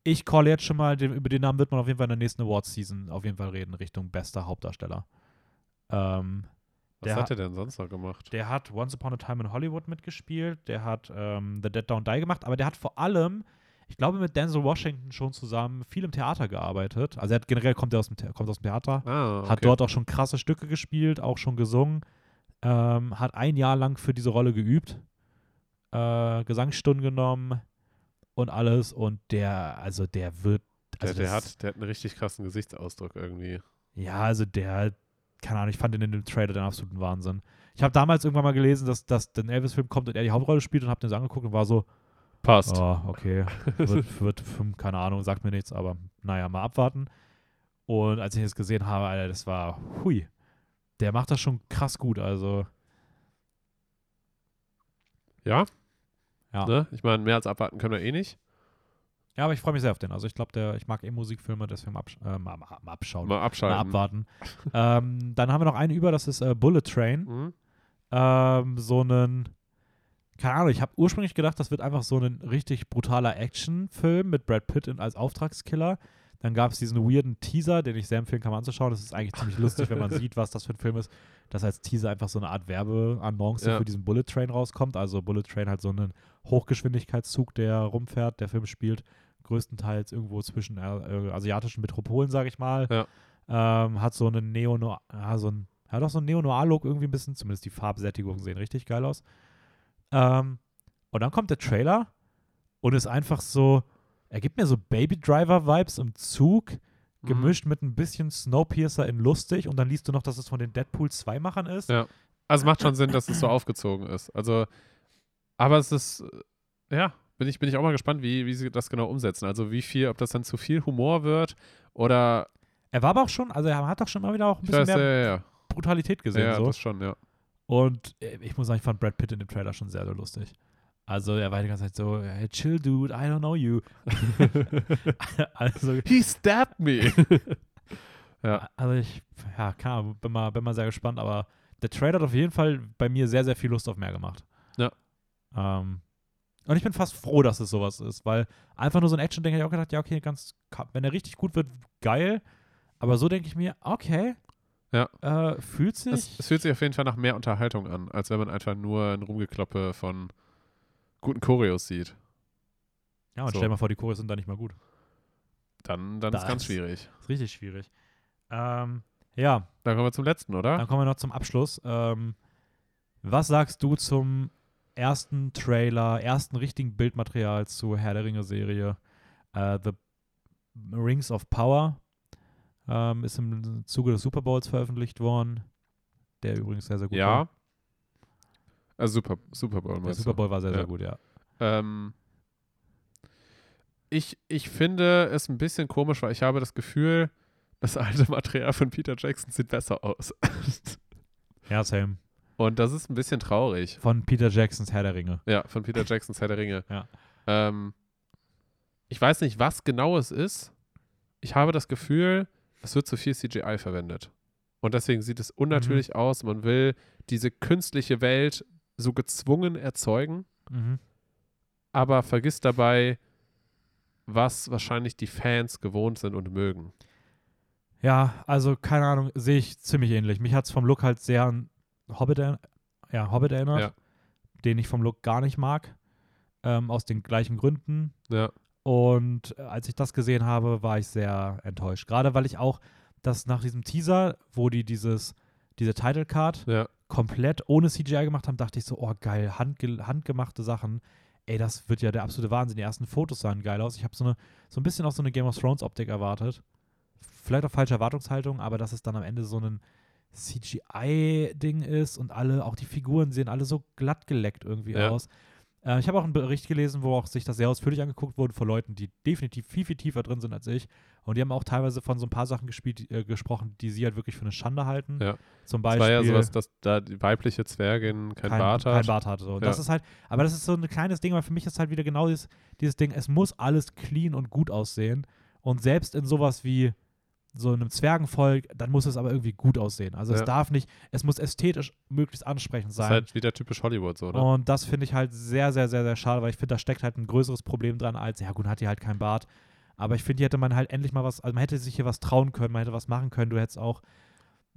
[0.04, 2.10] ich call jetzt schon mal, den, über den Namen wird man auf jeden Fall in
[2.10, 5.06] der nächsten Awards-Season auf jeden Fall reden, Richtung bester Hauptdarsteller.
[5.90, 6.44] Ähm,
[7.00, 8.32] Was hat hat- er denn sonst noch gemacht?
[8.32, 12.12] der hat Once Upon a Time in Hollywood mitgespielt, der hat ähm, The Dead Don't
[12.12, 13.44] Die gemacht, aber der hat vor allem,
[13.92, 17.18] ich glaube, mit Denzel Washington schon zusammen viel im Theater gearbeitet.
[17.18, 19.48] Also er hat generell kommt er aus dem, The kommt aus dem Theater, Ah, okay.
[19.50, 22.00] hat dort auch schon krasse Stücke gespielt, auch schon gesungen,
[22.62, 24.98] ähm, hat ein Jahr lang für diese Rolle geübt,
[25.92, 27.60] äh, Gesangsstunden genommen
[28.34, 30.62] und alles und der, also der wird,
[30.98, 33.60] also der, der, das- hat, der hat einen richtig krassen Gesichtsausdruck irgendwie.
[33.94, 34.94] ja, also der,
[35.42, 37.42] keine Ahnung, ich fand ihn in dem Trailer den absoluten Wahnsinn.
[37.74, 40.60] Ich habe damals irgendwann mal gelesen, dass, dass der Elvis-Film kommt und er die Hauptrolle
[40.60, 41.84] spielt und habe den so angeguckt und war so,
[42.42, 42.76] Passt.
[42.76, 43.44] oh, okay,
[43.78, 47.06] wird, wird, hm, keine Ahnung, sagt mir nichts, aber naja, mal abwarten.
[47.86, 50.28] Und als ich das gesehen habe, Alter, das war, hui,
[51.00, 52.66] der macht das schon krass gut, also,
[55.44, 55.64] Ja?
[56.52, 56.66] Ja.
[56.66, 56.86] Ne?
[56.92, 58.38] Ich meine, mehr als abwarten können wir eh nicht.
[59.36, 60.12] ja, aber ich freue mich sehr auf den.
[60.12, 62.92] Also ich glaube, der, ich mag eh Musikfilme, deswegen mal, absch äh, mal, mal, mal
[62.92, 63.78] abschauen, Mal mal abschalten.
[63.88, 64.26] abwarten.
[64.74, 67.24] ähm, dann haben wir noch einen über, das ist äh, Bullet Train.
[67.24, 67.54] Mhm.
[68.10, 69.48] ähm, so einen,
[70.38, 74.46] keine Ahnung, ich habe ursprünglich gedacht, das wird einfach so ein richtig brutaler Actionfilm mit
[74.46, 75.98] Brad Pitt als Auftragskiller.
[76.40, 78.90] Dann gab es diesen weirden Teaser, den ich sehr empfehlen kann, mal anzuschauen.
[78.90, 81.08] Das ist eigentlich ziemlich lustig, wenn man sieht, was das für ein Film ist.
[81.50, 83.78] Dass als Teaser einfach so eine Art Werbeannonce Ja.
[83.78, 84.96] für diesen Bullet Train rauskommt.
[84.96, 86.12] Also Bullet Train halt so einen
[86.46, 88.40] Hochgeschwindigkeitszug, der rumfährt.
[88.40, 89.04] Der Film spielt
[89.44, 92.88] größtenteils irgendwo zwischen äh, äh, asiatischen Metropolen, sage ich mal.
[92.90, 93.06] Ja.
[93.86, 94.76] Ähm, hat so einen neo
[95.12, 98.56] ja, so ein, hat auch so einen Neo-Noir-Look irgendwie ein bisschen, zumindest die Farbsättigungen sehen
[98.56, 99.22] richtig geil aus.
[100.12, 100.58] Ähm,
[101.10, 102.12] und dann kommt der Trailer
[102.80, 103.82] und ist einfach so,
[104.28, 106.72] er gibt mir so Baby Driver-Vibes im Zug,
[107.22, 107.28] Mhm.
[107.28, 110.58] gemischt mit ein bisschen Snowpiercer in lustig und dann liest du noch, dass es von
[110.58, 111.88] den Deadpool 2-Machern ist.
[111.88, 112.06] Ja.
[112.48, 114.30] Also es macht schon Sinn, dass es so aufgezogen ist.
[114.30, 114.66] Also,
[115.56, 116.24] aber es ist,
[116.90, 119.46] äh, ja, bin ich, bin ich auch mal gespannt, wie, wie sie das genau umsetzen.
[119.46, 121.54] Also wie viel, ob das dann zu viel Humor wird
[121.94, 122.48] oder
[122.90, 124.80] Er war aber auch schon, also er hat doch schon mal wieder auch ein bisschen
[124.88, 125.44] weiß, mehr ja, ja.
[125.68, 126.42] Brutalität gesehen.
[126.46, 126.66] ja, so.
[126.66, 127.14] das schon, ja.
[127.72, 130.14] Und äh, ich muss sagen, ich fand Brad Pitt in dem Trailer schon sehr, sehr
[130.14, 130.52] lustig.
[131.06, 133.80] Also er war die ganze Zeit so, hey, chill, dude, I don't know you.
[135.54, 137.10] also, He stabbed me.
[138.44, 138.68] Ja.
[138.74, 139.22] also ich,
[139.56, 141.46] ja, Ahnung, bin mal, bin mal sehr gespannt, aber
[141.80, 144.44] der Trailer hat auf jeden Fall bei mir sehr, sehr viel Lust auf mehr gemacht.
[144.76, 144.90] Ja.
[145.56, 146.00] Ähm,
[146.66, 149.52] und ich bin fast froh, dass es sowas ist, weil einfach nur so ein Action-Ding
[149.52, 150.56] hätte ich auch gedacht, ja, okay, ganz,
[150.92, 151.68] wenn er richtig gut wird,
[152.00, 152.42] geil.
[152.98, 154.34] Aber so denke ich mir, okay,
[154.92, 155.08] Ja.
[155.22, 156.12] äh, fühlt sich.
[156.12, 158.74] es, es fühlt sich auf jeden Fall nach mehr Unterhaltung an, als wenn man einfach
[158.74, 160.28] nur ein Rumgekloppe von
[161.22, 162.14] guten Choreos sieht.
[163.36, 163.58] ja, und so.
[163.58, 164.74] stell mal vor, die Chores sind da nicht mal gut.
[165.82, 167.08] Dann, dann Das- ist ganz schwierig.
[167.20, 167.90] ist richtig schwierig.
[168.50, 169.02] Ähm,
[169.34, 170.76] ja, Dann kommen wir zum letzten, oder?
[170.76, 171.80] dann kommen wir noch zum Abschluss.
[171.84, 172.34] Ähm,
[173.22, 174.50] was sagst du zum
[174.94, 178.98] ersten Trailer, ersten richtigen Bildmaterial zur Herr der Ringe-Serie?
[179.54, 179.92] Äh, The
[180.92, 181.98] Rings of Power
[182.88, 185.64] ähm, ist im Zuge des Super Bowls veröffentlicht worden,
[186.42, 187.26] der übrigens sehr, sehr gut ja.
[187.26, 187.48] war.
[188.96, 190.34] Also Super, Super Bowl, Der Super?
[190.34, 190.76] Bowl war sehr, Ja.
[190.78, 191.18] sehr gut, ja.
[191.60, 192.12] Ähm,
[194.10, 197.30] ich, ich finde es ein bisschen komisch, weil ich habe das Gefühl,
[197.80, 200.34] das alte Material von Peter Jackson sieht besser aus.
[201.70, 202.16] Ja, same.
[202.56, 203.98] Und das ist ein bisschen traurig.
[203.98, 205.40] Von Peter Jacksons Herr der Ringe.
[205.46, 206.84] Ja, von Peter Jacksons Herr der Ringe.
[206.90, 207.08] Ja.
[207.46, 207.94] Ähm,
[209.08, 210.72] ich weiß nicht, was genau es ist.
[211.40, 212.46] Ich habe das Gefühl,
[212.82, 214.30] es wird zu viel CGI verwendet.
[214.80, 216.14] Und deswegen sieht es unnatürlich Mhm.
[216.14, 216.42] aus.
[216.42, 216.94] Man will
[217.30, 218.64] diese künstliche Welt
[218.96, 220.98] so gezwungen erzeugen, Mhm.
[221.92, 223.18] aber vergisst dabei,
[224.26, 226.92] was wahrscheinlich die Fans gewohnt sind und mögen.
[228.00, 230.40] Ja, also keine Ahnung, sehe ich ziemlich ähnlich.
[230.40, 231.70] Mich hat es vom Look halt sehr an
[232.08, 233.92] Hobbit, ja, Hobbit erinnert, Ja.
[234.64, 235.94] den ich vom Look gar nicht mag,
[236.64, 238.12] ähm, aus den gleichen Gründen.
[238.30, 238.50] Ja,
[238.82, 242.06] Und äh, als ich das gesehen habe, war ich sehr enttäuscht.
[242.08, 242.80] Gerade weil ich auch
[243.22, 245.34] das nach diesem Teaser, wo die dieses,
[245.78, 250.06] diese Title Card ja, komplett ohne CGI gemacht haben, dachte ich so, oh geil, handge
[250.06, 251.00] handgemachte Sachen.
[251.46, 252.76] Ey, das wird ja der absolute Wahnsinn.
[252.76, 253.96] Die ersten Fotos sahen geil aus.
[253.96, 254.36] Ich habe so, eine,
[254.68, 256.62] so ein bisschen auch so eine Game of Thrones Optik erwartet.
[257.20, 259.80] Vielleicht auch falsche Erwartungshaltung, aber dass es dann am Ende so ein
[260.32, 265.10] CGI-Ding ist und alle, auch die Figuren sehen alle so glatt geleckt irgendwie Ja.
[265.10, 265.28] aus.
[265.84, 268.54] Äh, ich habe auch einen Bericht gelesen, wo auch sich das sehr ausführlich angeguckt wurde
[268.54, 270.86] von Leuten, die definitiv viel, viel tiefer drin sind als ich.
[271.24, 274.04] Und die haben auch teilweise von so ein paar Sachen gespielt, äh, gesprochen, die sie
[274.04, 275.18] halt wirklich für eine Schande halten.
[275.20, 275.36] Ja.
[275.64, 278.94] Zum Beispiel war ja sowas, dass da die weibliche Zwergin kein, Bart hat.
[278.94, 279.44] kein Bart hatte.
[279.44, 279.54] So.
[279.54, 279.82] Und Das Ja.
[279.82, 282.04] ist halt, aber das ist so ein kleines Ding, weil für mich ist halt wieder
[282.04, 282.48] genau dieses,
[282.80, 285.26] dieses Ding, es muss alles clean und gut aussehen.
[285.60, 286.92] Und selbst in sowas wie
[287.54, 290.14] so einem Zwergenvolk, dann muss es aber irgendwie gut aussehen.
[290.14, 290.46] Also es Ja.
[290.46, 293.04] darf nicht, es muss ästhetisch möglichst ansprechend Das sein.
[293.06, 294.40] ist halt wieder typisch Hollywood so, ne?
[294.40, 297.02] Und das finde ich halt sehr, sehr, sehr, sehr schade, weil ich finde, da steckt
[297.02, 299.46] halt ein größeres Problem dran als, ja gut, hat die halt kein Bart.
[299.96, 302.06] Aber ich finde, hier hätte man halt endlich mal was, also man hätte sich hier
[302.06, 303.50] was trauen können, man hätte was machen können.
[303.50, 304.00] Du hättest auch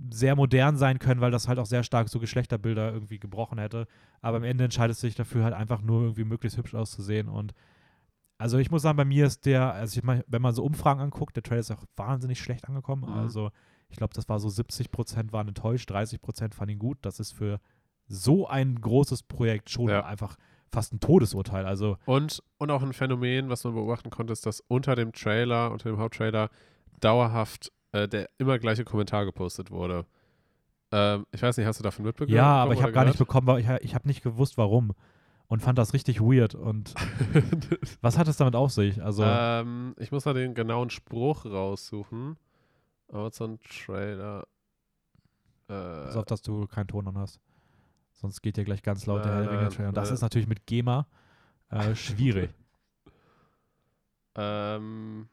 [0.09, 3.87] sehr modern sein können, weil das halt auch sehr stark so Geschlechterbilder irgendwie gebrochen hätte.
[4.21, 7.29] Aber am Ende entscheidest du dich dafür halt einfach nur irgendwie möglichst hübsch auszusehen.
[7.29, 7.53] Und
[8.37, 10.99] also ich muss sagen, bei mir ist der, also ich mein, wenn man so Umfragen
[10.99, 13.03] anguckt, der Trailer ist auch wahnsinnig schlecht angekommen.
[13.09, 13.17] Mhm.
[13.17, 13.51] Also
[13.89, 16.97] ich glaube, das war so 70 Prozent waren enttäuscht, 30 Prozent fanden ihn gut.
[17.01, 17.59] Das ist für
[18.07, 20.05] so ein großes Projekt schon Ja.
[20.05, 20.35] einfach
[20.71, 21.65] fast ein Todesurteil.
[21.65, 25.71] Also Und, und auch ein Phänomen, was man beobachten konnte, ist, dass unter dem Trailer,
[25.71, 26.49] unter dem Haupttrailer,
[26.99, 30.05] dauerhaft äh, der immer gleiche Kommentar gepostet wurde.
[30.91, 32.35] Ähm, ich weiß nicht, hast du davon mitbekommen?
[32.35, 34.91] ja, aber ich habe gar nicht bekommen, weil ich, ich habe nicht gewusst, warum.
[35.47, 36.55] Und fand das richtig weird.
[36.55, 36.93] Und
[38.01, 39.03] was hat es damit auf sich?
[39.03, 42.37] Also, ähm, ich muss mal den genauen Spruch raussuchen.
[43.11, 44.47] Amazon Trailer.
[45.67, 47.39] Äh, pass auf, dass du keinen Ton an hast.
[48.13, 49.89] Sonst geht dir gleich ganz laut der Nein, Herr der nein, Trailer.
[49.89, 50.15] Und das nein.
[50.15, 51.07] ist natürlich mit GEMA
[51.69, 52.51] äh, schwierig.
[54.35, 55.27] Ähm,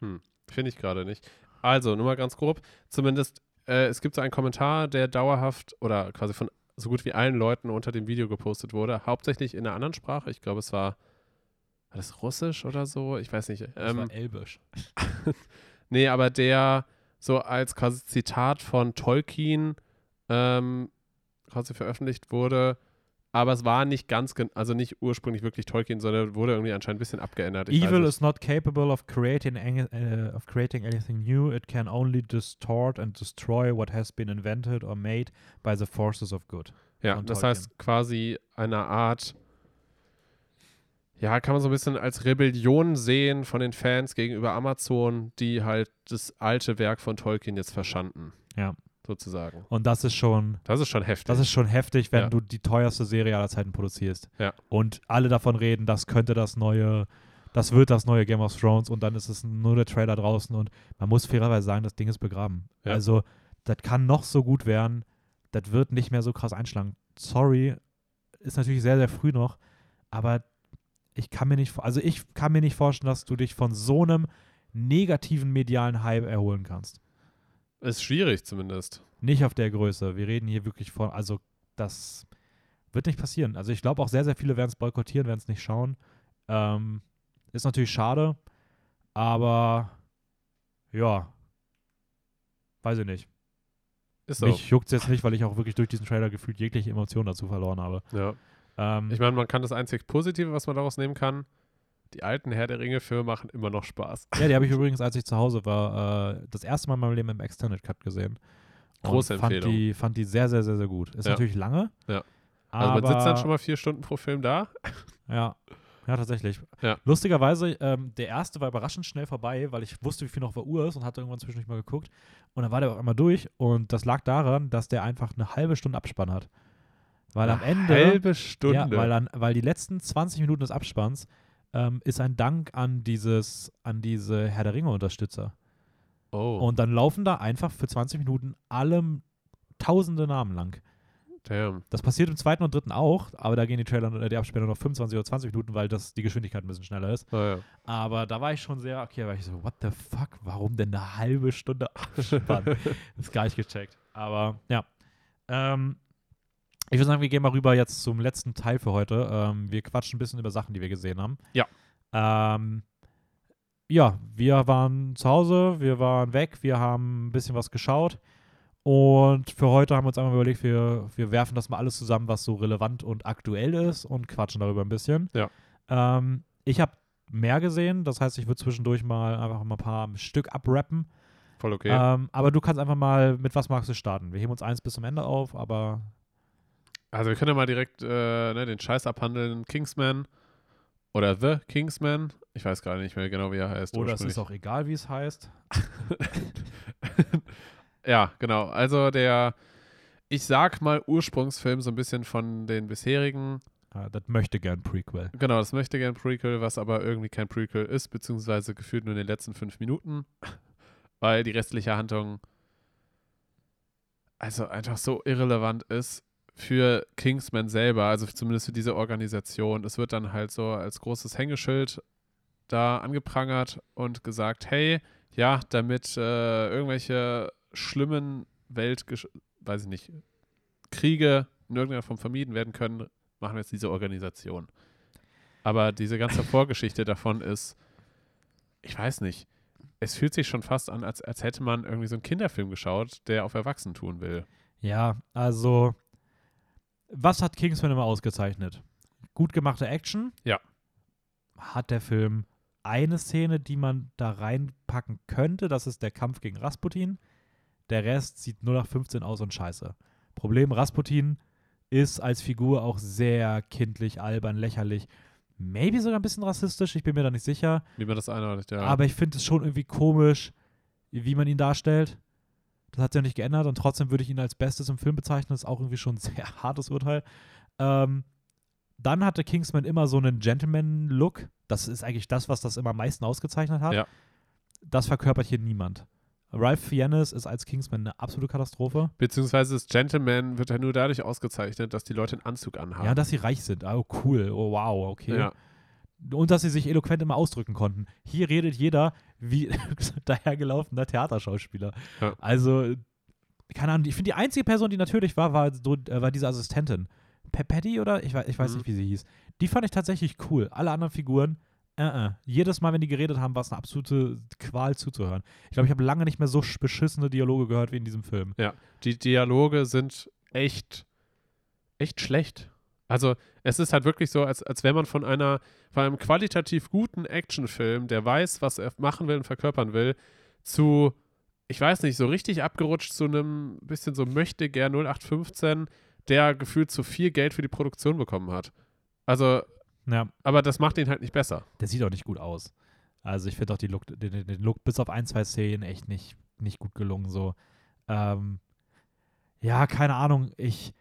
[0.00, 1.30] hm, finde ich gerade nicht.
[1.62, 2.60] Also, nur mal ganz grob.
[2.88, 7.12] Zumindest, äh, es gibt so einen Kommentar, der dauerhaft oder quasi von so gut wie
[7.12, 9.02] allen Leuten unter dem Video gepostet wurde.
[9.06, 10.30] Hauptsächlich in einer anderen Sprache.
[10.30, 10.96] Ich glaube, es war,
[11.90, 13.18] war das Russisch oder so?
[13.18, 13.62] Ich weiß nicht.
[13.74, 14.60] Das Ähm, war Elbisch.
[15.90, 16.86] nee, aber der
[17.18, 19.74] so als quasi Zitat von Tolkien
[20.28, 20.90] ähm,
[21.50, 22.78] quasi veröffentlicht wurde.
[23.38, 26.98] Aber es war nicht ganz, also nicht ursprünglich wirklich Tolkien, sondern wurde irgendwie anscheinend ein
[26.98, 27.68] bisschen abgeändert.
[27.68, 31.52] Ich Evil is not capable of creating, uh, of creating anything new.
[31.52, 35.30] It can only distort and destroy what has been invented or made
[35.62, 36.72] by the forces of good.
[37.00, 39.36] Ja, das heißt quasi eine Art,
[41.20, 45.62] ja, kann man so ein bisschen als Rebellion sehen von den Fans gegenüber Amazon, die
[45.62, 48.32] halt das alte Werk von Tolkien jetzt verschanden.
[48.56, 48.74] Ja.
[49.08, 49.64] Sozusagen.
[49.70, 51.24] Und das ist schon, Das ist schon heftig.
[51.24, 52.28] das ist schon heftig, wenn Ja.
[52.28, 54.28] du die teuerste Serie aller Zeiten produzierst.
[54.38, 54.52] Ja.
[54.68, 57.06] Und alle davon reden, das könnte das neue,
[57.54, 60.54] das wird das neue Game of Thrones und dann ist es nur der Trailer draußen
[60.54, 62.68] und man muss fairerweise sagen, das Ding ist begraben.
[62.84, 62.92] Ja.
[62.92, 63.22] Also,
[63.64, 65.06] das kann noch so gut werden,
[65.52, 66.94] das wird nicht mehr so krass einschlagen.
[67.18, 67.74] Sorry,
[68.40, 69.56] ist natürlich sehr, sehr früh noch,
[70.10, 70.44] aber
[71.14, 74.02] ich kann mir nicht, also ich kann mir nicht vorstellen, dass du dich von so
[74.02, 74.26] einem
[74.74, 77.00] negativen medialen Hype erholen kannst.
[77.80, 79.02] Ist schwierig zumindest.
[79.20, 80.16] Nicht auf der Größe.
[80.16, 81.40] Wir reden hier wirklich von, also
[81.76, 82.26] das
[82.92, 83.56] wird nicht passieren.
[83.56, 85.96] Also ich glaube auch sehr, sehr viele werden es boykottieren, werden es nicht schauen.
[86.48, 87.02] Ähm,
[87.52, 88.36] ist natürlich schade,
[89.14, 89.90] aber
[90.92, 91.32] ja,
[92.82, 93.28] weiß ich nicht.
[94.26, 94.46] Ist so.
[94.46, 97.26] Mich juckt es jetzt nicht, weil ich auch wirklich durch diesen Trailer gefühlt jegliche Emotion
[97.26, 98.02] dazu verloren habe.
[98.12, 98.34] Ja.
[98.76, 101.46] Ähm, Ich meine, man kann das einzig Positive, was man daraus nehmen kann,
[102.14, 104.28] die alten Herr der Ringe-Filme machen immer noch Spaß.
[104.40, 107.00] ja, die habe ich übrigens, als ich zu Hause war, äh, das erste Mal in
[107.00, 108.38] meinem Leben im Extended Cut gesehen.
[109.02, 109.76] Und Große fand Empfehlung.
[109.76, 111.14] die, fand die sehr, sehr, sehr, sehr gut.
[111.14, 111.32] Ist Ja.
[111.32, 111.90] natürlich lange.
[112.08, 112.24] Ja.
[112.70, 114.68] Aber Also man sitzt dann schon mal vier Stunden pro Film da.
[115.30, 115.56] Ja,
[116.06, 116.58] ja, tatsächlich.
[116.80, 116.96] Ja.
[117.04, 120.64] Lustigerweise, ähm, der erste war überraschend schnell vorbei, weil ich wusste, wie viel noch der
[120.64, 122.08] Uhr ist und hatte irgendwann zwischendurch mal geguckt.
[122.54, 125.54] Und dann war der auch einmal durch und das lag daran, dass der einfach eine
[125.54, 126.48] halbe Stunde Abspann hat.
[127.34, 127.92] Weil am Ende.
[127.94, 128.76] Halbe Stunde.
[128.76, 131.26] Ja, weil, dann, weil die letzten 20 Minuten des Abspanns
[131.72, 135.54] ähm, ist ein Dank an dieses, an diese Herr der Ringe-Unterstützer.
[136.32, 139.20] oh, Und dann laufen da einfach für 20 Minuten alle
[139.78, 140.80] tausende Namen lang.
[141.44, 141.82] damn.
[141.90, 144.66] Das passiert im zweiten und dritten auch, aber da gehen die Trailer, äh, die Abspanne
[144.66, 147.32] noch 25 oder 20 Minuten, weil das die Geschwindigkeit ein bisschen schneller ist.
[147.32, 147.58] Oh, ja.
[147.84, 150.76] Aber da war ich schon sehr, okay, da war ich so, what the fuck, warum
[150.76, 152.64] denn eine halbe Stunde Abspann?
[152.64, 152.76] das
[153.18, 153.96] ist gar nicht gecheckt.
[154.12, 154.84] Aber ja.
[155.48, 155.96] Ähm,
[156.90, 159.28] ich würde sagen, wir gehen mal rüber jetzt zum letzten Teil für heute.
[159.30, 161.38] Ähm, wir quatschen ein bisschen über Sachen, die wir gesehen haben.
[161.52, 161.66] Ja.
[162.12, 162.82] Ähm,
[163.88, 168.18] ja, wir waren zu Hause, wir waren weg, wir haben ein bisschen was geschaut.
[168.82, 171.98] Und für heute haben wir uns einfach mal überlegt, wir, wir werfen das mal alles
[171.98, 175.28] zusammen, was so relevant und aktuell ist und quatschen darüber ein bisschen.
[175.34, 175.50] Ja.
[175.88, 176.92] Ähm, ich habe
[177.30, 181.06] mehr gesehen, das heißt, ich würde zwischendurch mal einfach mal ein paar Stück abrappen.
[181.58, 181.90] Voll okay.
[181.90, 184.32] Ähm, aber du kannst einfach mal, mit was magst du starten?
[184.32, 186.00] Wir heben uns eins bis zum Ende auf, aber
[187.10, 188.06] Also wir können ja mal direkt äh,
[188.54, 189.64] ne, den Scheiß abhandeln.
[189.64, 190.28] Kingsman
[191.12, 192.32] oder The Kingsman.
[192.54, 193.96] Ich weiß gar nicht mehr genau, wie er heißt.
[193.96, 195.50] oder es ist auch egal, wie es heißt.
[198.08, 198.64] Ja, genau.
[198.68, 199.54] Also der,
[200.30, 203.60] ich sag mal, Ursprungsfilm so ein bisschen von den bisherigen.
[203.90, 205.30] Ah, das möchte gern Prequel.
[205.38, 209.18] Genau, das möchte gern Prequel, was aber irgendwie kein Prequel ist, beziehungsweise gefühlt nur in
[209.18, 210.24] den letzten fünf Minuten,
[211.20, 212.40] weil die restliche Handlung
[214.38, 216.22] also einfach so irrelevant ist
[216.58, 219.84] für Kingsman selber, also zumindest für diese Organisation.
[219.84, 222.02] Es wird dann halt so als großes Hängeschild
[222.66, 225.00] da angeprangert und gesagt, hey,
[225.30, 229.04] ja, damit äh, irgendwelche schlimmen Welt,
[229.60, 230.12] weiß ich nicht,
[230.90, 233.06] Kriege in irgendeiner Form vermieden werden können,
[233.38, 234.66] machen wir jetzt diese Organisation.
[235.62, 237.76] Aber diese ganze Vorgeschichte davon ist,
[238.82, 239.46] ich weiß nicht,
[240.00, 243.20] es fühlt sich schon fast an, als, als hätte man irgendwie so einen Kinderfilm geschaut,
[243.28, 244.44] der auf Erwachsenen tun will.
[244.80, 245.94] Ja, also
[247.08, 248.82] was hat Kingsman immer ausgezeichnet?
[249.34, 250.32] Gut gemachte Action.
[250.44, 250.60] Ja.
[251.56, 252.44] Hat der Film
[252.82, 255.68] eine Szene, die man da reinpacken könnte.
[255.68, 257.18] Das ist der Kampf gegen Rasputin.
[257.90, 259.94] Der Rest sieht nur nach 15 aus und scheiße.
[260.34, 261.38] Problem: Rasputin
[261.90, 265.08] ist als Figur auch sehr kindlich, albern, lächerlich.
[265.56, 267.82] Maybe sogar ein bisschen rassistisch, ich bin mir da nicht sicher.
[267.96, 268.80] Wie man das einordnet, ja.
[268.80, 270.52] Aber ich finde es schon irgendwie komisch,
[271.10, 272.16] wie man ihn darstellt.
[272.92, 275.16] Das hat sich ja nicht geändert und trotzdem würde ich ihn als Bestes im Film
[275.16, 275.50] bezeichnen.
[275.50, 277.22] Das ist auch irgendwie schon ein sehr hartes Urteil.
[277.78, 278.24] Ähm,
[278.98, 281.48] dann hatte Kingsman immer so einen Gentleman-Look.
[281.68, 283.94] Das ist eigentlich das, was das immer am meisten ausgezeichnet hat.
[283.94, 284.06] Ja.
[284.82, 286.06] Das verkörpert hier niemand.
[286.52, 289.10] Ralph Fiennes ist als Kingsman eine absolute Katastrophe.
[289.18, 293.04] Beziehungsweise das Gentleman wird ja nur dadurch ausgezeichnet, dass die Leute einen Anzug anhaben.
[293.04, 293.84] Ja, dass sie reich sind.
[293.84, 294.50] Oh, cool.
[294.50, 295.36] Oh, wow, okay.
[295.36, 295.52] Ja.
[296.32, 298.06] Und dass sie sich eloquent immer ausdrücken konnten.
[298.24, 299.70] Hier redet jeder wie
[300.24, 301.92] dahergelaufener Theaterschauspieler.
[302.20, 302.34] Ja.
[302.38, 302.94] Also,
[303.74, 307.08] keine Ahnung, ich finde, die einzige Person, die natürlich war, war, äh, war diese Assistentin.
[307.52, 308.22] Patty oder?
[308.24, 308.76] Ich, weiß, ich weiß Mhm.
[308.78, 309.24] nicht, wie sie hieß.
[309.60, 310.68] Die fand ich tatsächlich cool.
[310.70, 311.56] Alle anderen Figuren,
[311.96, 312.30] äh, äh.
[312.44, 315.42] Jedes Mal, wenn die geredet haben, war es eine absolute Qual zuzuhören.
[315.64, 318.22] Ich glaube, ich habe lange nicht mehr so sch- beschissene Dialoge gehört wie in diesem
[318.22, 318.54] Film.
[319.02, 321.06] Die Dialoge sind echt,
[321.98, 322.70] echt schlecht.
[323.08, 326.90] Also es ist halt wirklich so, als, als wenn man von einer, von einem qualitativ
[326.90, 330.14] guten Actionfilm, der weiß, was er machen will und verkörpern will,
[330.62, 331.14] zu,
[331.68, 335.86] ich weiß nicht, so richtig abgerutscht zu einem bisschen so möchte gern 0815,
[336.28, 338.72] der gefühlt zu viel Geld für die Produktion bekommen hat.
[339.24, 339.62] Also,
[340.06, 341.64] Ja, aber das macht ihn halt nicht besser.
[341.80, 342.74] der sieht auch nicht gut aus.
[343.22, 345.82] Also ich finde auch die Look, den, den- den Look bis auf ein, zwei Szenen
[345.82, 347.28] echt nicht, nicht gut gelungen.
[347.30, 347.54] So.
[348.06, 348.60] Ähm,
[349.60, 350.50] ja, keine Ahnung.
[350.56, 350.92] Ich,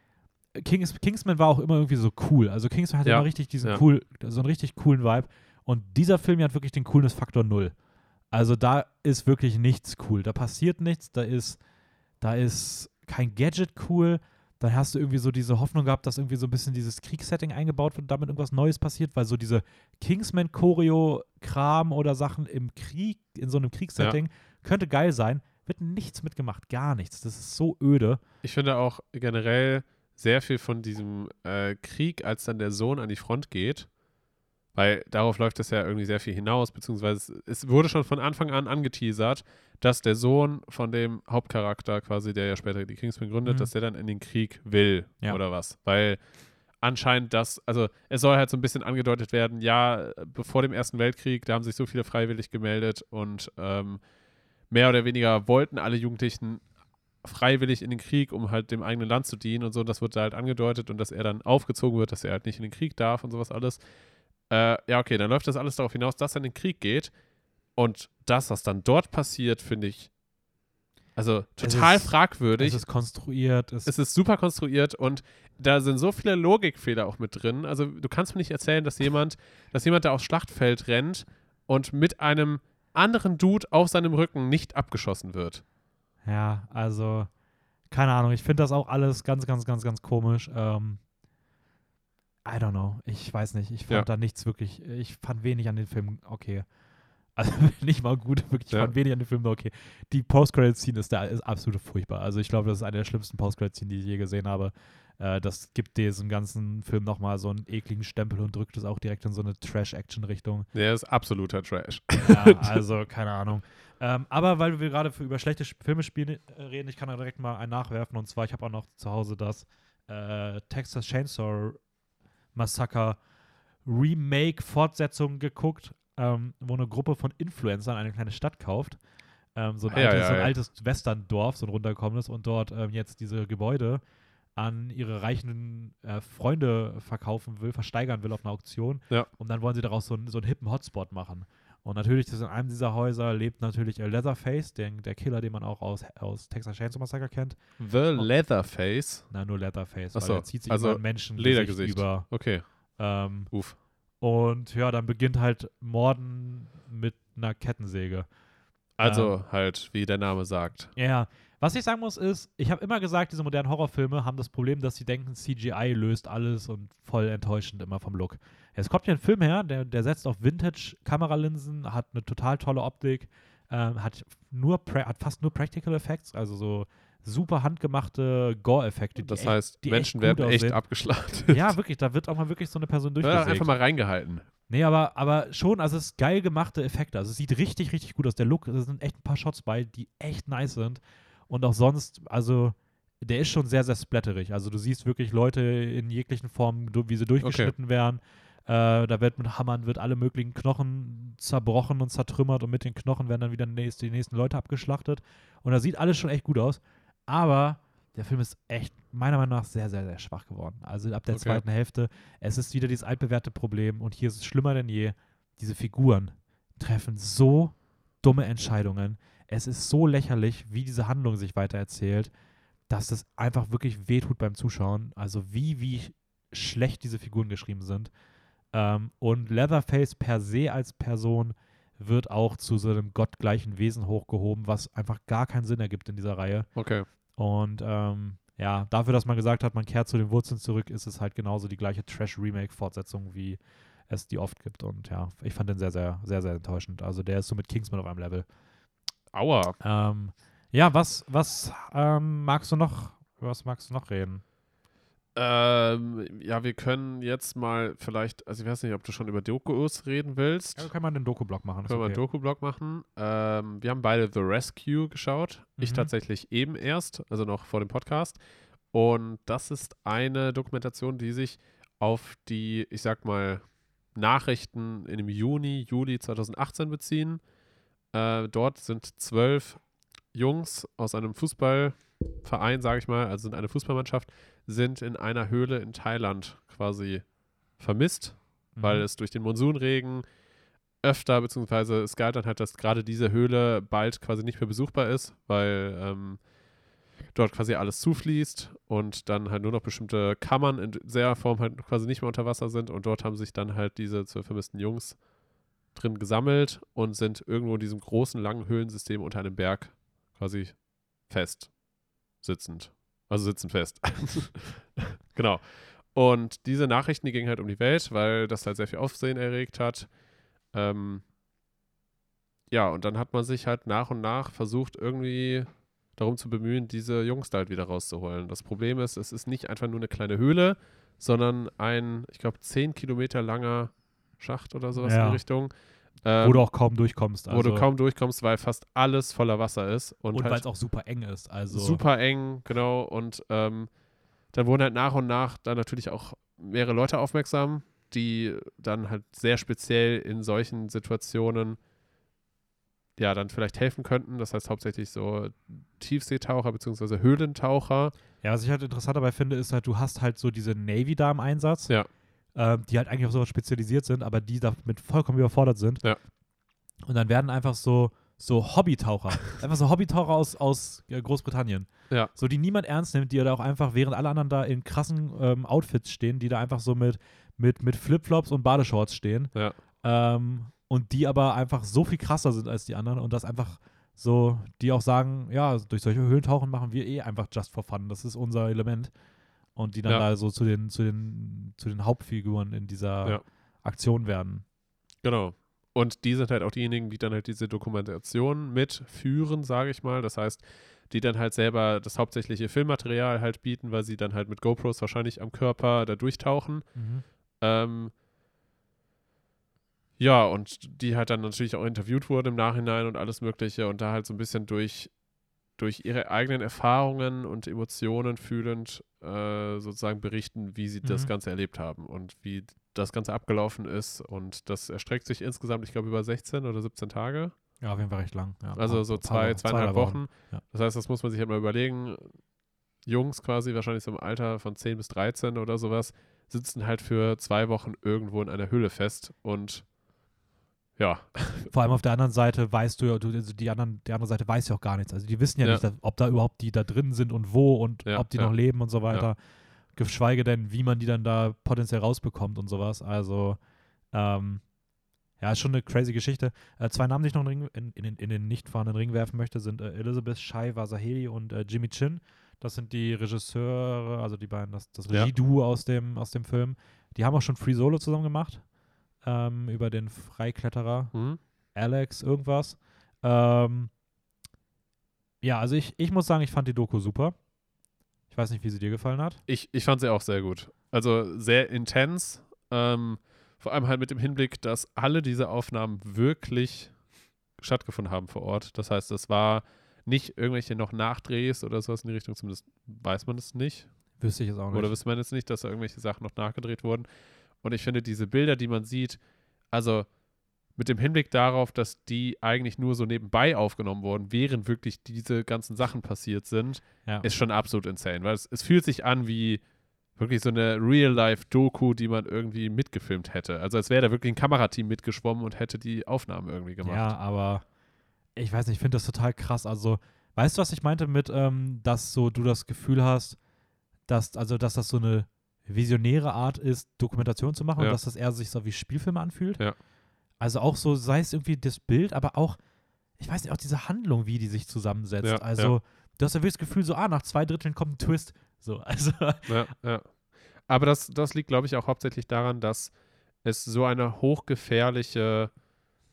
[0.63, 2.49] Kings, Kingsman war auch immer irgendwie so cool.
[2.49, 3.77] Also Kingsman hatte Ja, immer richtig diesen ja.
[3.81, 5.27] cool, so einen richtig coolen Vibe.
[5.63, 7.73] Und dieser Film hier hat wirklich den Coolness-Faktor null.
[8.29, 10.23] Also da ist wirklich nichts cool.
[10.23, 11.59] Da passiert nichts, da ist,
[12.19, 14.19] da ist kein Gadget cool.
[14.59, 17.51] Dann hast du irgendwie so diese Hoffnung gehabt, dass irgendwie so ein bisschen dieses Kriegssetting
[17.51, 19.61] eingebaut wird und damit irgendwas Neues passiert, weil so diese
[20.01, 24.29] Kingsman-Choreo-Kram oder Sachen im Krieg, in so einem Kriegssetting,
[24.63, 25.41] könnte geil sein.
[25.67, 27.21] Wird nichts mitgemacht, gar nichts.
[27.21, 28.19] Das ist so öde.
[28.41, 29.83] Ich finde auch generell
[30.19, 33.87] sehr viel von diesem äh, Krieg, als dann der Sohn an die Front geht,
[34.73, 38.19] weil darauf läuft es ja irgendwie sehr viel hinaus, beziehungsweise es, es wurde schon von
[38.19, 39.43] Anfang an angeteasert,
[39.79, 43.59] dass der Sohn von dem Hauptcharakter quasi, der ja später die Kingsman gründet, Mhm.
[43.59, 45.33] dass der dann in den Krieg will Ja.
[45.35, 46.17] oder was, weil
[46.81, 50.97] anscheinend das, also es soll halt so ein bisschen angedeutet werden, ja, bevor dem Ersten
[50.99, 53.99] Weltkrieg, da haben sich so viele freiwillig gemeldet und ähm,
[54.69, 56.59] mehr oder weniger wollten alle Jugendlichen
[57.27, 59.83] freiwillig in den Krieg, um halt dem eigenen Land zu dienen und so.
[59.83, 62.57] Das wird da halt angedeutet und dass er dann aufgezogen wird, dass er halt nicht
[62.57, 63.79] in den Krieg darf und sowas alles.
[64.49, 67.11] Äh, ja, okay, dann läuft das alles darauf hinaus, dass er in den Krieg geht.
[67.75, 70.09] Und das, was dann dort passiert, finde ich
[71.15, 72.67] also Es total ist- fragwürdig.
[72.67, 73.73] Es ist konstruiert.
[73.73, 75.23] Es, Es ist super konstruiert und
[75.57, 77.65] da sind so viele Logikfehler auch mit drin.
[77.65, 79.35] Also du kannst mir nicht erzählen, dass jemand,
[79.73, 81.25] dass jemand da aufs Schlachtfeld rennt
[81.65, 82.59] und mit einem
[82.93, 85.63] anderen Dude auf seinem Rücken nicht abgeschossen wird.
[86.27, 87.27] Ja, also,
[87.89, 88.31] keine Ahnung.
[88.31, 90.49] Ich finde das auch alles ganz, ganz, ganz, ganz komisch.
[90.53, 90.99] Ähm,
[92.47, 92.99] I don't know.
[93.05, 93.71] Ich weiß nicht.
[93.71, 94.01] Ich fand Ja.
[94.03, 94.81] da nichts wirklich.
[94.85, 96.63] Ich fand wenig an den Film okay.
[97.35, 97.51] Also
[97.81, 98.67] nicht mal gut, wirklich.
[98.67, 98.81] Ich Ja.
[98.81, 99.71] fand wenig an den Film okay.
[100.13, 102.21] Die Post-Credit-Scene ist da ist absolut furchtbar.
[102.21, 104.71] Also ich glaube, das ist eine der schlimmsten Post-Credit-Scene, die ich je gesehen habe.
[105.19, 108.99] Äh, das gibt diesem ganzen Film nochmal so einen ekligen Stempel und drückt es auch
[108.99, 110.65] direkt in so eine Trash-Action-Richtung.
[110.73, 112.01] Der ist absoluter Trash.
[112.29, 113.61] Ja, also keine Ahnung.
[113.99, 117.15] Ähm, aber weil wir gerade über schlechte Sch- Filme spielen, äh, reden, ich kann da
[117.15, 118.17] direkt mal einen nachwerfen.
[118.17, 119.65] Und zwar, ich habe auch noch zu Hause das
[120.07, 121.73] äh, Texas Chainsaw
[122.53, 123.17] Massacre
[124.17, 128.97] Remake-Fortsetzung geguckt, ähm, wo eine Gruppe von Influencern eine kleine Stadt kauft.
[129.55, 130.45] Ähm, so ein, Ja, altes, ja, so ein ja.
[130.45, 134.01] altes Westerndorf, so ein runterkommendes, und dort ähm, jetzt diese Gebäude
[134.55, 139.01] an ihre reichen äh, Freunde verkaufen will, versteigern will auf einer Auktion.
[139.09, 139.27] Ja.
[139.37, 141.45] Und dann wollen sie daraus so, einen- so einen hippen Hotspot machen.
[141.87, 145.81] Und natürlich, in einem dieser Häuser lebt natürlich Leatherface, der, der Killer, den man auch
[145.81, 147.55] aus, aus Texas Chainsaw Massacre kennt.
[147.79, 149.23] The Leatherface.
[149.31, 151.97] Nein, nur Leatherface, Ach weil er zieht sich also über Menschen Ledergesicht.
[151.97, 152.27] über.
[152.29, 152.61] Okay,
[152.99, 153.77] Ähm, uff.
[154.19, 158.25] und ja, dann beginnt halt Morden mit einer Kettensäge.
[158.97, 160.89] Also halt, wie der Name sagt.
[160.97, 164.49] Ja, was ich sagen muss ist, ich habe immer gesagt, diese modernen Horrorfilme haben das
[164.49, 168.37] Problem, dass sie denken, CGI löst alles und voll enttäuschend immer vom Look.
[168.75, 172.81] Jetzt kommt hier ein Film her, der, der setzt auf Vintage-Kameralinsen, hat eine total tolle
[172.81, 173.27] Optik,
[173.71, 176.85] ähm, hat, nur hat fast nur Practical Effects, also so
[177.23, 179.23] super handgemachte Gore-Effekte.
[179.23, 180.73] Das echt- heißt, die Menschen echt werden echt aussehen.
[180.73, 181.55] abgeschlachtet.
[181.57, 183.49] Ja, wirklich, da wird auch mal wirklich so eine Person Ja, durchgesägt.
[183.51, 184.41] einfach mal reingehalten.
[184.69, 187.17] Nee, aber, aber schon, also es ist geil gemachte Effekte.
[187.17, 188.35] Also es sieht richtig, richtig gut aus.
[188.35, 190.99] Der Look, da sind echt ein paar Shots bei, die echt nice sind.
[191.47, 192.73] Und auch sonst, also
[193.21, 194.53] der ist schon sehr, sehr splatterig.
[194.53, 198.19] Also du siehst wirklich Leute in jeglichen Formen, wie sie durchgeschnitten werden.
[198.65, 202.93] Äh, da wird mit Hammern wird alle möglichen Knochen zerbrochen und zertrümmert und mit den
[202.93, 205.21] Knochen werden dann wieder die nächsten Leute abgeschlachtet.
[205.63, 206.81] Und da sieht alles schon echt gut aus.
[207.25, 207.79] Aber
[208.17, 210.75] der Film ist echt meiner Meinung nach sehr, sehr, sehr schwach geworden.
[210.81, 211.43] Also ab der Okay.
[211.43, 212.09] zweiten Hälfte,
[212.39, 215.13] es ist wieder dieses altbewährte Problem und hier ist es schlimmer denn je.
[215.61, 216.31] Diese Figuren
[216.77, 217.73] treffen so
[218.21, 219.17] dumme Entscheidungen.
[219.47, 222.31] Es ist so lächerlich, wie diese Handlung sich weitererzählt,
[222.89, 225.11] dass es einfach wirklich wehtut beim Zuschauen.
[225.15, 226.01] Also wie, wie
[226.51, 228.11] schlecht diese Figuren geschrieben sind.
[228.73, 231.53] Ähm, und Leatherface per se als Person
[231.99, 236.15] wird auch zu so einem gottgleichen Wesen hochgehoben, was einfach gar keinen Sinn ergibt in
[236.15, 236.65] dieser Reihe.
[236.75, 237.03] Okay.
[237.35, 241.07] Und ähm, ja, dafür, dass man gesagt hat, man kehrt zu den Wurzeln zurück, ist
[241.07, 243.57] es halt genauso die gleiche Trash-Remake-Fortsetzung, wie
[244.07, 244.83] es die oft gibt.
[244.83, 247.01] Und ja, ich fand den sehr, sehr, sehr, sehr enttäuschend.
[247.01, 248.45] Also der ist so mit Kingsman auf einem Level.
[249.33, 249.73] Aua.
[249.83, 250.31] Ähm,
[250.71, 254.43] ja, was, was ähm, magst du noch, über was magst du noch reden?
[255.39, 259.41] Ähm, ja, wir können jetzt mal vielleicht, also ich weiß nicht, ob du schon über
[259.43, 260.77] Dokus reden willst.
[260.79, 261.85] Ja, wir können mal den Doku-Blog machen.
[261.85, 262.21] Können wir einen okay.
[262.21, 263.03] Doku-Blog machen.
[263.15, 265.63] Ähm, wir haben beide The Rescue geschaut.
[265.77, 265.95] Ich Mhm.
[265.95, 268.39] tatsächlich eben erst, also noch vor dem Podcast.
[268.91, 271.59] Und das ist eine Dokumentation, die sich
[271.99, 273.61] auf die, ich sag mal,
[274.15, 277.41] Nachrichten in dem Juni, Juli 2018 beziehen.
[278.13, 279.79] Äh, dort sind zwölf
[280.33, 284.31] Jungs aus einem Fußballverein, sage ich mal, also sind eine Fußballmannschaft,
[284.65, 287.21] sind in einer Höhle in Thailand quasi
[287.79, 288.35] vermisst
[288.79, 289.03] weil Mhm.
[289.05, 290.21] es durch den Monsunregen
[291.01, 295.09] öfter, beziehungsweise es galt dann halt, dass gerade diese Höhle bald quasi nicht mehr besuchbar
[295.09, 296.37] ist, weil ähm,
[297.33, 301.77] dort quasi alles zufließt und dann halt nur noch bestimmte Kammern in sehr Form halt
[301.85, 304.79] quasi nicht mehr unter Wasser sind und dort haben sich dann halt diese zwölf vermissten
[304.79, 305.17] Jungs
[305.97, 309.91] drin gesammelt und sind irgendwo in diesem großen, langen Höhlensystem unter einem Berg
[310.37, 310.69] quasi
[311.29, 311.71] fest
[312.41, 312.91] sitzend.
[313.29, 313.99] Also sitzend fest.
[315.35, 315.59] genau.
[316.13, 319.37] Und diese Nachrichten, die gingen halt um die Welt, weil das halt sehr viel Aufsehen
[319.37, 320.07] erregt hat.
[320.73, 321.21] Ähm,
[322.71, 325.65] ja, und dann hat man sich halt nach und nach versucht, irgendwie
[326.15, 328.47] darum zu bemühen, diese Jungs da halt wieder rauszuholen.
[328.47, 330.77] Das Problem ist, es ist nicht einfach nur eine kleine Höhle,
[331.17, 333.91] sondern ein, ich glaube, 10 Kilometer langer
[334.37, 335.27] Schacht oder sowas in Ja.
[335.27, 335.73] die Richtung.
[336.25, 337.47] Ähm, Wo du auch kaum durchkommst.
[337.47, 340.13] Also, wo du kaum durchkommst, weil fast alles voller Wasser ist.
[340.13, 341.49] Und, und weil halt es auch super eng ist.
[341.51, 343.03] Also super eng, genau.
[343.03, 343.87] Und ähm,
[344.53, 347.83] dann wurden halt nach und nach dann natürlich auch mehrere Leute aufmerksam,
[348.13, 351.77] die dann halt sehr speziell in solchen Situationen
[353.19, 354.37] ja dann vielleicht helfen könnten.
[354.37, 355.49] Das heißt hauptsächlich so
[355.99, 357.19] Tiefseetaucher bzw.
[357.19, 358.11] Höhlentaucher.
[358.43, 361.15] Ja, was ich halt interessant dabei finde, ist halt, du hast halt so diese Navy
[361.15, 362.05] da im Einsatz, Ja.
[362.57, 366.03] Ähm, die halt eigentlich auf sowas spezialisiert sind, aber die damit vollkommen überfordert sind.
[366.03, 366.17] Ja.
[367.05, 369.29] Und dann werden einfach so, so Hobbytaucher,
[369.61, 371.85] einfach so Hobbytaucher aus, aus äh, Großbritannien.
[372.09, 372.29] Ja.
[372.33, 375.33] So, die niemand ernst nimmt, die da auch einfach, während alle anderen da in krassen
[375.39, 377.19] ähm, Outfits stehen, die da einfach so mit,
[377.57, 379.49] mit, mit Flipflops und Badeshorts stehen.
[379.53, 379.73] Ja.
[380.03, 383.79] Ähm, und die aber einfach so viel krasser sind als die anderen und das einfach
[384.15, 388.09] so, die auch sagen, ja, durch solche Höhlentauchen machen wir eh einfach just for fun.
[388.09, 389.11] Das ist unser Element.
[389.77, 390.19] Und die dann Ja.
[390.19, 393.41] da so zu den, zu den, zu den Hauptfiguren in dieser Ja.
[393.83, 394.65] Aktion werden.
[395.23, 395.53] Genau.
[395.93, 400.21] Und die sind halt auch diejenigen, die dann halt diese Dokumentation mitführen, sage ich mal.
[400.21, 400.61] Das heißt,
[401.13, 404.99] die dann halt selber das hauptsächliche Filmmaterial halt bieten, weil sie dann halt mit GoPros
[405.01, 406.83] wahrscheinlich am Körper da durchtauchen.
[407.61, 408.11] Ähm,
[410.19, 414.01] ja, und die halt dann natürlich auch interviewt wurde im Nachhinein und alles Mögliche und
[414.01, 415.09] da halt so ein bisschen durch,
[415.77, 421.27] durch ihre eigenen Erfahrungen und Emotionen fühlend äh, sozusagen berichten, wie sie das Mhm.
[421.29, 422.63] Ganze erlebt haben und wie
[422.93, 424.21] das Ganze abgelaufen ist.
[424.21, 427.51] Und das erstreckt sich insgesamt, ich glaube, über 16 oder 17 Tage.
[427.79, 428.55] Ja, auf jeden Fall recht lang.
[428.63, 430.25] Ja, Also paar- so paar zwei, Wochen, zweieinhalb drei Wochen.
[430.51, 430.61] Ja.
[430.71, 432.15] Das heißt, das muss man sich halt mal überlegen.
[433.05, 436.11] Jungs quasi, wahrscheinlich so im Alter von 10 bis 13 oder sowas,
[436.47, 439.85] sitzen halt für zwei Wochen irgendwo in einer Höhle fest und
[440.99, 441.19] ja,
[441.71, 444.27] Vor allem auf der anderen Seite weißt du ja, du, also die, anderen, die andere
[444.27, 445.13] Seite weiß ja auch gar nichts.
[445.13, 445.73] Also die wissen ja, Ja.
[445.73, 448.37] nicht, dass- ob da überhaupt die da drin sind und wo und Ja, ob die
[448.37, 448.43] ja.
[448.43, 449.35] noch leben und so weiter.
[449.95, 453.01] Geschweige denn, wie man die dann da potenziell rausbekommt und sowas.
[453.01, 453.57] Also,
[454.13, 454.61] ähm,
[455.41, 456.51] ja, ist schon eine crazy Geschichte.
[456.79, 458.97] Äh, zwei Namen, die ich noch in, den Ring, in, in, in den nicht vorhandenen
[458.97, 462.21] Ring werfen möchte, sind äh, Elizabeth Shai Wasaheli und äh, Jimmy Chin.
[462.59, 465.09] Das sind die Regisseure, also die beiden, das, das.
[465.11, 466.75] Regie-Duo aus dem, aus dem Film.
[467.15, 468.61] Die haben auch schon Free Solo zusammen gemacht.
[469.27, 471.09] Ähm, über den Freikletterer.
[471.11, 471.37] hm?
[471.75, 472.77] Alex irgendwas.
[473.21, 473.89] Ähm,
[475.41, 477.35] ja, also ich, ich muss sagen, ich fand die Doku super.
[478.29, 479.35] Ich weiß nicht, wie sie dir gefallen hat.
[479.45, 480.71] ich, ich fand sie auch sehr gut.
[480.91, 482.41] Also sehr intens.
[482.71, 483.19] Ähm,
[483.59, 486.91] vor allem halt mit dem Hinblick, dass alle diese Aufnahmen wirklich
[487.61, 488.77] stattgefunden haben vor Ort.
[488.77, 489.63] Das heißt, es war
[490.05, 493.87] nicht irgendwelche noch Nachdrehs oder sowas in die Richtung, zumindest weiß man es nicht.
[494.19, 494.77] Wüsste ich jetzt auch nicht.
[494.77, 497.07] Oder wisst man jetzt nicht, dass da irgendwelche Sachen noch nachgedreht wurden.
[497.61, 499.19] Und ich finde, diese Bilder, die man sieht,
[499.71, 500.05] also
[500.77, 505.43] mit dem Hinblick darauf, dass die eigentlich nur so nebenbei aufgenommen wurden, während wirklich diese
[505.43, 507.17] ganzen Sachen passiert sind, ja.
[507.21, 508.23] ist schon absolut insane.
[508.23, 509.59] Weil es, es fühlt sich an wie
[510.17, 513.59] wirklich so eine Real-Life-Doku, die man irgendwie mitgefilmt hätte.
[513.59, 516.95] Also als wäre da wirklich ein Kamerateam mitgeschwommen und hätte die Aufnahmen irgendwie gemacht.
[516.95, 517.63] ja, aber
[518.35, 519.65] ich weiß nicht, ich finde das total krass.
[519.65, 519.97] Also,
[520.35, 523.37] weißt du, was ich meinte mit, ähm, dass so du das Gefühl hast,
[524.05, 525.27] dass, also, dass das so eine
[525.67, 527.87] visionäre Art ist, Dokumentation zu machen Ja.
[527.89, 529.59] und dass das eher sich so wie Spielfilme anfühlt?
[529.59, 529.75] Ja.
[530.39, 532.57] Also auch so, sei es irgendwie das Bild, aber auch,
[533.17, 535.25] ich weiß nicht, auch diese Handlung, wie die sich zusammensetzt.
[535.29, 535.81] Ja, also,
[536.17, 538.33] du hast ja wirklich das Gefühl, so, ah, nach zwei Dritteln kommt ein Twist.
[538.59, 539.11] So, also,
[539.47, 540.01] Ja, ja.
[540.67, 542.91] Aber das, das liegt, glaube ich, auch hauptsächlich daran, dass
[543.43, 545.49] es so eine hochgefährliche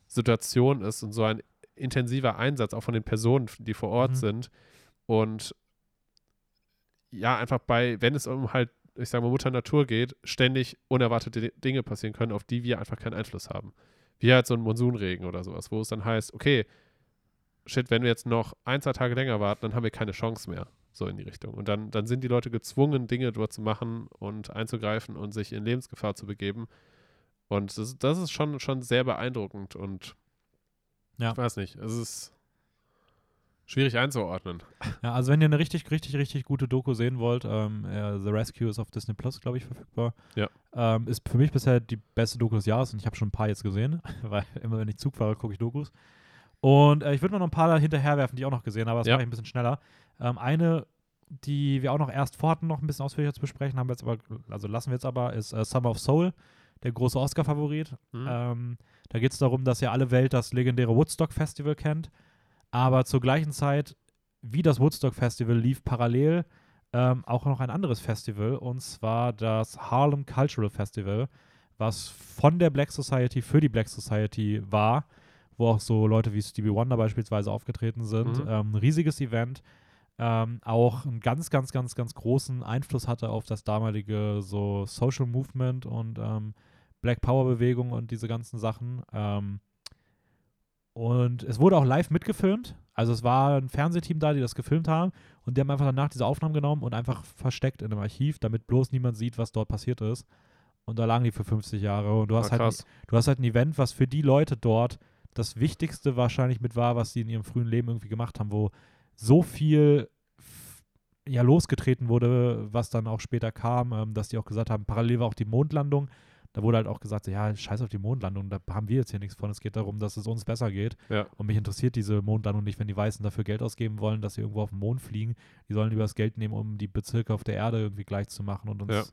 [0.07, 1.41] Situation ist und so ein
[1.75, 4.15] intensiver Einsatz auch von den Personen, die vor Ort Mhm.
[4.15, 4.49] sind.
[5.07, 5.53] Und
[7.11, 11.41] ja, einfach bei, wenn es um halt, ich sage mal, Mutter Natur geht, ständig unerwartete
[11.41, 13.73] Di- Dinge passieren können, auf die wir einfach keinen Einfluss haben.
[14.19, 16.65] Wie halt so ein Monsunregen oder sowas, wo es dann heißt, okay,
[17.65, 20.49] shit, wenn wir jetzt noch ein, zwei Tage länger warten, dann haben wir keine Chance
[20.49, 20.67] mehr.
[20.93, 21.53] So in die Richtung.
[21.53, 25.51] Und dann, dann sind die Leute gezwungen, Dinge dort zu machen und einzugreifen und sich
[25.51, 26.67] in Lebensgefahr zu begeben.
[27.49, 30.15] Und das, das ist schon, schon sehr beeindruckend und
[31.17, 31.31] Ja.
[31.31, 32.34] ich weiß nicht, es ist
[33.65, 34.61] schwierig einzuordnen.
[35.03, 38.29] ja, also wenn ihr eine richtig, richtig, richtig gute Doku sehen wollt, ähm, äh, The
[38.29, 40.13] Rescue ist auf Disney Plus, glaube ich, verfügbar.
[40.35, 40.47] Ja.
[40.73, 43.31] Ähm, ist für mich bisher die beste Doku des Jahres und ich habe schon ein
[43.31, 45.91] paar jetzt gesehen, weil immer wenn ich Zug fahre, gucke ich Dokus.
[46.61, 48.99] Und äh, ich würde noch ein paar da hinterherwerfen, die ich auch noch gesehen habe,
[48.99, 49.13] das Ja.
[49.15, 49.79] mache ich ein bisschen schneller.
[50.19, 50.85] Ähm, eine,
[51.27, 54.03] die wir auch noch erst vorhatten, noch ein bisschen ausführlicher zu besprechen, haben wir jetzt
[54.03, 54.17] aber,
[54.49, 56.33] also lassen wir jetzt aber, ist äh, Summer of Soul,
[56.83, 57.95] der große Oscar-Favorit.
[58.11, 58.27] Mhm.
[58.29, 58.77] Ähm,
[59.09, 62.09] da geht es darum, dass ja alle Welt das legendäre Woodstock Festival kennt.
[62.75, 63.95] Aber zur gleichen Zeit,
[64.41, 66.43] wie das Woodstock Festival, lief parallel
[66.91, 68.57] ähm, auch noch ein anderes Festival.
[68.57, 71.29] Und zwar das Harlem Cultural Festival,
[71.77, 75.05] was von der Black Society für die Black Society war.
[75.55, 78.43] Wo auch so Leute wie Stevie Wonder beispielsweise aufgetreten sind.
[78.43, 78.49] Mhm.
[78.49, 79.63] Ähm, ein riesiges Event.
[80.17, 85.27] Ähm, auch einen ganz, ganz, ganz, ganz großen Einfluss hatte auf das damalige so Social
[85.27, 86.53] Movement und ähm,
[86.99, 89.01] Black Power Bewegung und diese ganzen Sachen.
[90.95, 92.73] Und es wurde auch live mitgefilmt.
[92.93, 95.11] Also es war ein Fernsehteam da, die das gefilmt haben.
[95.45, 98.65] Und die haben einfach danach diese Aufnahmen genommen und einfach versteckt in einem Archiv, damit
[98.65, 100.25] bloß niemand sieht, was dort passiert ist.
[100.85, 102.17] Und da lagen die für 50 Jahre.
[102.17, 104.97] Und du hast, halt, du hast halt ein Event, was für die Leute dort
[105.33, 108.71] das Wichtigste wahrscheinlich mit war, was sie in ihrem frühen Leben irgendwie gemacht haben, wo
[109.17, 110.07] so viel
[111.27, 115.19] ja losgetreten wurde, was dann auch später kam, ähm, dass die auch gesagt haben, parallel
[115.19, 116.07] war auch die Mondlandung.
[116.55, 119.11] Da wurde halt auch gesagt, so, ja, scheiß auf die Mondlandung, da haben wir jetzt
[119.11, 119.49] hier nichts von.
[119.49, 120.95] Es geht darum, dass es uns besser geht.
[121.09, 121.25] Ja.
[121.35, 124.41] Und mich interessiert diese Mondlandung nicht, wenn die Weißen dafür Geld ausgeben wollen, dass sie
[124.41, 125.35] irgendwo auf den Mond fliegen.
[125.67, 128.41] Die sollen lieber das Geld nehmen, um die Bezirke auf der Erde irgendwie gleich zu
[128.41, 129.03] machen und uns Ja.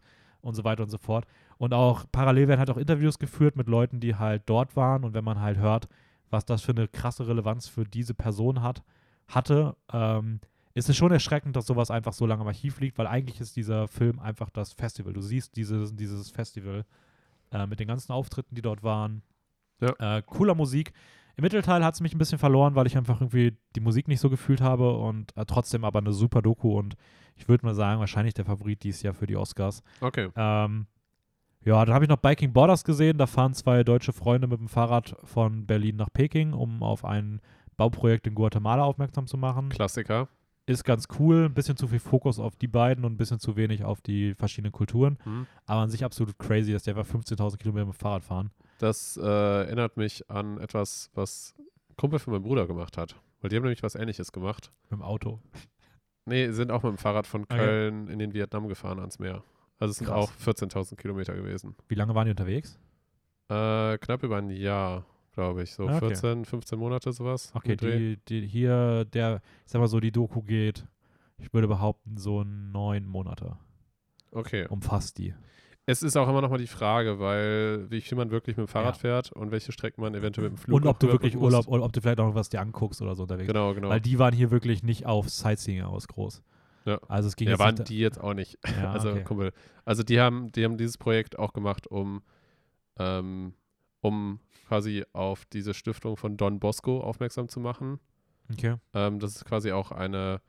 [0.40, 1.26] und so weiter und so fort.
[1.58, 5.02] Und auch parallel werden halt auch Interviews geführt mit Leuten, die halt dort waren.
[5.02, 5.88] Und wenn man halt hört,
[6.30, 8.84] was das für eine krasse Relevanz für diese Person hat,
[9.26, 10.38] hatte, ähm,
[10.74, 13.56] ist es schon erschreckend, dass sowas einfach so lange im Archiv liegt, weil eigentlich ist
[13.56, 15.12] dieser Film einfach das Festival.
[15.12, 16.84] Du siehst dieses, dieses Festival
[17.52, 19.22] äh, mit den ganzen Auftritten, die dort waren.
[19.80, 20.18] Ja.
[20.18, 20.92] Äh, cooler Musik.
[21.36, 24.20] Im Mittelteil hat es mich ein bisschen verloren, weil ich einfach irgendwie die Musik nicht
[24.20, 26.94] so gefühlt habe und äh, trotzdem aber eine super Doku und
[27.36, 29.82] ich würde mal sagen, wahrscheinlich der Favorit dieses Jahr für die Oscars.
[30.00, 30.28] Okay.
[30.36, 30.86] Ähm,
[31.64, 33.18] ja, dann habe ich noch Biking Borders gesehen.
[33.18, 37.40] Da fahren zwei deutsche Freunde mit dem Fahrrad von Berlin nach Peking, um auf ein
[37.76, 39.70] Bauprojekt in Guatemala aufmerksam zu machen.
[39.70, 40.28] Klassiker.
[40.66, 41.46] Ist ganz cool.
[41.46, 44.34] Ein bisschen zu viel Fokus auf die beiden und ein bisschen zu wenig auf die
[44.34, 45.18] verschiedenen Kulturen.
[45.24, 45.46] Mhm.
[45.66, 48.50] Aber an sich absolut crazy, dass die einfach 15.000 Kilometer mit dem Fahrrad fahren.
[48.78, 51.54] Das äh, erinnert mich an etwas, was
[51.90, 53.16] ein Kumpel von meinem Bruder gemacht hat.
[53.40, 54.70] Weil die haben nämlich was ähnliches gemacht.
[54.84, 55.40] Mit dem Auto.
[56.26, 57.56] Nee, sind auch mit dem Fahrrad von Okay.
[57.56, 59.42] Köln in den Vietnam gefahren ans Meer.
[59.80, 60.28] Also es sind Krass.
[60.28, 61.74] auch 14.000 Kilometer gewesen.
[61.88, 62.78] Wie lange waren die unterwegs?
[63.48, 65.04] Äh, knapp über ein Jahr.
[65.32, 65.72] Glaube ich.
[65.74, 66.08] So Ah, okay.
[66.08, 67.50] 14, 15 Monate sowas.
[67.54, 70.86] Okay, die, die hier, der, ich sag mal so, die Doku geht,
[71.38, 73.56] ich würde behaupten, so neun Monate
[74.30, 74.66] Okay.
[74.68, 75.34] umfasst die.
[75.84, 78.68] Es ist auch immer noch mal die Frage, weil wie viel man wirklich mit dem
[78.68, 79.00] Fahrrad Ja.
[79.00, 81.82] fährt und welche Strecken man eventuell mit dem Flug Und ob du wirklich Urlaub, oder
[81.82, 83.48] ob du vielleicht auch was dir anguckst oder so unterwegs.
[83.48, 83.88] Genau, genau.
[83.88, 86.40] Weil die waren hier wirklich nicht auf Sightseeing aus groß.
[86.84, 87.00] Ja.
[87.08, 88.58] Also es ging ja, jetzt waren die jetzt auch nicht.
[88.64, 89.24] Ja, also okay.
[89.24, 89.52] Kumpel.
[89.84, 92.22] Also die haben, die haben dieses Projekt auch gemacht, um,
[92.98, 93.54] ähm,
[94.02, 97.98] um quasi auf diese Stiftung von Don Bosco aufmerksam zu machen.
[98.52, 98.76] Okay.
[98.92, 100.40] Ähm, das ist quasi auch eine,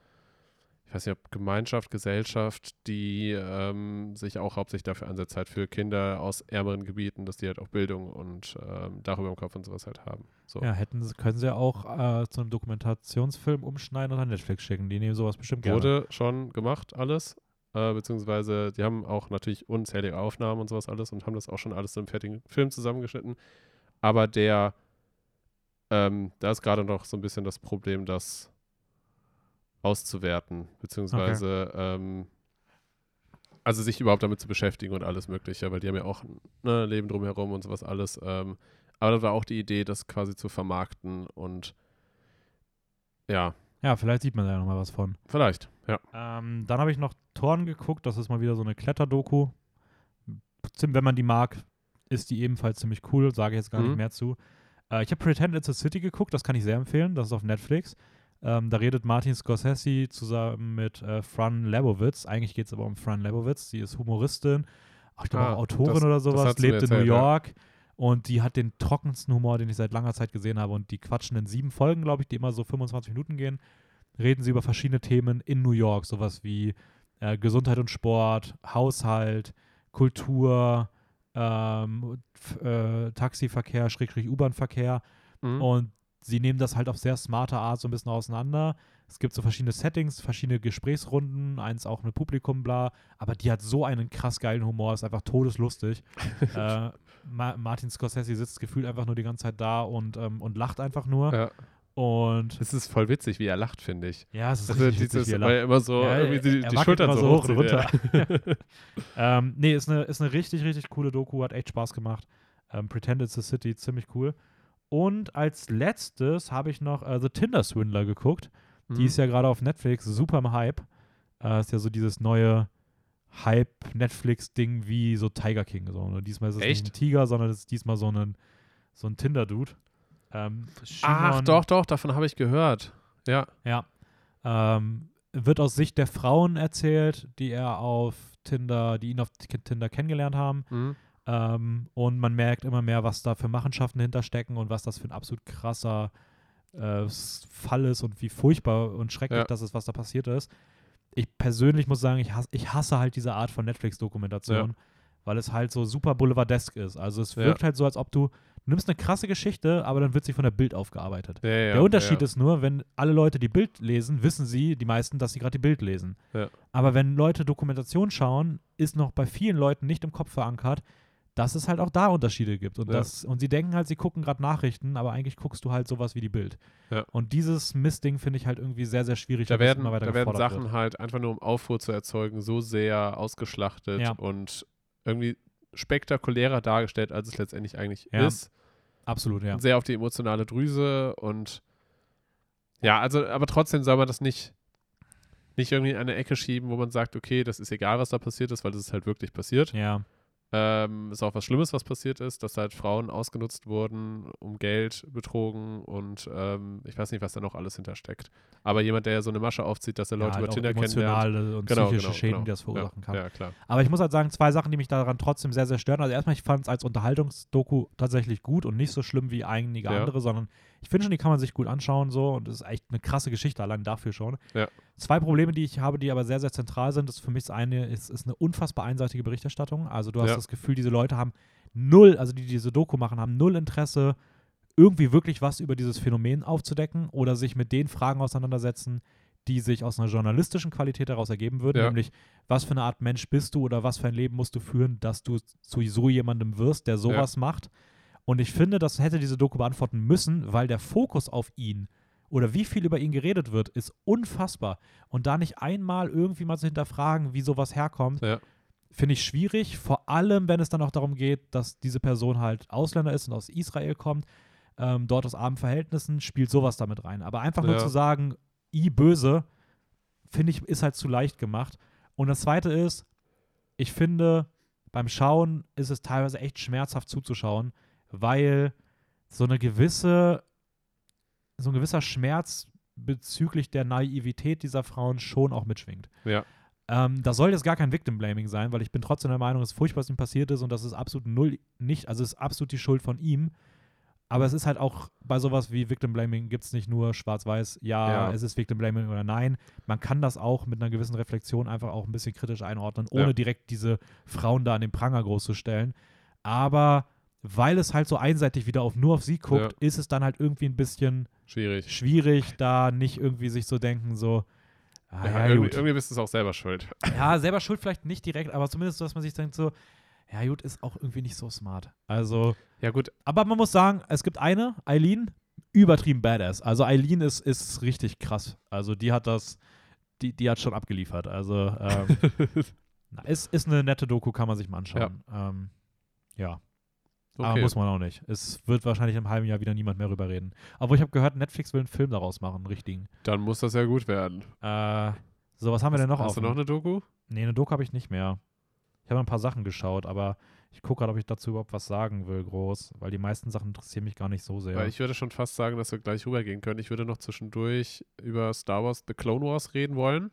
[0.86, 5.68] ich weiß nicht, ob Gemeinschaft, Gesellschaft, die ähm, sich auch hauptsächlich dafür einsetzt, halt für
[5.68, 9.66] Kinder aus ärmeren Gebieten, dass die halt auch Bildung und ähm, darüber im Kopf und
[9.66, 10.26] sowas halt haben.
[10.46, 10.62] So.
[10.62, 14.64] Ja, hätten sie, können sie ja auch äh, zu einem Dokumentationsfilm umschneiden und an Netflix
[14.64, 14.90] schicken.
[14.90, 15.76] Die nehmen sowas bestimmt gerne.
[15.76, 17.36] Wurde schon gemacht, alles.
[17.74, 21.58] Äh, beziehungsweise, die haben auch natürlich unzählige Aufnahmen und sowas alles und haben das auch
[21.58, 23.36] schon alles einem fertigen Film zusammengeschnitten.
[24.02, 24.74] Aber der,
[25.90, 28.52] ähm, da ist gerade noch so ein bisschen das Problem, das
[29.82, 32.28] auszuwerten, beziehungsweise, ähm,
[33.64, 36.24] also sich überhaupt damit zu beschäftigen und alles Mögliche, weil die haben ja auch
[36.64, 38.20] ne, Leben drumherum und sowas alles.
[38.24, 38.58] Ähm,
[39.00, 41.76] aber da war auch die Idee, das quasi zu vermarkten und
[43.30, 45.16] ja, Ja, vielleicht sieht man da ja nochmal was von.
[45.28, 46.00] vielleicht, ja.
[46.14, 48.06] Ähm, dann habe ich noch Thorn geguckt.
[48.06, 49.50] Das ist mal wieder so eine Kletterdoku.
[50.82, 51.58] Wenn man die mag,
[52.10, 53.34] ist die ebenfalls ziemlich cool.
[53.34, 53.88] Sage ich jetzt gar Mhm.
[53.90, 54.36] nicht mehr zu.
[54.92, 56.34] Äh, ich habe Pretend It's a City geguckt.
[56.34, 57.16] Das kann ich sehr empfehlen.
[57.16, 57.96] Das ist auf Netflix.
[58.42, 62.26] Ähm, da redet Martin Scorsese zusammen mit äh, Fran Lebowitz.
[62.26, 63.70] Eigentlich geht es aber um Fran Lebowitz.
[63.70, 64.66] Sie ist Humoristin,
[65.16, 67.16] auch, ich glaube Ah, auch Autorin das- oder sowas, lebt in New erzählt, ja.
[67.16, 67.54] York.
[67.96, 70.74] Und die hat den trockensten Humor, den ich seit langer Zeit gesehen habe.
[70.74, 73.60] Und die quatschen in sieben Folgen, glaube ich, die immer so 25 Minuten gehen
[74.20, 76.74] reden sie über verschiedene Themen in New York, sowas wie
[77.20, 79.54] äh, Gesundheit und Sport, Haushalt,
[79.92, 80.90] Kultur,
[81.36, 82.18] ähm,
[82.62, 85.02] äh, Taxiverkehr, Schrägstrich U-Bahn-Verkehr
[85.42, 85.62] Mhm.
[85.62, 85.92] und
[86.22, 88.78] sie nehmen das halt auf sehr smarte Art so ein bisschen auseinander.
[89.10, 92.94] Es gibt so verschiedene Settings, verschiedene Gesprächsrunden, eins auch mit Publikum, bla.
[93.18, 96.02] Aber die hat so einen krass geilen Humor, ist einfach todeslustig.
[96.56, 96.92] äh,
[97.26, 100.80] Ma Martin Scorsese sitzt gefühlt einfach nur die ganze Zeit da und, ähm, und lacht
[100.80, 101.34] einfach nur.
[101.34, 101.52] ja.
[101.96, 104.26] Und Es ist voll witzig, wie er lacht, finde ich.
[104.32, 105.52] ja, es ist Also richtig dieses, witzig, wie er lacht.
[105.52, 107.88] er immer so Ja, die, die wackelt Schultern so so hoch und ja.
[109.18, 112.28] ähm, nee, ist eine, ist eine richtig, richtig coole Doku, hat echt Spaß gemacht.
[112.72, 114.34] Ähm, Pretend It's a City, ziemlich cool.
[114.90, 118.50] Und als letztes habe ich noch äh, The Tinder Swindler geguckt.
[118.90, 119.06] Die Mhm.
[119.08, 120.82] ist ja gerade auf Netflix super im Hype.
[121.44, 122.70] Äh, ist ja so dieses neue
[123.46, 125.88] Hype-Netflix-Ding wie so Tiger King.
[125.92, 126.08] So.
[126.08, 126.84] Nur diesmal ist es Echt?
[126.86, 128.36] nicht ein Tiger, sondern es ist diesmal so ein,
[128.94, 129.72] so ein Tinder-Dude.
[130.34, 130.66] Ähm,
[131.04, 132.92] Ach, doch, doch, davon habe ich gehört.
[133.28, 133.46] Ja.
[133.64, 133.86] Ja.
[134.44, 139.30] Ähm, wird aus Sicht der Frauen erzählt, die er auf Tinder, die ihn auf
[139.64, 140.66] Tinder kennengelernt haben.
[140.70, 140.96] Mhm.
[141.26, 145.08] Ähm, und man merkt immer mehr, was da für Machenschaften hinterstecken und was das für
[145.08, 146.12] ein absolut krasser
[146.74, 149.46] äh, Fall ist und wie furchtbar und schrecklich Ja.
[149.46, 150.52] das ist, was da passiert ist.
[151.16, 154.74] Ich persönlich muss sagen, ich hasse, ich hasse halt diese Art von Netflix-Dokumentation,
[155.24, 156.98] weil es halt so super boulevardesk ist.
[156.98, 157.44] Also es Ja.
[157.46, 158.30] wirkt halt so, als ob du,
[158.66, 161.40] du nimmst eine krasse Geschichte, aber dann wird sie von der Bild aufgearbeitet.
[161.44, 162.26] Ja, ja, Der Unterschied ja.
[162.26, 165.58] ist nur, wenn alle Leute die Bild lesen, wissen sie, die meisten, dass sie gerade
[165.58, 166.16] die Bild lesen.
[166.72, 170.82] Aber wenn Leute Dokumentation schauen, ist noch bei vielen Leuten nicht im Kopf verankert,
[171.36, 172.78] dass es halt auch da Unterschiede gibt.
[172.78, 175.88] Und, das, und sie denken halt, sie gucken gerade Nachrichten, aber eigentlich guckst du halt
[175.88, 176.58] sowas wie die Bild.
[177.12, 179.48] Und dieses Mistding finde ich halt irgendwie sehr, sehr schwierig.
[179.48, 180.72] Da werden, da werden Sachen wird.
[180.72, 184.66] halt einfach nur um Aufruhr zu erzeugen, so sehr ausgeschlachtet und
[185.06, 185.38] irgendwie
[185.74, 188.28] spektakulärer dargestellt, als es letztendlich eigentlich Ja.
[188.28, 188.52] ist.
[189.06, 189.60] Absolut, ja.
[189.60, 191.62] Sehr auf die emotionale Drüse und
[192.82, 194.54] ja, also, aber trotzdem soll man das nicht,
[195.56, 198.18] nicht irgendwie in eine Ecke schieben, wo man sagt, okay, das ist egal, was da
[198.18, 199.72] passiert ist, weil das ist halt wirklich passiert.
[199.74, 200.02] Ja,
[200.56, 205.04] Ähm, ist auch was Schlimmes, was passiert ist, dass halt Frauen ausgenutzt wurden, um Geld
[205.12, 208.30] betrogen und ähm, ich weiß nicht, was da noch alles hintersteckt.
[208.64, 211.26] Aber jemand, der so eine Masche aufzieht, dass er Leute ja, halt über Tinder kennenlernt.
[211.26, 212.44] emotionale und Genau, psychische genau, Schäden, genau.
[212.46, 213.16] die das verursachen ja, kann.
[213.16, 213.54] Ja, klar.
[213.68, 216.02] Aber ich muss halt sagen, zwei Sachen, die mich daran trotzdem sehr, sehr stören.
[216.02, 219.90] Also erstmal, ich fand es als Unterhaltungsdoku tatsächlich gut und nicht so schlimm wie einige
[219.90, 220.00] Ja.
[220.02, 220.50] andere, sondern
[220.84, 223.00] ich finde schon, die kann man sich gut anschauen so und es ist echt eine
[223.00, 224.38] krasse Geschichte, allein dafür schon.
[224.54, 224.68] Ja.
[224.98, 227.52] Zwei Probleme, die ich habe, die aber sehr, sehr zentral sind, das für mich das
[227.56, 229.88] eine ist, ist eine unfassbar einseitige Berichterstattung.
[229.88, 230.36] Also du hast Ja.
[230.36, 231.34] das Gefühl, diese Leute haben
[231.74, 234.16] null, also die diese Doku machen, haben null Interesse,
[234.76, 239.02] irgendwie wirklich was über dieses Phänomen aufzudecken oder sich mit den Fragen auseinandersetzen,
[239.48, 241.86] die sich aus einer journalistischen Qualität daraus ergeben würden, Ja.
[241.86, 242.12] nämlich
[242.48, 245.00] was für eine Art Mensch bist du oder was für ein Leben musst du führen,
[245.00, 247.70] dass du zu so jemandem wirst, der sowas macht.
[248.26, 251.88] Und ich finde, das hätte diese Doku beantworten müssen, weil der Fokus auf ihn
[252.30, 254.80] oder wie viel über ihn geredet wird, ist unfassbar.
[255.10, 258.40] Und da nicht einmal irgendwie mal zu hinterfragen, wie sowas herkommt, Ja.
[258.92, 259.78] finde ich schwierig.
[259.78, 263.34] Vor allem, wenn es dann auch darum geht, dass diese Person halt Ausländer ist und
[263.36, 264.26] aus Israel kommt.
[264.76, 267.22] ähm, dort aus armen Verhältnissen, spielt sowas damit rein.
[267.22, 267.78] Aber einfach nur Ja.
[267.78, 268.34] zu sagen,
[268.74, 269.44] i böse,
[270.32, 271.78] finde ich, ist halt zu leicht gemacht.
[272.16, 273.06] Und das zweite ist,
[273.78, 274.48] ich finde,
[274.92, 277.72] beim Schauen ist es teilweise echt schmerzhaft zuzuschauen,
[278.14, 278.74] weil
[279.28, 280.44] so eine gewisse,
[281.58, 286.10] so ein gewisser Schmerz bezüglich der Naivität dieser Frauen schon auch mitschwingt.
[286.26, 286.46] Ja.
[286.88, 289.62] Ähm, das soll jetzt gar kein Victim Blaming sein, weil ich bin trotzdem der Meinung,
[289.64, 292.34] es ist furchtbar, was ihm passiert ist und das ist absolut null nicht, also es
[292.34, 293.52] ist absolut die Schuld von ihm.
[294.30, 297.80] Aber es ist halt auch bei sowas wie Victim Blaming gibt es nicht nur schwarz-weiß,
[297.84, 298.32] ja, Ja.
[298.32, 299.58] es ist Victim Blaming oder nein.
[299.86, 303.28] Man kann das auch mit einer gewissen Reflexion einfach auch ein bisschen kritisch einordnen, ohne
[303.28, 303.34] Ja.
[303.34, 305.94] direkt diese Frauen da an den Pranger groß zu stellen.
[306.42, 307.06] Aber
[307.44, 310.40] weil es halt so einseitig wieder auf nur auf sie guckt, ist es dann halt
[310.40, 311.92] irgendwie ein bisschen Schwierig.
[311.96, 314.46] schwierig, da nicht irgendwie sich so denken, so,
[315.10, 315.74] ah, Ja, ja, irgendwie, gut.
[315.76, 316.88] irgendwie bist du es auch selber schuld.
[317.16, 319.72] Ja, selber schuld vielleicht nicht direkt, aber zumindest so, dass man sich denkt so,
[320.32, 321.92] ja gut, ist auch irgendwie nicht so smart.
[322.08, 325.30] Also, Ja, gut, aber man muss sagen, es gibt eine, Eileen,
[325.74, 326.62] übertrieben badass.
[326.62, 328.58] Also Eileen ist, ist richtig krass.
[328.70, 329.58] Also die hat das,
[330.22, 331.28] die, die hat schon abgeliefert.
[331.28, 332.18] Also ähm,
[333.12, 335.24] na, ist, ist eine nette Doku, kann man sich mal anschauen.
[335.32, 335.70] Ja, ähm,
[336.38, 336.62] ja.
[337.38, 337.62] Aber okay.
[337.62, 338.22] muss man auch nicht.
[338.28, 340.52] Es wird wahrscheinlich im halben Jahr wieder niemand mehr rüber reden.
[340.80, 343.08] Aber ich habe gehört, Netflix will einen Film daraus machen, einen richtigen.
[343.24, 344.44] Dann muss das ja gut werden.
[344.62, 345.12] Äh,
[345.56, 346.36] so, was haben wir denn noch Hast auf?
[346.36, 347.02] du noch eine Doku?
[347.30, 348.40] Nee, eine Doku habe ich nicht mehr.
[349.06, 350.38] Ich habe ein paar Sachen geschaut, aber
[350.72, 353.68] ich gucke gerade, ob ich dazu überhaupt was sagen will, groß, weil die meisten Sachen
[353.68, 354.76] interessieren mich gar nicht so sehr.
[354.76, 356.80] Weil ich würde schon fast sagen, dass wir gleich rübergehen können.
[356.80, 360.32] Ich würde noch zwischendurch über Star Wars The Clone Wars reden wollen.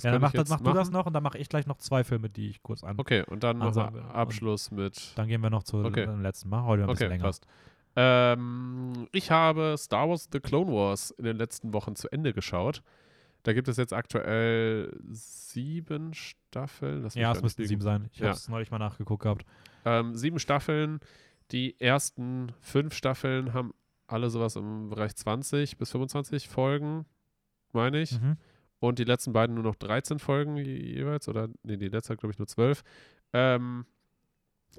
[0.00, 2.02] Ja, dann mach, das, mach du das noch und dann mache ich gleich noch zwei
[2.02, 2.98] Filme, die ich kurz an.
[2.98, 5.12] Okay, und dann nochmal Abschluss mit.
[5.16, 6.06] Dann gehen wir noch zu Okay.
[6.06, 6.64] dem letzten Mal.
[6.64, 7.24] Heute ein bisschen Okay, länger.
[7.24, 7.46] passt.
[7.94, 12.82] Ähm, ich habe Star Wars The Clone Wars in den letzten Wochen zu Ende geschaut.
[13.42, 17.06] Da gibt es jetzt aktuell sieben Staffeln.
[17.14, 18.08] Ja, es müssten sieben sein.
[18.12, 18.28] Ich Ja.
[18.28, 19.44] habe es neulich mal nachgeguckt gehabt.
[19.84, 21.00] Ähm, sieben Staffeln.
[21.50, 23.74] Die ersten fünf Staffeln haben
[24.06, 27.04] alle sowas im Bereich 20 bis 25 Folgen,
[27.72, 28.18] meine ich.
[28.18, 28.36] Mhm.
[28.82, 31.28] Und die letzten beiden nur noch 13 Folgen je- jeweils.
[31.28, 32.82] Oder, nee, die letzte glaube ich, nur 12.
[33.32, 33.86] Ähm,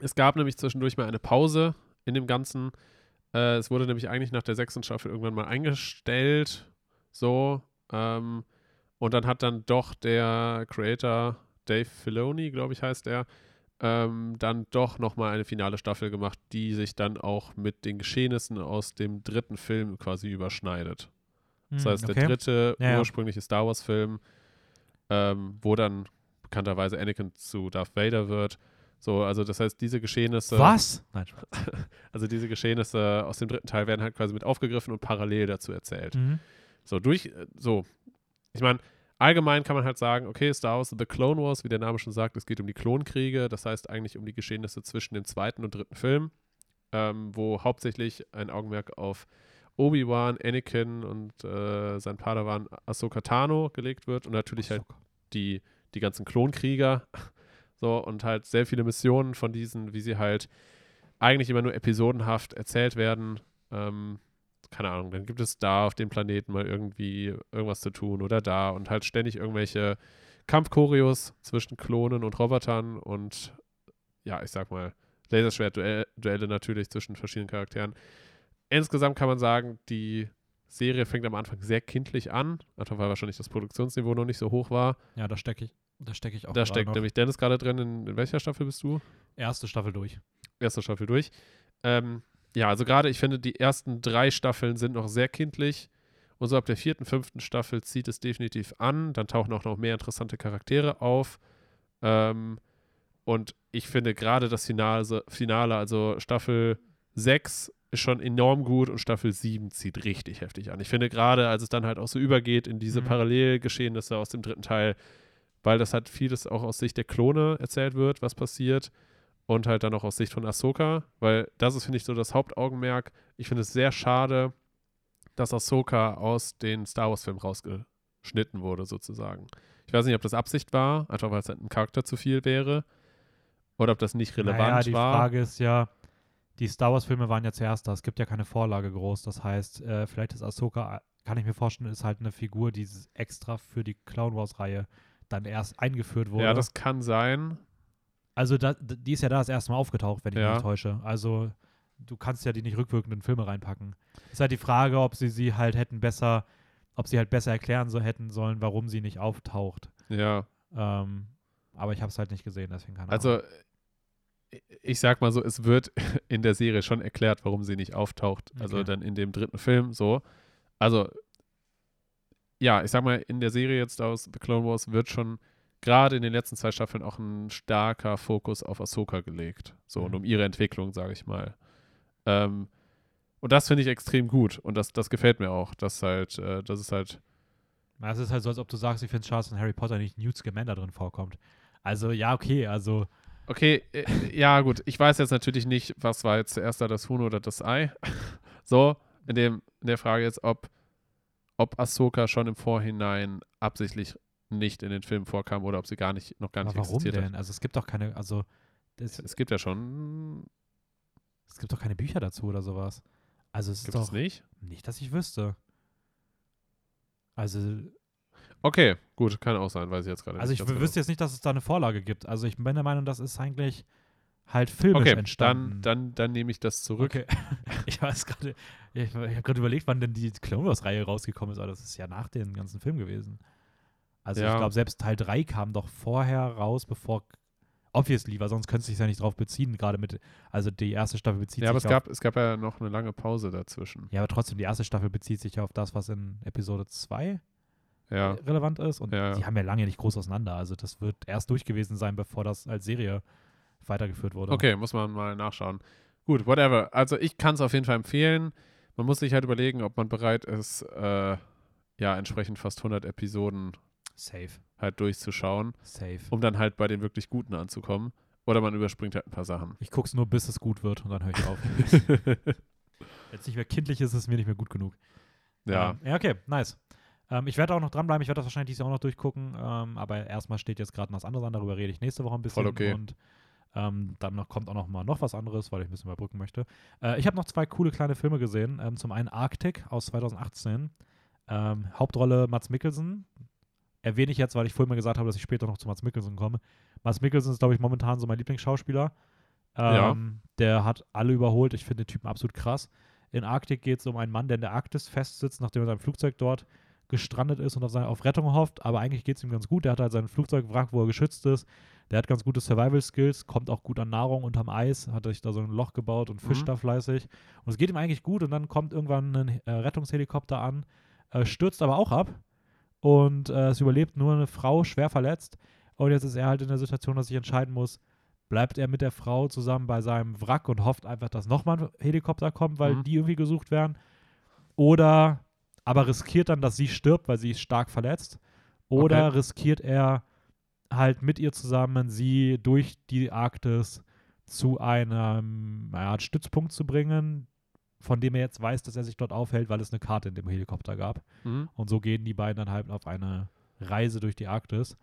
[0.02, 1.74] es gab nämlich zwischendurch mal eine Pause
[2.04, 2.72] in dem Ganzen.
[3.34, 6.70] Äh, es wurde nämlich eigentlich nach der sechsten Staffel irgendwann mal eingestellt.
[7.12, 7.62] So.
[7.94, 8.44] Ähm,
[9.00, 13.26] und dann hat dann doch der Creator Dave Filoni, glaube ich, heißt er,
[13.80, 18.58] ähm, dann doch nochmal eine finale Staffel gemacht, die sich dann auch mit den Geschehnissen
[18.58, 21.10] aus dem dritten Film quasi überschneidet.
[21.76, 22.28] Das heißt, der okay.
[22.28, 24.20] dritte Ja, ursprüngliche Star Wars-Film,
[25.10, 26.08] ähm, wo dann
[26.42, 28.60] bekannterweise Anakin zu Darth Vader wird.
[29.00, 31.04] So, also das heißt, diese Geschehnisse, Was?
[31.12, 31.26] Nein,
[32.14, 35.74] also diese Geschehnisse aus dem dritten Teil werden halt quasi mit aufgegriffen und parallel dazu
[35.74, 36.16] erzählt.
[36.16, 36.40] Mhm.
[36.86, 37.84] So, durch, äh, so,
[38.54, 38.80] ich meine,
[39.18, 42.14] allgemein kann man halt sagen, okay, Star Wars The Clone Wars, wie der Name schon
[42.14, 45.66] sagt, es geht um die Klonkriege, das heißt eigentlich um die Geschehnisse zwischen dem zweiten
[45.66, 46.32] und dritten Film,
[46.94, 49.28] ähm, wo hauptsächlich ein Augenmerk auf
[49.78, 54.84] Obi-Wan, Anakin und äh, sein Padawan Ahsoka Tano gelegt wird und natürlich halt
[55.34, 55.62] die,
[55.94, 57.08] die ganzen Klonkrieger.
[57.76, 60.48] So, und halt sehr viele Missionen von diesen, wie sie halt
[61.20, 63.42] eigentlich immer nur episodenhaft erzählt werden.
[63.72, 64.20] Ähm,
[64.72, 68.40] keine Ahnung, dann gibt es da auf dem Planeten mal irgendwie irgendwas zu tun oder
[68.40, 69.98] da und halt ständig irgendwelche
[70.48, 73.54] Kampfchoreos zwischen Klonen und Robotern und
[74.24, 74.94] ja, ich sag mal,
[75.30, 77.96] Laserschwert-Duelle natürlich zwischen verschiedenen Charakteren.
[78.74, 80.28] Insgesamt kann man sagen, die
[80.68, 84.50] Serie fängt am Anfang sehr kindlich an, einfach weil wahrscheinlich das Produktionsniveau noch nicht so
[84.50, 84.98] hoch war.
[85.16, 86.96] Ja, da stecke ich, da stecke ich auch Da steckt noch.
[86.96, 87.78] nämlich Dennis gerade drin.
[87.78, 89.00] In, in welcher Staffel bist du?
[89.36, 90.20] erste Staffel durch.
[90.60, 91.30] Erste Staffel durch.
[91.84, 92.24] Ähm,
[92.56, 95.92] ja, also gerade, ich finde, die ersten drei Staffeln sind noch sehr kindlich.
[96.40, 99.14] Und so ab der vierten, fünften Staffel zieht es definitiv an.
[99.14, 101.40] Dann tauchen auch noch mehr interessante Charaktere auf.
[102.02, 102.58] Ähm,
[103.24, 106.80] und ich finde gerade das Finale, Finale, also Staffel
[107.14, 110.80] 6 ist schon enorm gut und Staffel 7 zieht richtig heftig an.
[110.80, 113.06] Ich finde gerade, als es dann halt auch so übergeht in diese Mhm.
[113.06, 114.96] Parallelgeschehnisse aus dem dritten Teil,
[115.64, 118.92] weil das halt vieles auch aus Sicht der Klone erzählt wird, was passiert
[119.46, 122.34] und halt dann auch aus Sicht von Ahsoka, weil das ist, finde ich, so das
[122.34, 123.12] Hauptaugenmerk.
[123.38, 124.54] Ich finde es sehr schade,
[125.36, 129.48] dass Ahsoka aus den Star Wars-Filmen rausgeschnitten wurde, sozusagen.
[129.88, 132.44] Ich weiß nicht, ob das Absicht war, einfach weil es halt ein Charakter zu viel
[132.46, 132.84] wäre,
[133.78, 135.14] oder ob das nicht relevant naja, die war.
[135.16, 135.90] Frage ist ja,
[136.60, 137.94] die Star Wars-Filme waren ja zuerst da.
[137.94, 139.24] Es gibt ja keine Vorlage groß.
[139.24, 142.88] Das heißt, äh, vielleicht ist Ahsoka, kann ich mir vorstellen, ist halt eine Figur, die
[143.14, 144.88] extra für die Clown Wars-Reihe
[145.30, 146.46] dann erst eingeführt wurde.
[146.46, 147.58] ja, das kann sein.
[148.36, 150.54] also da, die ist ja da das erste Mal aufgetaucht, wenn ich mich Ja.
[150.54, 151.00] nicht täusche.
[151.04, 151.52] Also
[151.98, 153.96] du kannst ja die nicht rückwirkend in Filme reinpacken.
[154.32, 156.46] Ist halt die Frage, ob sie sie halt hätten besser,
[156.96, 159.90] ob sie halt besser erklären so hätten sollen, warum sie nicht auftaucht.
[160.10, 160.46] Ja.
[160.76, 161.28] Ähm,
[161.76, 163.46] aber ich habe es halt nicht gesehen, deswegen keine Also, Ahnung.
[164.82, 165.92] Ich sag mal so, es wird
[166.28, 168.52] in der Serie schon erklärt, warum sie nicht auftaucht.
[168.60, 168.86] Also Okay.
[168.86, 170.22] dann in dem dritten Film so.
[170.80, 171.10] Also,
[172.60, 175.40] ja, ich sag mal, in der Serie jetzt aus The Clone Wars wird schon
[175.82, 179.76] gerade in den letzten zwei Staffeln auch ein starker Fokus auf Ahsoka gelegt.
[179.86, 180.18] So und Mhm.
[180.18, 181.56] um ihre Entwicklung, sage ich mal.
[182.26, 182.70] Ähm,
[183.42, 186.64] und das finde ich extrem gut und das, das gefällt mir auch, dass halt, äh,
[186.64, 187.22] das ist halt,
[188.02, 189.74] Es ist halt so, als ob du sagst, ich finde es schade, dass in Harry
[189.74, 191.38] Potter nicht Newt Scamander drin vorkommt.
[191.84, 193.08] Also, ja, okay, also,
[193.48, 194.06] okay, äh,
[194.36, 197.40] ja gut, ich weiß jetzt natürlich nicht, was war jetzt zuerst da das Huhn oder
[197.40, 197.92] das Ei.
[198.64, 198.96] so,
[199.28, 200.70] in, dem, in der Frage jetzt, ob,
[201.58, 204.16] ob Ahsoka schon im Vorhinein absichtlich
[204.50, 206.96] nicht in den Film vorkam oder ob sie gar nicht, noch gar aber nicht warum
[206.96, 207.36] existiert denn?
[207.36, 208.46] Also, es gibt doch keine, also, hat.
[209.00, 210.46] Es gibt ja schon,
[211.50, 213.02] es gibt doch keine Bücher dazu oder sowas.
[213.52, 214.44] Also, es ist gibt doch es nicht?
[214.62, 215.56] nicht, dass ich wüsste.
[217.36, 217.82] Also,
[218.64, 220.62] Okay, gut, kann auch sein, weiß ich jetzt gerade also nicht.
[220.62, 222.28] ich ganz wüsste jetzt nicht, dass es da eine Vorlage gibt.
[222.28, 223.86] Also, ich bin der Meinung, das ist eigentlich
[224.48, 225.82] halt filmisch Okay, entstanden.
[225.82, 227.14] dann, dann, dann nehme ich das zurück.
[227.16, 227.26] Okay.
[227.86, 228.56] ich weiß gerade,
[228.94, 231.82] ja, ich, ich habe gerade überlegt, wann denn die Clone Wars-Reihe rausgekommen ist, aber das
[231.82, 233.40] ist ja nach dem ganzen Film gewesen.
[234.24, 234.54] Also Ja.
[234.54, 237.24] ich glaube, selbst Teil 3 kam doch vorher raus, bevor
[237.92, 240.20] obviously, weil sonst könnte es sich ja nicht drauf beziehen, gerade mit,
[240.52, 242.80] also die erste Staffel bezieht Ja, aber es sich auf, gab, es gab ja noch
[242.80, 244.08] eine lange Pause dazwischen.
[244.12, 247.40] ja, aber trotzdem, die erste Staffel bezieht sich ja auf das, was in Episode 2
[248.14, 251.16] Ja, relevant ist und Ja, die haben ja lange nicht groß auseinander, also das wird
[251.28, 253.22] erst durch gewesen sein, bevor das als Serie
[253.86, 254.52] weitergeführt wurde.
[254.52, 255.80] okay, muss man mal nachschauen.
[256.26, 256.94] Gut, whatever.
[256.94, 258.54] Also ich kann es auf jeden Fall empfehlen.
[258.96, 261.38] Man muss sich halt überlegen, ob man bereit ist, äh,
[262.00, 263.72] ja, entsprechend fast 100 Episoden
[264.16, 266.20] Safe, halt durchzuschauen, safe.
[266.30, 268.14] um dann halt bei den wirklich Guten anzukommen.
[268.46, 269.76] Oder man überspringt halt ein paar Sachen.
[269.80, 271.58] Ich guck's nur, bis es gut wird und dann höre ich auf.
[272.36, 274.96] Wenn es nicht mehr kindlich ist, ist es mir nicht mehr gut genug.
[275.66, 276.78] ja, Ähm, ja, okay, nice.
[277.30, 279.56] Ähm, ich werde auch noch dranbleiben, ich werde das wahrscheinlich dieses Jahr auch noch durchgucken,
[279.58, 282.36] ähm, aber erstmal steht jetzt gerade noch was anderes an, darüber rede ich nächste Woche
[282.36, 282.64] ein bisschen.
[282.64, 282.94] Voll okay.
[282.94, 283.16] Und
[283.76, 286.38] ähm, dann noch, kommt auch noch mal noch was anderes, weil ich ein bisschen überbrücken
[286.38, 286.66] möchte.
[287.02, 288.80] Äh, ich habe noch zwei coole kleine Filme gesehen.
[288.84, 290.92] Ähm, zum einen Arctic aus 2018.
[291.48, 293.26] Ähm, Hauptrolle Mats Mikkelsen.
[294.02, 296.04] Erwähne ich jetzt, weil ich vorhin mal gesagt habe, dass ich später noch zu Mats
[296.04, 296.60] Mikkelsen komme.
[297.04, 299.12] Mats Mikkelsen ist, glaube ich, momentan so mein Lieblingsschauspieler.
[299.78, 300.12] Ja.
[300.12, 301.74] Ähm, Der hat alle überholt.
[301.74, 302.90] Ich finde den Typen absolut krass.
[303.32, 306.00] In Arktik geht es um einen Mann, der in der Arktis festsitzt, nachdem er sein
[306.00, 306.68] Flugzeug dort
[307.10, 308.86] gestrandet ist und auf, seine, auf Rettung hofft.
[308.86, 309.86] Aber eigentlich geht es ihm ganz gut.
[309.86, 311.68] Der hat halt sein Flugzeugwrack, wo er geschützt ist.
[312.12, 315.52] Der hat ganz gute Survival-Skills, kommt auch gut an Nahrung unterm Eis, hat sich da
[315.54, 316.66] so ein Loch gebaut und fischt Mhm.
[316.68, 317.28] da fleißig.
[317.64, 320.86] Und es geht ihm eigentlich gut und dann kommt irgendwann ein äh, Rettungshelikopter an,
[321.32, 322.32] äh, stürzt aber auch ab
[323.00, 325.58] und äh, es überlebt nur eine Frau, schwer verletzt.
[325.96, 328.00] Und jetzt ist er halt in der Situation, dass sich entscheiden muss,
[328.50, 331.90] bleibt er mit der Frau zusammen bei seinem Wrack und hofft einfach, dass nochmal ein
[332.00, 333.04] Helikopter kommt, weil Mhm.
[333.04, 333.98] die irgendwie gesucht werden.
[334.76, 335.40] Oder
[335.86, 338.40] aber riskiert dann, dass sie stirbt, weil sie ist stark verletzt.
[338.90, 339.38] Oder Okay.
[339.38, 340.24] riskiert er
[340.92, 344.02] halt mit ihr zusammen, sie durch die Arktis
[344.46, 347.48] zu einem Art Stützpunkt zu bringen,
[348.02, 350.36] von dem er jetzt weiß, dass er sich dort aufhält, weil es eine Karte in
[350.36, 351.24] dem Helikopter gab.
[351.44, 351.70] Mhm.
[351.76, 353.50] Und so gehen die beiden dann halt auf eine
[353.80, 354.98] Reise durch die Arktis.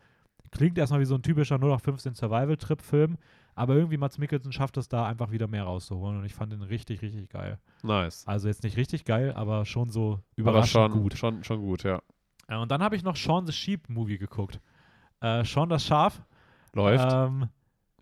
[0.53, 3.17] Klingt erstmal wie so ein typischer 0815 Survival-Trip-Film,
[3.61, 6.63] aber irgendwie Mats Mikkelsen schafft es da einfach wieder mehr rauszuholen und ich fand den
[6.63, 7.59] richtig, richtig geil.
[7.83, 8.27] Nice.
[8.27, 11.19] Also jetzt nicht richtig geil, aber schon so Aber überraschend schon gut.
[11.19, 12.01] Schon, schon gut, ja.
[12.49, 14.61] Äh, und dann habe ich noch Shaun the Sheep Movie geguckt.
[15.21, 16.23] Äh, Shaun das Schaf
[16.73, 17.07] Läuft.
[17.13, 17.51] ähm,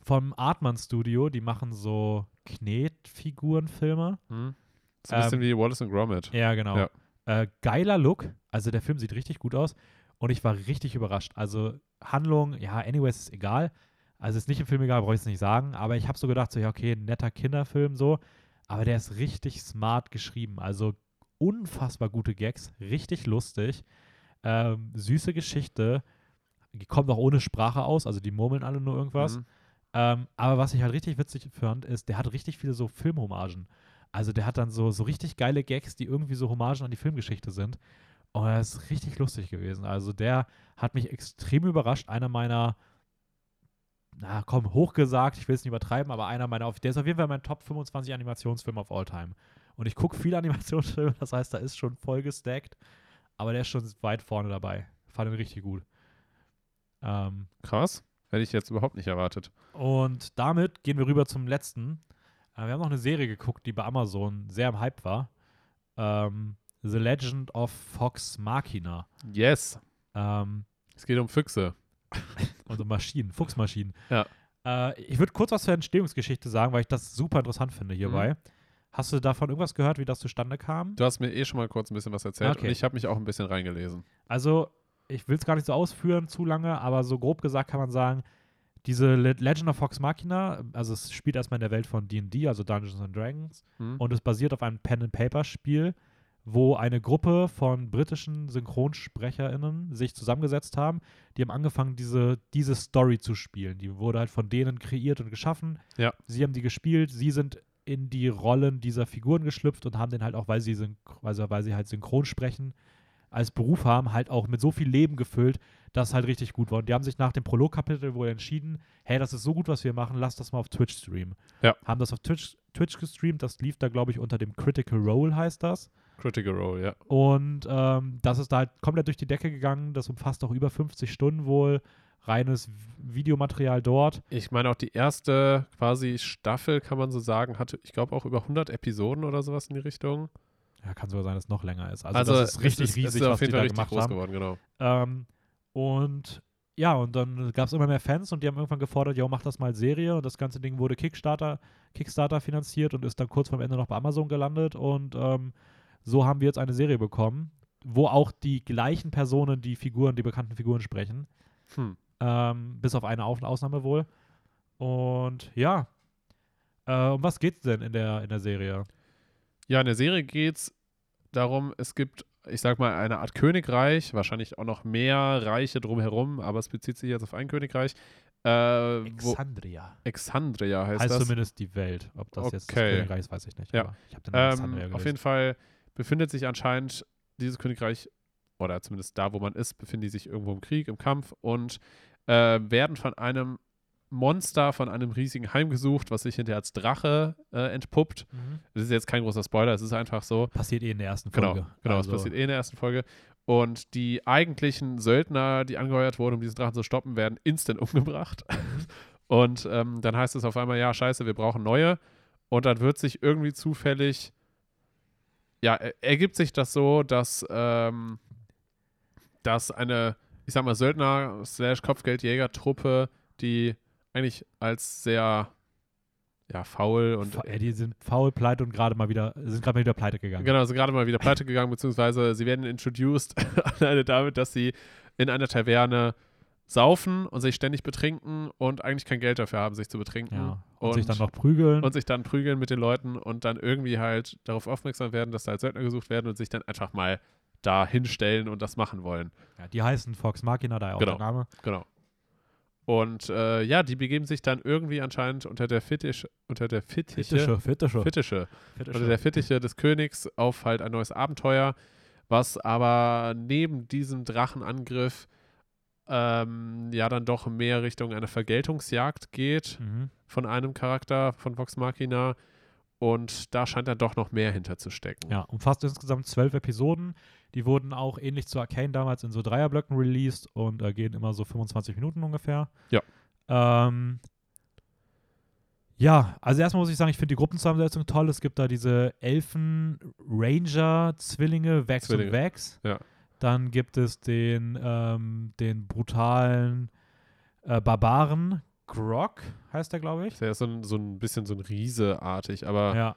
[0.00, 4.16] vom Artman Studio, die machen so Knetfigurenfilme.
[4.28, 4.54] Mhm.
[5.02, 6.32] Ist ein bisschen wie Wallace und Gromit.
[6.32, 6.76] Ja, genau.
[6.76, 6.90] Ja.
[7.24, 8.28] Äh, geiler Look.
[8.52, 9.74] Also der Film sieht richtig gut aus.
[10.18, 11.32] Und ich war richtig überrascht.
[11.34, 13.72] Also Handlung, ja, anyways, ist egal.
[14.18, 15.74] Also ist nicht im Film egal, brauche ich es nicht sagen.
[15.74, 18.18] Aber ich habe so gedacht, so, ja, okay, netter Kinderfilm so.
[18.66, 20.58] Aber der ist richtig smart geschrieben.
[20.58, 20.94] Also
[21.38, 23.84] unfassbar gute Gags, richtig lustig.
[24.42, 26.02] Ähm, süße Geschichte.
[26.72, 29.38] Die kommt auch ohne Sprache aus, also die murmeln alle nur irgendwas.
[29.38, 29.44] Mhm.
[29.94, 33.68] Ähm, aber was ich halt richtig witzig fand, ist, der hat richtig viele so Filmhommagen.
[34.12, 36.96] Also der hat dann so, so richtig geile Gags, die irgendwie so Hommagen an die
[36.96, 37.78] Filmgeschichte sind.
[38.32, 39.84] Und das ist richtig lustig gewesen.
[39.84, 40.46] Also der
[40.76, 42.08] hat mich extrem überrascht.
[42.08, 42.76] Einer meiner,
[44.20, 47.06] na komm, hochgesagt, ich will es nicht übertreiben, aber einer meiner, auf- der ist auf
[47.06, 49.30] jeden Fall mein Top 25 Animationsfilm of all time.
[49.76, 52.76] Und ich gucke viele Animationsfilme, das heißt, da ist schon voll gestackt,
[53.36, 54.86] aber der ist schon weit vorne dabei.
[55.08, 55.84] Fand ihn richtig gut.
[57.02, 58.02] Ähm, Krass.
[58.30, 59.50] Hätte ich jetzt überhaupt nicht erwartet.
[59.72, 62.02] und damit gehen wir rüber zum letzten.
[62.56, 65.30] Äh, wir haben noch eine Serie geguckt, die bei Amazon sehr im Hype war.
[65.96, 69.06] Ähm, The Legend of Fox Machina.
[69.32, 69.80] Yes.
[70.14, 70.64] Ähm,
[70.94, 71.74] Es geht um Füchse.
[72.68, 73.92] Also Maschinen, Fuchsmaschinen.
[74.10, 74.26] Ja.
[74.64, 78.36] Äh, ich würde kurz was zur Entstehungsgeschichte sagen, weil ich das super interessant finde hierbei.
[78.92, 80.96] Hast du davon irgendwas gehört, wie das zustande kam?
[80.96, 82.66] Du hast mir eh schon mal kurz ein bisschen was erzählt Okay.
[82.66, 84.02] und ich habe mich auch ein bisschen reingelesen.
[84.26, 84.70] Also,
[85.08, 87.90] ich will es gar nicht so ausführen, zu lange, aber so grob gesagt kann man
[87.90, 88.22] sagen,
[88.86, 92.48] diese Le Legend of Fox Machina, also es spielt erstmal in der Welt von D&D,
[92.48, 93.96] also Dungeons and Dragons, Hm?
[93.98, 95.94] und es basiert auf einem Pen-and-Paper-Spiel,
[96.52, 101.00] wo eine Gruppe von britischen SynchronsprecherInnen sich zusammengesetzt haben.
[101.36, 103.78] Die haben angefangen, diese, diese Story zu spielen.
[103.78, 105.78] Die wurde halt von denen kreiert und geschaffen.
[105.96, 106.12] Ja.
[106.26, 110.22] Sie haben die gespielt, sie sind in die Rollen dieser Figuren geschlüpft und haben den
[110.22, 110.76] halt auch, weil sie,
[111.22, 112.74] also weil sie halt synchron sprechen,
[113.30, 115.58] als Beruf haben, halt auch mit so viel Leben gefüllt,
[115.92, 116.78] dass es halt richtig gut war.
[116.78, 119.84] Und die haben sich nach dem Prolog-Kapitel wohl entschieden, hey, das ist so gut, was
[119.84, 121.34] wir machen, lass das mal auf Twitch streamen.
[121.62, 121.76] Ja.
[121.84, 125.34] Haben das auf Twitch, Twitch gestreamt, das lief da, glaube ich, unter dem Critical Role,
[125.34, 125.90] heißt das.
[126.18, 126.94] Critical Role, ja.
[127.06, 129.94] Und ähm, das ist da halt komplett durch die Decke gegangen.
[129.94, 131.80] Das umfasst auch über 50 Stunden wohl.
[132.22, 134.22] Reines Videomaterial dort.
[134.28, 138.26] Ich meine auch die erste quasi Staffel, kann man so sagen, hatte, ich glaube, auch
[138.26, 140.28] über 100 Episoden oder sowas in die Richtung.
[140.84, 142.04] Ja, kann sogar sein, dass es noch länger ist.
[142.04, 143.88] Also, Also, das ist richtig ist, riesig, es ist auf was die jeden da gemacht
[143.88, 144.10] groß haben.
[144.10, 144.58] geworden, genau.
[144.78, 145.26] Ähm,
[145.72, 146.42] und
[146.76, 149.42] ja, und dann gab es immer mehr Fans und die haben irgendwann gefordert, ja, mach
[149.42, 150.14] das mal Serie.
[150.14, 151.58] Und das ganze Ding wurde Kickstarter,
[151.94, 154.76] Kickstarter finanziert und ist dann kurz vor Ende noch bei Amazon gelandet.
[154.76, 155.52] Und ähm,
[156.08, 157.50] so haben wir jetzt eine Serie bekommen,
[157.84, 161.26] wo auch die gleichen Personen die Figuren, die bekannten Figuren sprechen.
[161.74, 161.96] Hm.
[162.20, 164.06] Ähm, bis auf eine Auf Ausnahme wohl.
[164.78, 165.86] Und ja.
[166.86, 168.84] Äh, um was geht's denn in der, in der Serie?
[169.68, 170.74] Ja, in der Serie geht es
[171.32, 176.40] darum, es gibt, ich sag mal, eine Art Königreich, wahrscheinlich auch noch mehr Reiche drumherum,
[176.40, 177.94] aber es bezieht sich jetzt auf ein Königreich.
[178.44, 179.96] Äh, wo Exandria.
[180.04, 181.22] Exandria heißt, Heißt das.
[181.22, 182.10] zumindest die Welt.
[182.16, 182.90] Ob das jetzt das Okay.
[182.96, 183.74] Königreich ist, weiß ich nicht.
[183.74, 183.94] Ja.
[184.08, 185.06] Ich habe den Ähm, Exandria auf gelesen.
[185.06, 185.56] jeden Fall
[185.98, 187.04] befindet sich anscheinend
[187.38, 188.08] dieses Königreich,
[188.58, 191.78] oder zumindest da, wo man ist, befinden die sich irgendwo im Krieg, im Kampf und
[192.26, 193.58] äh, werden von einem
[194.10, 198.26] Monster, von einem riesigen heimgesucht, was sich hinterher als Drache äh, entpuppt.
[198.32, 198.60] Mhm.
[198.72, 200.46] Das ist jetzt kein großer Spoiler, es ist einfach so.
[200.46, 201.66] Passiert eh in der ersten Genau, Folge.
[201.82, 203.04] genau, also, es passiert eh in der ersten Folge.
[203.44, 208.44] Und die eigentlichen Söldner, die angeheuert wurden, um diesen Drachen zu stoppen, werden instant umgebracht.
[209.26, 211.98] Und ähm, dann heißt es auf einmal, ja, scheiße, wir brauchen neue.
[212.48, 214.32] Und dann wird sich irgendwie zufällig,
[215.62, 218.18] ja, er- ergibt sich das so, dass, ähm,
[219.42, 220.16] dass eine,
[220.46, 223.08] ich sag mal, Söldner-Kopfgeldjäger-Truppe,
[223.40, 223.74] die
[224.12, 225.48] eigentlich als sehr,
[226.52, 229.78] ja, faul und Fa- ja, die sind faul, pleite und gerade mal wieder, sind gerade
[229.78, 230.44] mal wieder pleite gegangen.
[230.44, 233.34] Genau, sind gerade mal wieder pleite gegangen, beziehungsweise sie werden introduced
[233.80, 234.72] alleine damit, dass sie
[235.16, 236.14] in einer Taverne
[236.66, 240.34] saufen und sich ständig betrinken und eigentlich kein Geld dafür haben, sich zu betrinken.
[240.36, 240.62] Ja.
[240.78, 241.82] Und, Und, sich dann noch prügeln.
[241.82, 245.44] und sich dann prügeln mit den Leuten und dann irgendwie halt darauf aufmerksam werden, dass
[245.44, 247.20] da halt Söldner gesucht werden und sich dann einfach mal
[247.62, 249.32] da hinstellen und das machen wollen.
[249.58, 251.12] ja, die heißen Fox Machina, da ja auch Genau.
[251.16, 251.46] der Name.
[251.62, 251.84] Genau.
[252.84, 257.24] Und äh, ja, die begeben sich dann irgendwie anscheinend unter der Fittisch, unter der Fittiche,
[257.24, 258.02] Fittische, Fittische.
[258.02, 258.98] Fittiche Fittische.
[258.98, 261.74] oder der Fittiche des Königs auf halt ein neues Abenteuer,
[262.28, 265.28] was aber neben diesem Drachenangriff
[266.08, 270.10] ähm, ja dann doch mehr Richtung einer Vergeltungsjagd geht Mhm.
[270.26, 272.34] von einem Charakter von Vox Machina
[272.98, 275.30] und da scheint dann doch noch mehr hinterzustecken.
[275.30, 277.14] Ja, umfasst insgesamt zwölf Episoden.
[277.54, 281.32] Die wurden auch ähnlich zu Arcane damals in so Dreierblöcken released und äh, gehen immer
[281.32, 282.68] so 25 Minuten ungefähr.
[282.90, 283.00] Ja.
[283.48, 284.18] Ähm,
[285.96, 288.28] ja, also erstmal muss ich sagen, ich finde die Gruppenzusammensetzung toll.
[288.28, 292.80] Es gibt da diese Elfen-Ranger-Zwillinge, Vex Zwillinge, und Vex.
[292.84, 292.98] ja.
[293.38, 296.90] Dann gibt es den, ähm, den brutalen
[297.62, 299.42] äh, Barbaren, Grog
[299.72, 300.32] heißt der, glaube ich.
[300.34, 303.16] Ist ja so ein, so ein bisschen so ein Riese-artig, aber ja, Ja.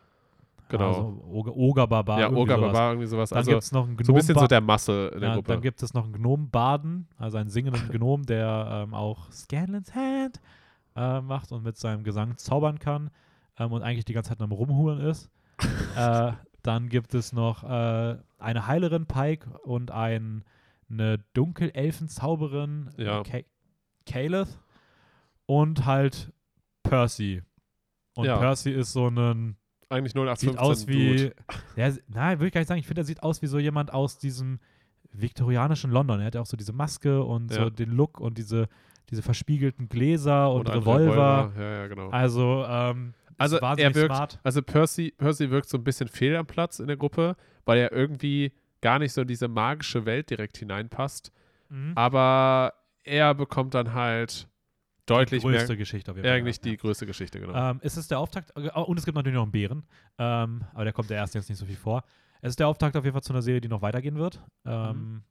[0.67, 0.87] Genau.
[0.87, 2.19] Also Oger, Ogerbarbar.
[2.21, 2.71] irgendwie Oger sowas.
[2.71, 3.29] Barbar, irgendwie sowas.
[3.29, 4.05] Dann Also gibt es noch einen Gnom.
[4.05, 5.51] so ein bisschen so der Masse in der ja, Gruppe.
[5.51, 10.39] dann gibt es noch einen Gnom-Baden, also einen singenden Gnom, der ähm, auch Scanlans Hand
[10.95, 13.09] äh, macht und mit seinem Gesang zaubern kann
[13.59, 15.29] ähm, und eigentlich die ganze Zeit nur am Rumhuren ist.
[15.97, 16.31] äh,
[16.63, 20.43] dann gibt es noch äh, eine Heilerin Pike und ein,
[20.89, 23.23] eine Dunkelelfenzauberin Ja.
[24.05, 24.59] Caleth
[25.45, 26.31] und halt
[26.83, 27.41] Percy.
[28.15, 28.37] Und Ja.
[28.37, 29.55] Percy ist so ein
[29.89, 31.31] Eigentlich 0815 Sieht aus wie.
[31.75, 32.79] Ja, nein, würde ich gar nicht sagen.
[32.79, 34.59] Ich finde, er sieht aus wie so jemand aus diesem
[35.11, 36.19] viktorianischen London.
[36.21, 37.69] Er hat ja auch so diese Maske und so Ja.
[37.69, 38.69] den Look und diese,
[39.09, 41.51] diese verspiegelten Gläser und, ein Revolver.
[41.57, 42.09] Ja, ja, genau.
[42.09, 44.39] Also, ähm, Also, er wirkt- smart.
[44.43, 47.35] Also Percy, Percy wirkt so ein bisschen fehl am Platz in der Gruppe,
[47.65, 51.31] weil er irgendwie gar nicht so in diese magische Welt direkt hineinpasst.
[51.69, 51.93] Mhm.
[51.95, 52.73] Aber
[53.03, 54.47] er bekommt dann halt
[55.05, 56.37] deutlich die größte mehr Geschichte auf jeden Fall.
[56.37, 56.61] eigentlich ja.
[56.63, 57.53] die größte Geschichte, genau.
[57.71, 59.83] Ähm, es ist der Auftakt, äh, und es gibt natürlich noch einen Bären,
[60.17, 62.03] ähm, aber der kommt der erst jetzt nicht so viel vor.
[62.41, 64.91] Es ist der Auftakt auf jeden Fall zu einer Serie, die noch weitergehen wird, ähm,
[64.97, 65.23] Mhm.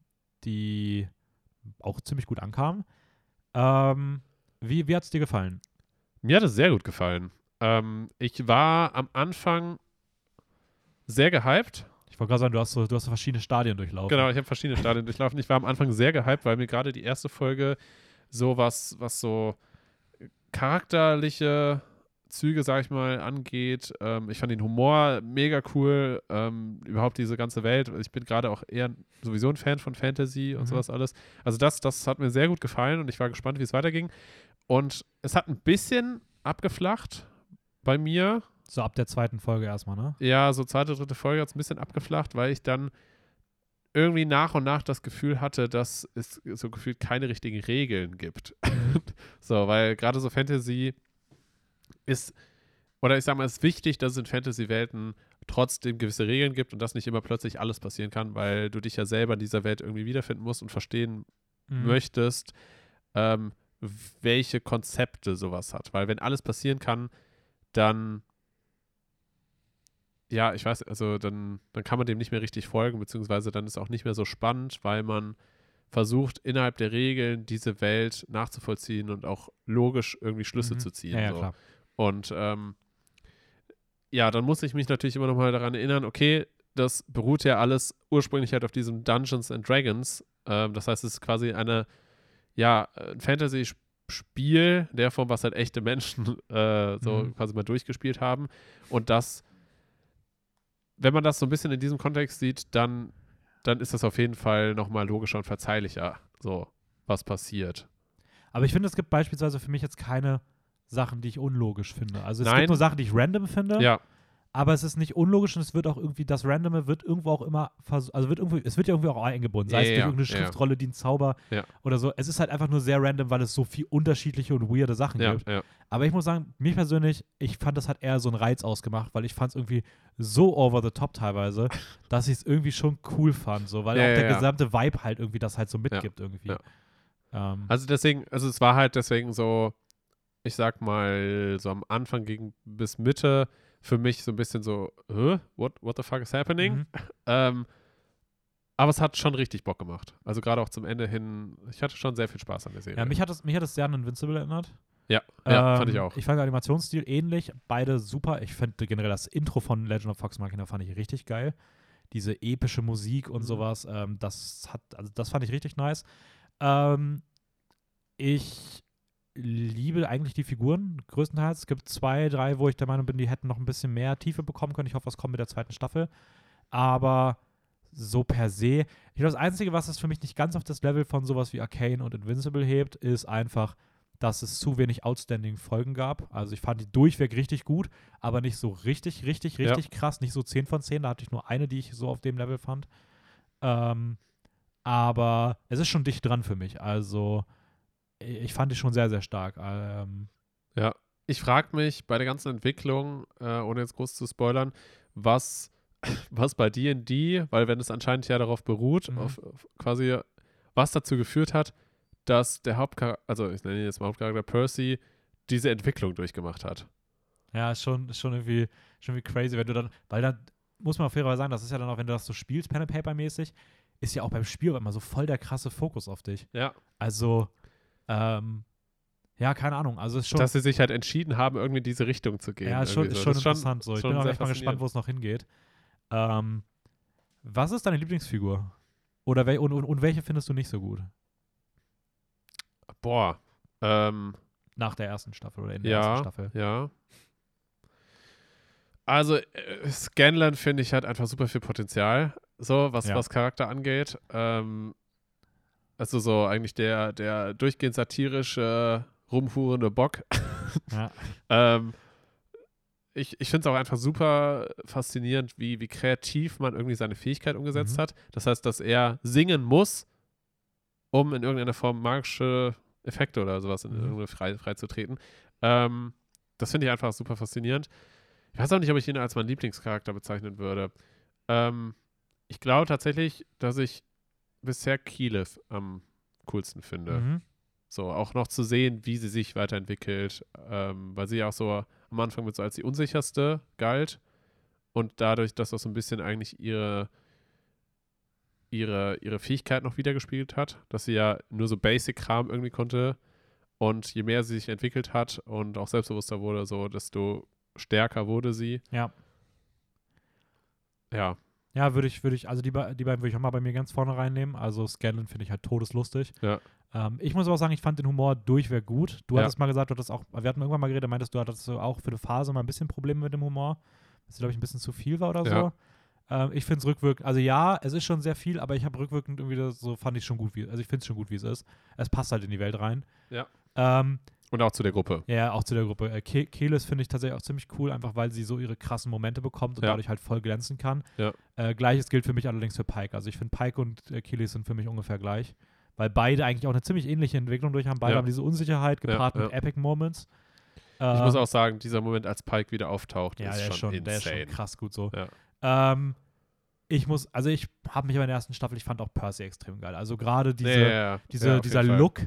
[0.45, 1.09] die
[1.81, 2.85] auch ziemlich gut ankam.
[3.55, 4.23] Ähm,
[4.61, 5.61] wie wie hat es dir gefallen?
[6.23, 7.31] Mir hat es sehr gut gefallen.
[7.61, 9.79] Ähm, ich war am Anfang
[11.07, 11.87] sehr gehypt.
[12.11, 14.09] Ich wollte gerade sagen, du hast, so, du hast so verschiedene Stadien durchlaufen.
[14.09, 15.39] Genau, ich habe verschiedene Stadien durchlaufen.
[15.39, 17.77] Ich war am Anfang sehr gehypt, weil mir gerade die erste Folge
[18.31, 19.57] so was, was so
[20.53, 21.81] charakterliche
[22.29, 23.93] Züge, sag ich mal, angeht.
[24.01, 26.23] Ähm, ich fand den Humor mega cool.
[26.29, 27.91] Ähm, überhaupt diese ganze Welt.
[28.01, 28.91] Ich bin gerade auch eher
[29.23, 30.67] sowieso ein Fan von Fantasy und Mhm.
[30.67, 31.13] sowas alles.
[31.45, 34.11] Also das, das hat mir sehr gut gefallen und ich war gespannt, wie es weiterging.
[34.69, 37.27] Und es hat ein bisschen abgeflacht
[37.83, 38.43] bei mir.
[38.69, 40.15] So ab der zweiten Folge erstmal, ne?
[40.21, 42.91] Ja, so zweite, dritte Folge hat es ein bisschen abgeflacht, weil ich dann
[43.93, 48.55] irgendwie nach und nach das Gefühl hatte, dass es so gefühlt keine richtigen Regeln gibt.
[49.41, 50.95] so, weil gerade so Fantasy
[52.07, 52.33] ist,
[53.01, 55.15] oder ich sag mal, es ist wichtig, dass es in Fantasy-Welten
[55.49, 58.95] trotzdem gewisse Regeln gibt und dass nicht immer plötzlich alles passieren kann, weil du dich
[58.95, 61.25] ja selber in dieser Welt irgendwie wiederfinden musst und verstehen
[61.71, 61.87] Mhm.
[61.87, 62.53] möchtest,
[63.15, 63.53] ähm,
[64.21, 65.93] welche Konzepte sowas hat.
[65.95, 67.11] Weil wenn alles passieren kann,
[67.73, 68.23] dann
[70.33, 73.67] ja, ich weiß, also dann, dann kann man dem nicht mehr richtig folgen, beziehungsweise dann
[73.67, 75.35] ist auch nicht mehr so spannend, weil man
[75.91, 80.79] versucht, innerhalb der Regeln diese Welt nachzuvollziehen und auch logisch irgendwie Schlüsse Mhm.
[80.79, 81.15] zu ziehen.
[81.15, 81.39] Ja, ja, so.
[81.39, 81.55] klar.
[81.97, 82.77] Und ähm,
[84.13, 87.59] ja, dann muss ich mich natürlich immer noch mal daran erinnern, okay, das beruht ja
[87.59, 90.25] alles ursprünglich halt auf diesem Dungeons and Dragons.
[90.47, 91.89] Ähm, das heißt, es ist quasi eine,
[92.55, 93.81] ja, ein Fantasy-Spiel,
[94.37, 97.35] in der Form, was halt echte Menschen äh, so Mhm.
[97.37, 98.49] quasi mal durchgespielt haben.
[98.89, 99.43] Und das,
[100.97, 103.13] wenn man das so ein bisschen in diesem Kontext sieht, dann,
[103.63, 106.67] dann ist das auf jeden Fall noch mal logischer und verzeihlicher, so,
[107.07, 107.89] was passiert.
[108.53, 110.41] Aber ich finde, es gibt beispielsweise für mich jetzt keine
[110.87, 112.25] Sachen, die ich unlogisch finde.
[112.25, 112.61] Also es Nein.
[112.63, 114.01] gibt nur Sachen, die ich random finde, Ja,
[114.53, 117.43] aber es ist nicht unlogisch und es wird auch irgendwie, das Randome wird irgendwo auch
[117.43, 120.05] immer, also wird irgendwie, es wird ja irgendwie auch eingebunden, sei Ja, es durch ja,
[120.07, 120.27] irgendeine.
[120.27, 121.37] Schriftrolle, die einen Zauber
[121.85, 122.13] oder so.
[122.17, 125.21] Es ist halt einfach nur sehr random, weil es so viel unterschiedliche und weirde Sachen
[125.21, 125.45] gibt.
[125.89, 129.15] Aber ich muss sagen, mir persönlich, ich fand, das hat eher so einen Reiz ausgemacht,
[129.15, 129.83] weil ich fand es irgendwie
[130.19, 131.69] so over the top teilweise,
[132.09, 135.39] dass ich es irgendwie schon cool fand, so, weil auch der gesamte Vibe halt irgendwie
[135.39, 136.55] das halt so mitgibt irgendwie.
[137.33, 139.73] Ähm, Also deswegen, also es war halt deswegen so,
[140.43, 143.49] ich sag mal, so am Anfang gegen bis Mitte
[143.81, 144.93] für mich so ein bisschen so,
[145.57, 146.75] what, what the fuck is happening?
[146.79, 146.87] mhm.
[147.27, 147.67] Ähm,
[148.77, 150.15] aber es hat schon richtig Bock gemacht.
[150.25, 152.99] Also gerade auch zum Ende hin, ich hatte schon sehr viel Spaß an der Serie.
[152.99, 154.73] Ja, mich hat, es, mich hat es sehr an Invincible erinnert.
[155.09, 156.17] ja, ja Ähm, fand ich auch.
[156.17, 158.41] Ich fand den Animationsstil ähnlich, beide super.
[158.43, 161.55] Ich finde generell das Intro von Legend of Fox Machina fand ich richtig geil.
[162.15, 163.47] Diese epische Musik und Mhm.
[163.47, 166.05] sowas, ähm, das hat, also das fand ich richtig nice.
[166.61, 167.23] Ähm,
[168.17, 168.83] ich
[169.43, 171.59] liebe eigentlich die Figuren größtenteils.
[171.61, 174.19] Es gibt zwei, drei, wo ich der Meinung bin, die hätten noch ein bisschen mehr
[174.19, 174.87] Tiefe bekommen können.
[174.87, 176.09] Ich hoffe, es kommt mit der zweiten Staffel.
[176.71, 177.39] Aber
[177.93, 180.83] so per se, ich glaube, das Einzige, was es für mich nicht ganz auf das
[180.83, 183.75] Level von sowas wie Arcane und Invincible hebt, ist einfach,
[184.21, 186.33] dass es zu wenig outstanding Folgen gab.
[186.35, 187.89] Also ich fand die durchweg richtig gut,
[188.21, 189.69] aber nicht so richtig, richtig, Ja.
[189.75, 190.21] richtig krass.
[190.21, 191.03] Nicht so 10 von 10.
[191.03, 192.87] Da hatte ich nur eine, die ich so auf dem Level fand.
[193.63, 194.19] Ähm,
[194.85, 196.81] aber es ist schon dicht dran für mich.
[196.81, 197.45] Also
[198.21, 199.57] ich fand die schon sehr, sehr stark.
[199.59, 200.29] Ähm,
[201.27, 204.73] Ich frage mich bei der ganzen Entwicklung, äh, ohne jetzt groß zu spoilern,
[205.15, 205.71] was,
[206.31, 209.19] was bei D&D, weil wenn es anscheinend ja darauf beruht, Mhm.
[209.19, 210.19] auf, auf quasi,
[210.75, 211.73] was dazu geführt hat,
[212.25, 214.99] dass der Hauptcharakter, also ich nenne ihn jetzt mal Hauptcharakter Percy,
[215.51, 216.89] diese Entwicklung durchgemacht hat.
[217.53, 218.67] Ja, ist schon, ist schon irgendwie,
[219.01, 220.39] schon irgendwie crazy, wenn du dann, weil dann
[220.79, 222.83] muss man fairerweise sagen, das ist ja dann auch, wenn du das so spielst, Pen
[222.83, 223.53] and Paper mäßig,
[224.01, 226.47] ist ja auch beim Spiel immer so voll der krasse Fokus auf dich.
[226.53, 226.73] Ja.
[226.99, 227.49] Also,
[228.11, 228.65] ähm,
[229.39, 229.99] ja, keine Ahnung.
[229.99, 232.69] Also ist schon, Dass sie sich halt entschieden haben, irgendwie in diese Richtung zu gehen.
[232.69, 233.33] ja, ist schon, irgendwie ist so.
[233.33, 233.95] schon interessant so.
[233.95, 235.47] Ich schon bin auch echt mal gespannt, wo es noch hingeht.
[236.11, 236.63] Ähm,
[237.43, 238.71] was ist deine Lieblingsfigur?
[239.25, 241.01] Oder wel und, und, und welche findest du nicht so gut?
[243.01, 243.39] Boah.
[243.81, 244.35] Ähm,
[244.77, 245.99] Nach der ersten Staffel oder in der Ja.
[246.11, 246.51] ersten Staffel?
[246.55, 246.91] ja.
[249.07, 253.17] Also, äh, Scanlan finde ich hat einfach super viel Potenzial, so, was, Ja.
[253.17, 254.17] was Charakter angeht.
[254.31, 254.95] Ähm,
[256.01, 260.25] also so eigentlich der, der durchgehend satirische, rumfuhrende Bock.
[260.91, 261.11] Ja.
[261.51, 261.93] ähm,
[263.13, 267.55] ich ich finde es auch einfach super faszinierend, wie, wie kreativ man irgendwie seine Fähigkeit
[267.55, 268.03] umgesetzt Mhm.
[268.03, 268.15] hat.
[268.33, 270.07] Das heißt, dass er singen muss,
[271.11, 273.99] um in irgendeiner Form magische Effekte oder sowas in Mhm.
[274.01, 275.19] irgendeine frei, freizutreten.
[275.61, 276.15] Ähm,
[276.59, 277.89] das finde ich einfach super faszinierend.
[278.53, 280.93] Ich weiß auch nicht, ob ich ihn als meinen Lieblingscharakter bezeichnen würde.
[281.49, 281.95] Ähm,
[282.49, 284.03] ich glaube tatsächlich, dass ich
[284.63, 286.03] bisher Keyleth am
[286.47, 287.21] coolsten finde.
[287.21, 287.41] Mhm.
[287.89, 291.85] So, auch noch zu sehen, wie sie sich weiterentwickelt, ähm, weil sie ja auch so
[292.11, 294.21] am Anfang mit so als die unsicherste galt
[294.93, 297.09] und dadurch, dass das so ein bisschen eigentlich ihre,
[298.71, 303.17] ihre, ihre Fähigkeit noch wiedergespiegelt hat, dass sie ja nur so Basic-Kram irgendwie konnte
[303.79, 308.53] und je mehr sie sich entwickelt hat und auch selbstbewusster wurde, so, desto stärker wurde
[308.53, 308.83] sie.
[308.93, 309.13] Ja.
[311.13, 311.37] Ja,
[311.73, 312.73] Ja, würde ich, würde ich, also die, die
[313.05, 314.57] beiden würde ich auch mal bei mir ganz vorne reinnehmen.
[314.57, 316.33] Also Scanlan finde ich halt todeslustig.
[316.43, 316.59] Ja.
[316.93, 319.21] Ähm, ich muss aber auch sagen, ich fand den Humor durchweg gut.
[319.29, 319.43] Du Ja.
[319.43, 322.01] hattest mal gesagt, du hattest auch, wir hatten irgendwann mal geredet, meintest du, hattest auch
[322.01, 323.79] für eine Phase mal ein bisschen Probleme mit dem Humor.
[324.27, 325.51] Das glaube ich ein bisschen zu viel war oder Ja.
[325.61, 325.73] so.
[326.33, 328.99] Ähm, ich finde es rückwirkend, also ja, es ist schon sehr viel, aber ich habe
[328.99, 331.31] rückwirkend irgendwie das, so fand ich schon gut, wie, also ich finde es schon gut,
[331.31, 331.65] wie es ist.
[331.97, 333.05] Es passt halt in die Welt rein.
[333.31, 333.47] Ja.
[333.77, 334.19] Ähm,
[334.53, 335.23] Und auch zu der Gruppe.
[335.29, 336.11] ja, auch zu der Gruppe.
[336.11, 339.09] Äh, Ke Kelis finde ich tatsächlich auch ziemlich cool, einfach weil sie so ihre krassen
[339.11, 339.91] Momente bekommt und Ja.
[339.91, 341.05] dadurch halt voll glänzen kann.
[341.19, 341.33] Ja.
[341.57, 343.15] Äh, Gleiches gilt für mich allerdings für Pike.
[343.15, 345.55] Also ich finde Pike und äh, Kelis sind für mich ungefähr gleich,
[345.97, 348.01] weil beide eigentlich auch eine ziemlich ähnliche Entwicklung durch haben.
[348.01, 348.19] Beide Ja.
[348.19, 349.53] haben diese Unsicherheit gepaart mit.
[349.53, 350.27] Epic Moments.
[350.99, 353.71] Ich Ähm, muss auch sagen, dieser Moment, als Pike wieder auftaucht, ja, ist, der schon
[353.71, 354.05] ist schon, insane.
[354.05, 355.11] der ist schon krass gut so.
[355.63, 356.15] Ähm,
[356.89, 359.81] ich muss, also ich habe mich in der ersten Staffel, ich fand auch Percy extrem
[359.81, 359.95] geil.
[359.95, 361.83] Also gerade diese, diese, dieser.
[361.85, 362.23] Look,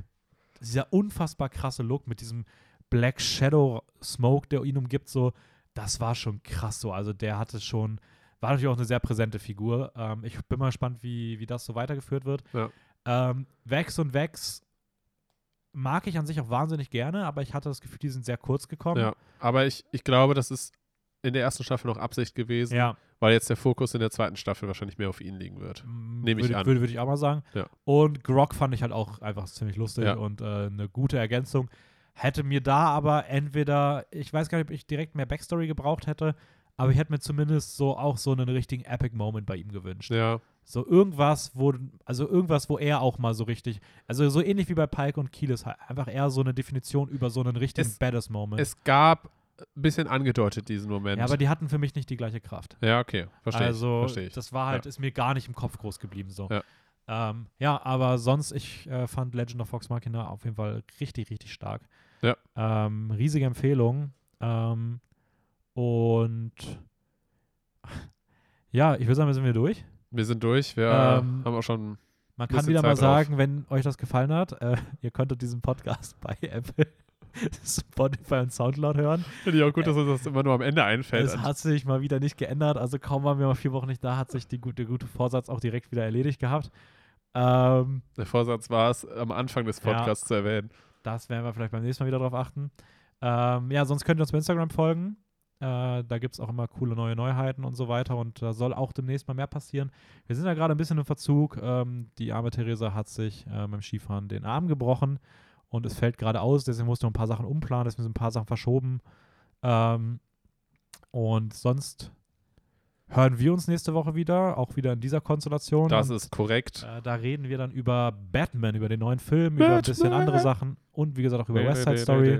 [0.64, 2.46] dieser unfassbar krasse Look mit diesem
[2.90, 5.34] Black Shadow Smoke, der ihn umgibt, so,
[5.74, 6.92] das war schon krass so.
[6.92, 8.00] Also der hatte schon,
[8.40, 9.92] war natürlich auch eine sehr präsente Figur.
[9.96, 12.44] Ähm, ich bin mal gespannt, wie, wie das so weitergeführt wird.
[12.54, 12.70] Ja.
[13.06, 14.62] Ähm, Vex und Vex
[15.74, 18.38] mag ich an sich auch wahnsinnig gerne, aber ich hatte das Gefühl, die sind sehr
[18.38, 19.02] kurz gekommen.
[19.02, 20.74] Ja, aber ich, ich glaube, das ist
[21.24, 22.98] in der ersten Staffel noch Absicht gewesen, ja.
[23.20, 25.84] weil jetzt der Fokus in der zweiten Staffel wahrscheinlich mehr auf ihn liegen wird.
[25.88, 26.66] Nehme ich würde, an.
[26.66, 27.44] Würde, würde ich auch mal sagen.
[27.54, 27.66] Ja.
[27.86, 30.16] Und Grog fand ich halt auch einfach ziemlich lustig Ja.
[30.16, 31.70] und äh, eine gute Ergänzung.
[32.14, 36.06] Hätte mir da aber entweder, ich weiß gar nicht, ob ich direkt mehr Backstory gebraucht
[36.08, 36.36] hätte,
[36.78, 40.12] aber ich hätte mir zumindest so auch so einen richtigen Epic Moment bei ihm gewünscht.
[40.12, 41.74] Ja, So irgendwas, wo,
[42.06, 45.32] also irgendwas, wo er auch mal so richtig, also so ähnlich wie bei Pike und
[45.32, 48.62] Keyless, halt einfach eher so eine Definition über so einen richtigen Es- Badass Moment.
[48.62, 49.30] es gab
[49.60, 51.20] ein bisschen angedeutet diesen Moment.
[51.20, 52.78] ja, aber die hatten für mich nicht die gleiche Kraft.
[52.82, 54.18] ja okay, verstehe also, ich.
[54.18, 54.34] Ich.
[54.34, 56.30] das war halt, ist mir gar nicht im Kopf groß geblieben.
[56.32, 56.50] So.
[56.50, 56.64] Ja.
[57.08, 61.30] Ähm, ja, aber sonst, ich äh, fand Legend of Fox Machina auf jeden Fall richtig,
[61.30, 61.82] richtig stark.
[62.22, 62.36] Ja.
[62.56, 64.12] Ähm, riesige Empfehlung.
[64.40, 65.00] Ähm,
[65.74, 66.54] und
[68.72, 69.84] ja, ich würde sagen, wir sind wieder durch.
[70.12, 70.76] Wir sind durch.
[70.78, 71.98] Wir Ähm, haben auch schon.
[72.36, 73.26] Man kann wieder mal Zeit drauf.
[73.26, 76.88] sagen, wenn euch das gefallen hat, äh, ihr könntet diesen Podcast bei Apple,
[77.66, 79.26] Spotify und Soundcloud hören.
[79.44, 81.26] Finde ich auch gut, dass uns das immer nur am Ende einfällt.
[81.26, 82.78] Es hat sich mal wieder nicht geändert.
[82.78, 85.08] Also kaum waren wir mal vier Wochen nicht da, hat sich die gute, der gute
[85.08, 86.70] Vorsatz auch direkt wieder erledigt gehabt.
[87.36, 89.94] Ähm, der Vorsatz war es, am Anfang des Ja.
[89.94, 90.70] Podcasts zu erwähnen.
[91.02, 92.72] das werden wir vielleicht beim nächsten Mal wieder drauf achten.
[93.22, 95.18] Ähm, ja, sonst könnt ihr uns bei Instagram folgen.
[95.60, 98.18] Äh, da gibt es auch immer coole neue Neuheiten und so weiter.
[98.18, 99.92] Und da soll auch demnächst mal mehr passieren.
[100.28, 101.58] Wir sind ja gerade ein bisschen im Verzug.
[101.62, 105.20] Ähm, die arme Theresa hat sich äh, beim Skifahren den Arm gebrochen
[105.74, 106.66] und es fällt gerade aus.
[106.66, 107.86] Deswegen musste noch ein paar Sachen umplanen.
[107.86, 109.02] Deswegen sind ein paar Sachen verschoben.
[109.64, 110.20] Ähm,
[111.10, 112.12] und sonst
[113.08, 115.90] hören wir uns nächste Woche wieder, auch wieder in dieser Konstellation.
[115.90, 116.86] Das und ist korrekt.
[116.88, 120.20] äh, da reden wir dann über Batman, über den neuen Film, über ein bisschen Batman.
[120.20, 122.40] andere Sachen und wie gesagt auch über West Side Story.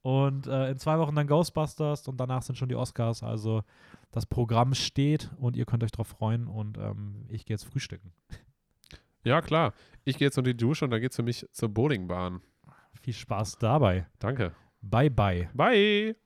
[0.00, 3.22] Und äh, in zwei Wochen dann Ghostbusters und danach sind schon die Oscars.
[3.22, 3.62] Also
[4.10, 8.14] das Programm steht und ihr könnt euch drauf freuen und ähm, ich gehe jetzt frühstücken.
[9.28, 9.74] Ja, klar.
[10.04, 12.40] Ich gehe jetzt unter die Dusche und dann geht es für mich zur Bowlingbahn.
[13.02, 14.06] Viel Spaß dabei.
[14.18, 14.54] Danke.
[14.80, 15.50] Bye bye.
[15.52, 16.16] Bye.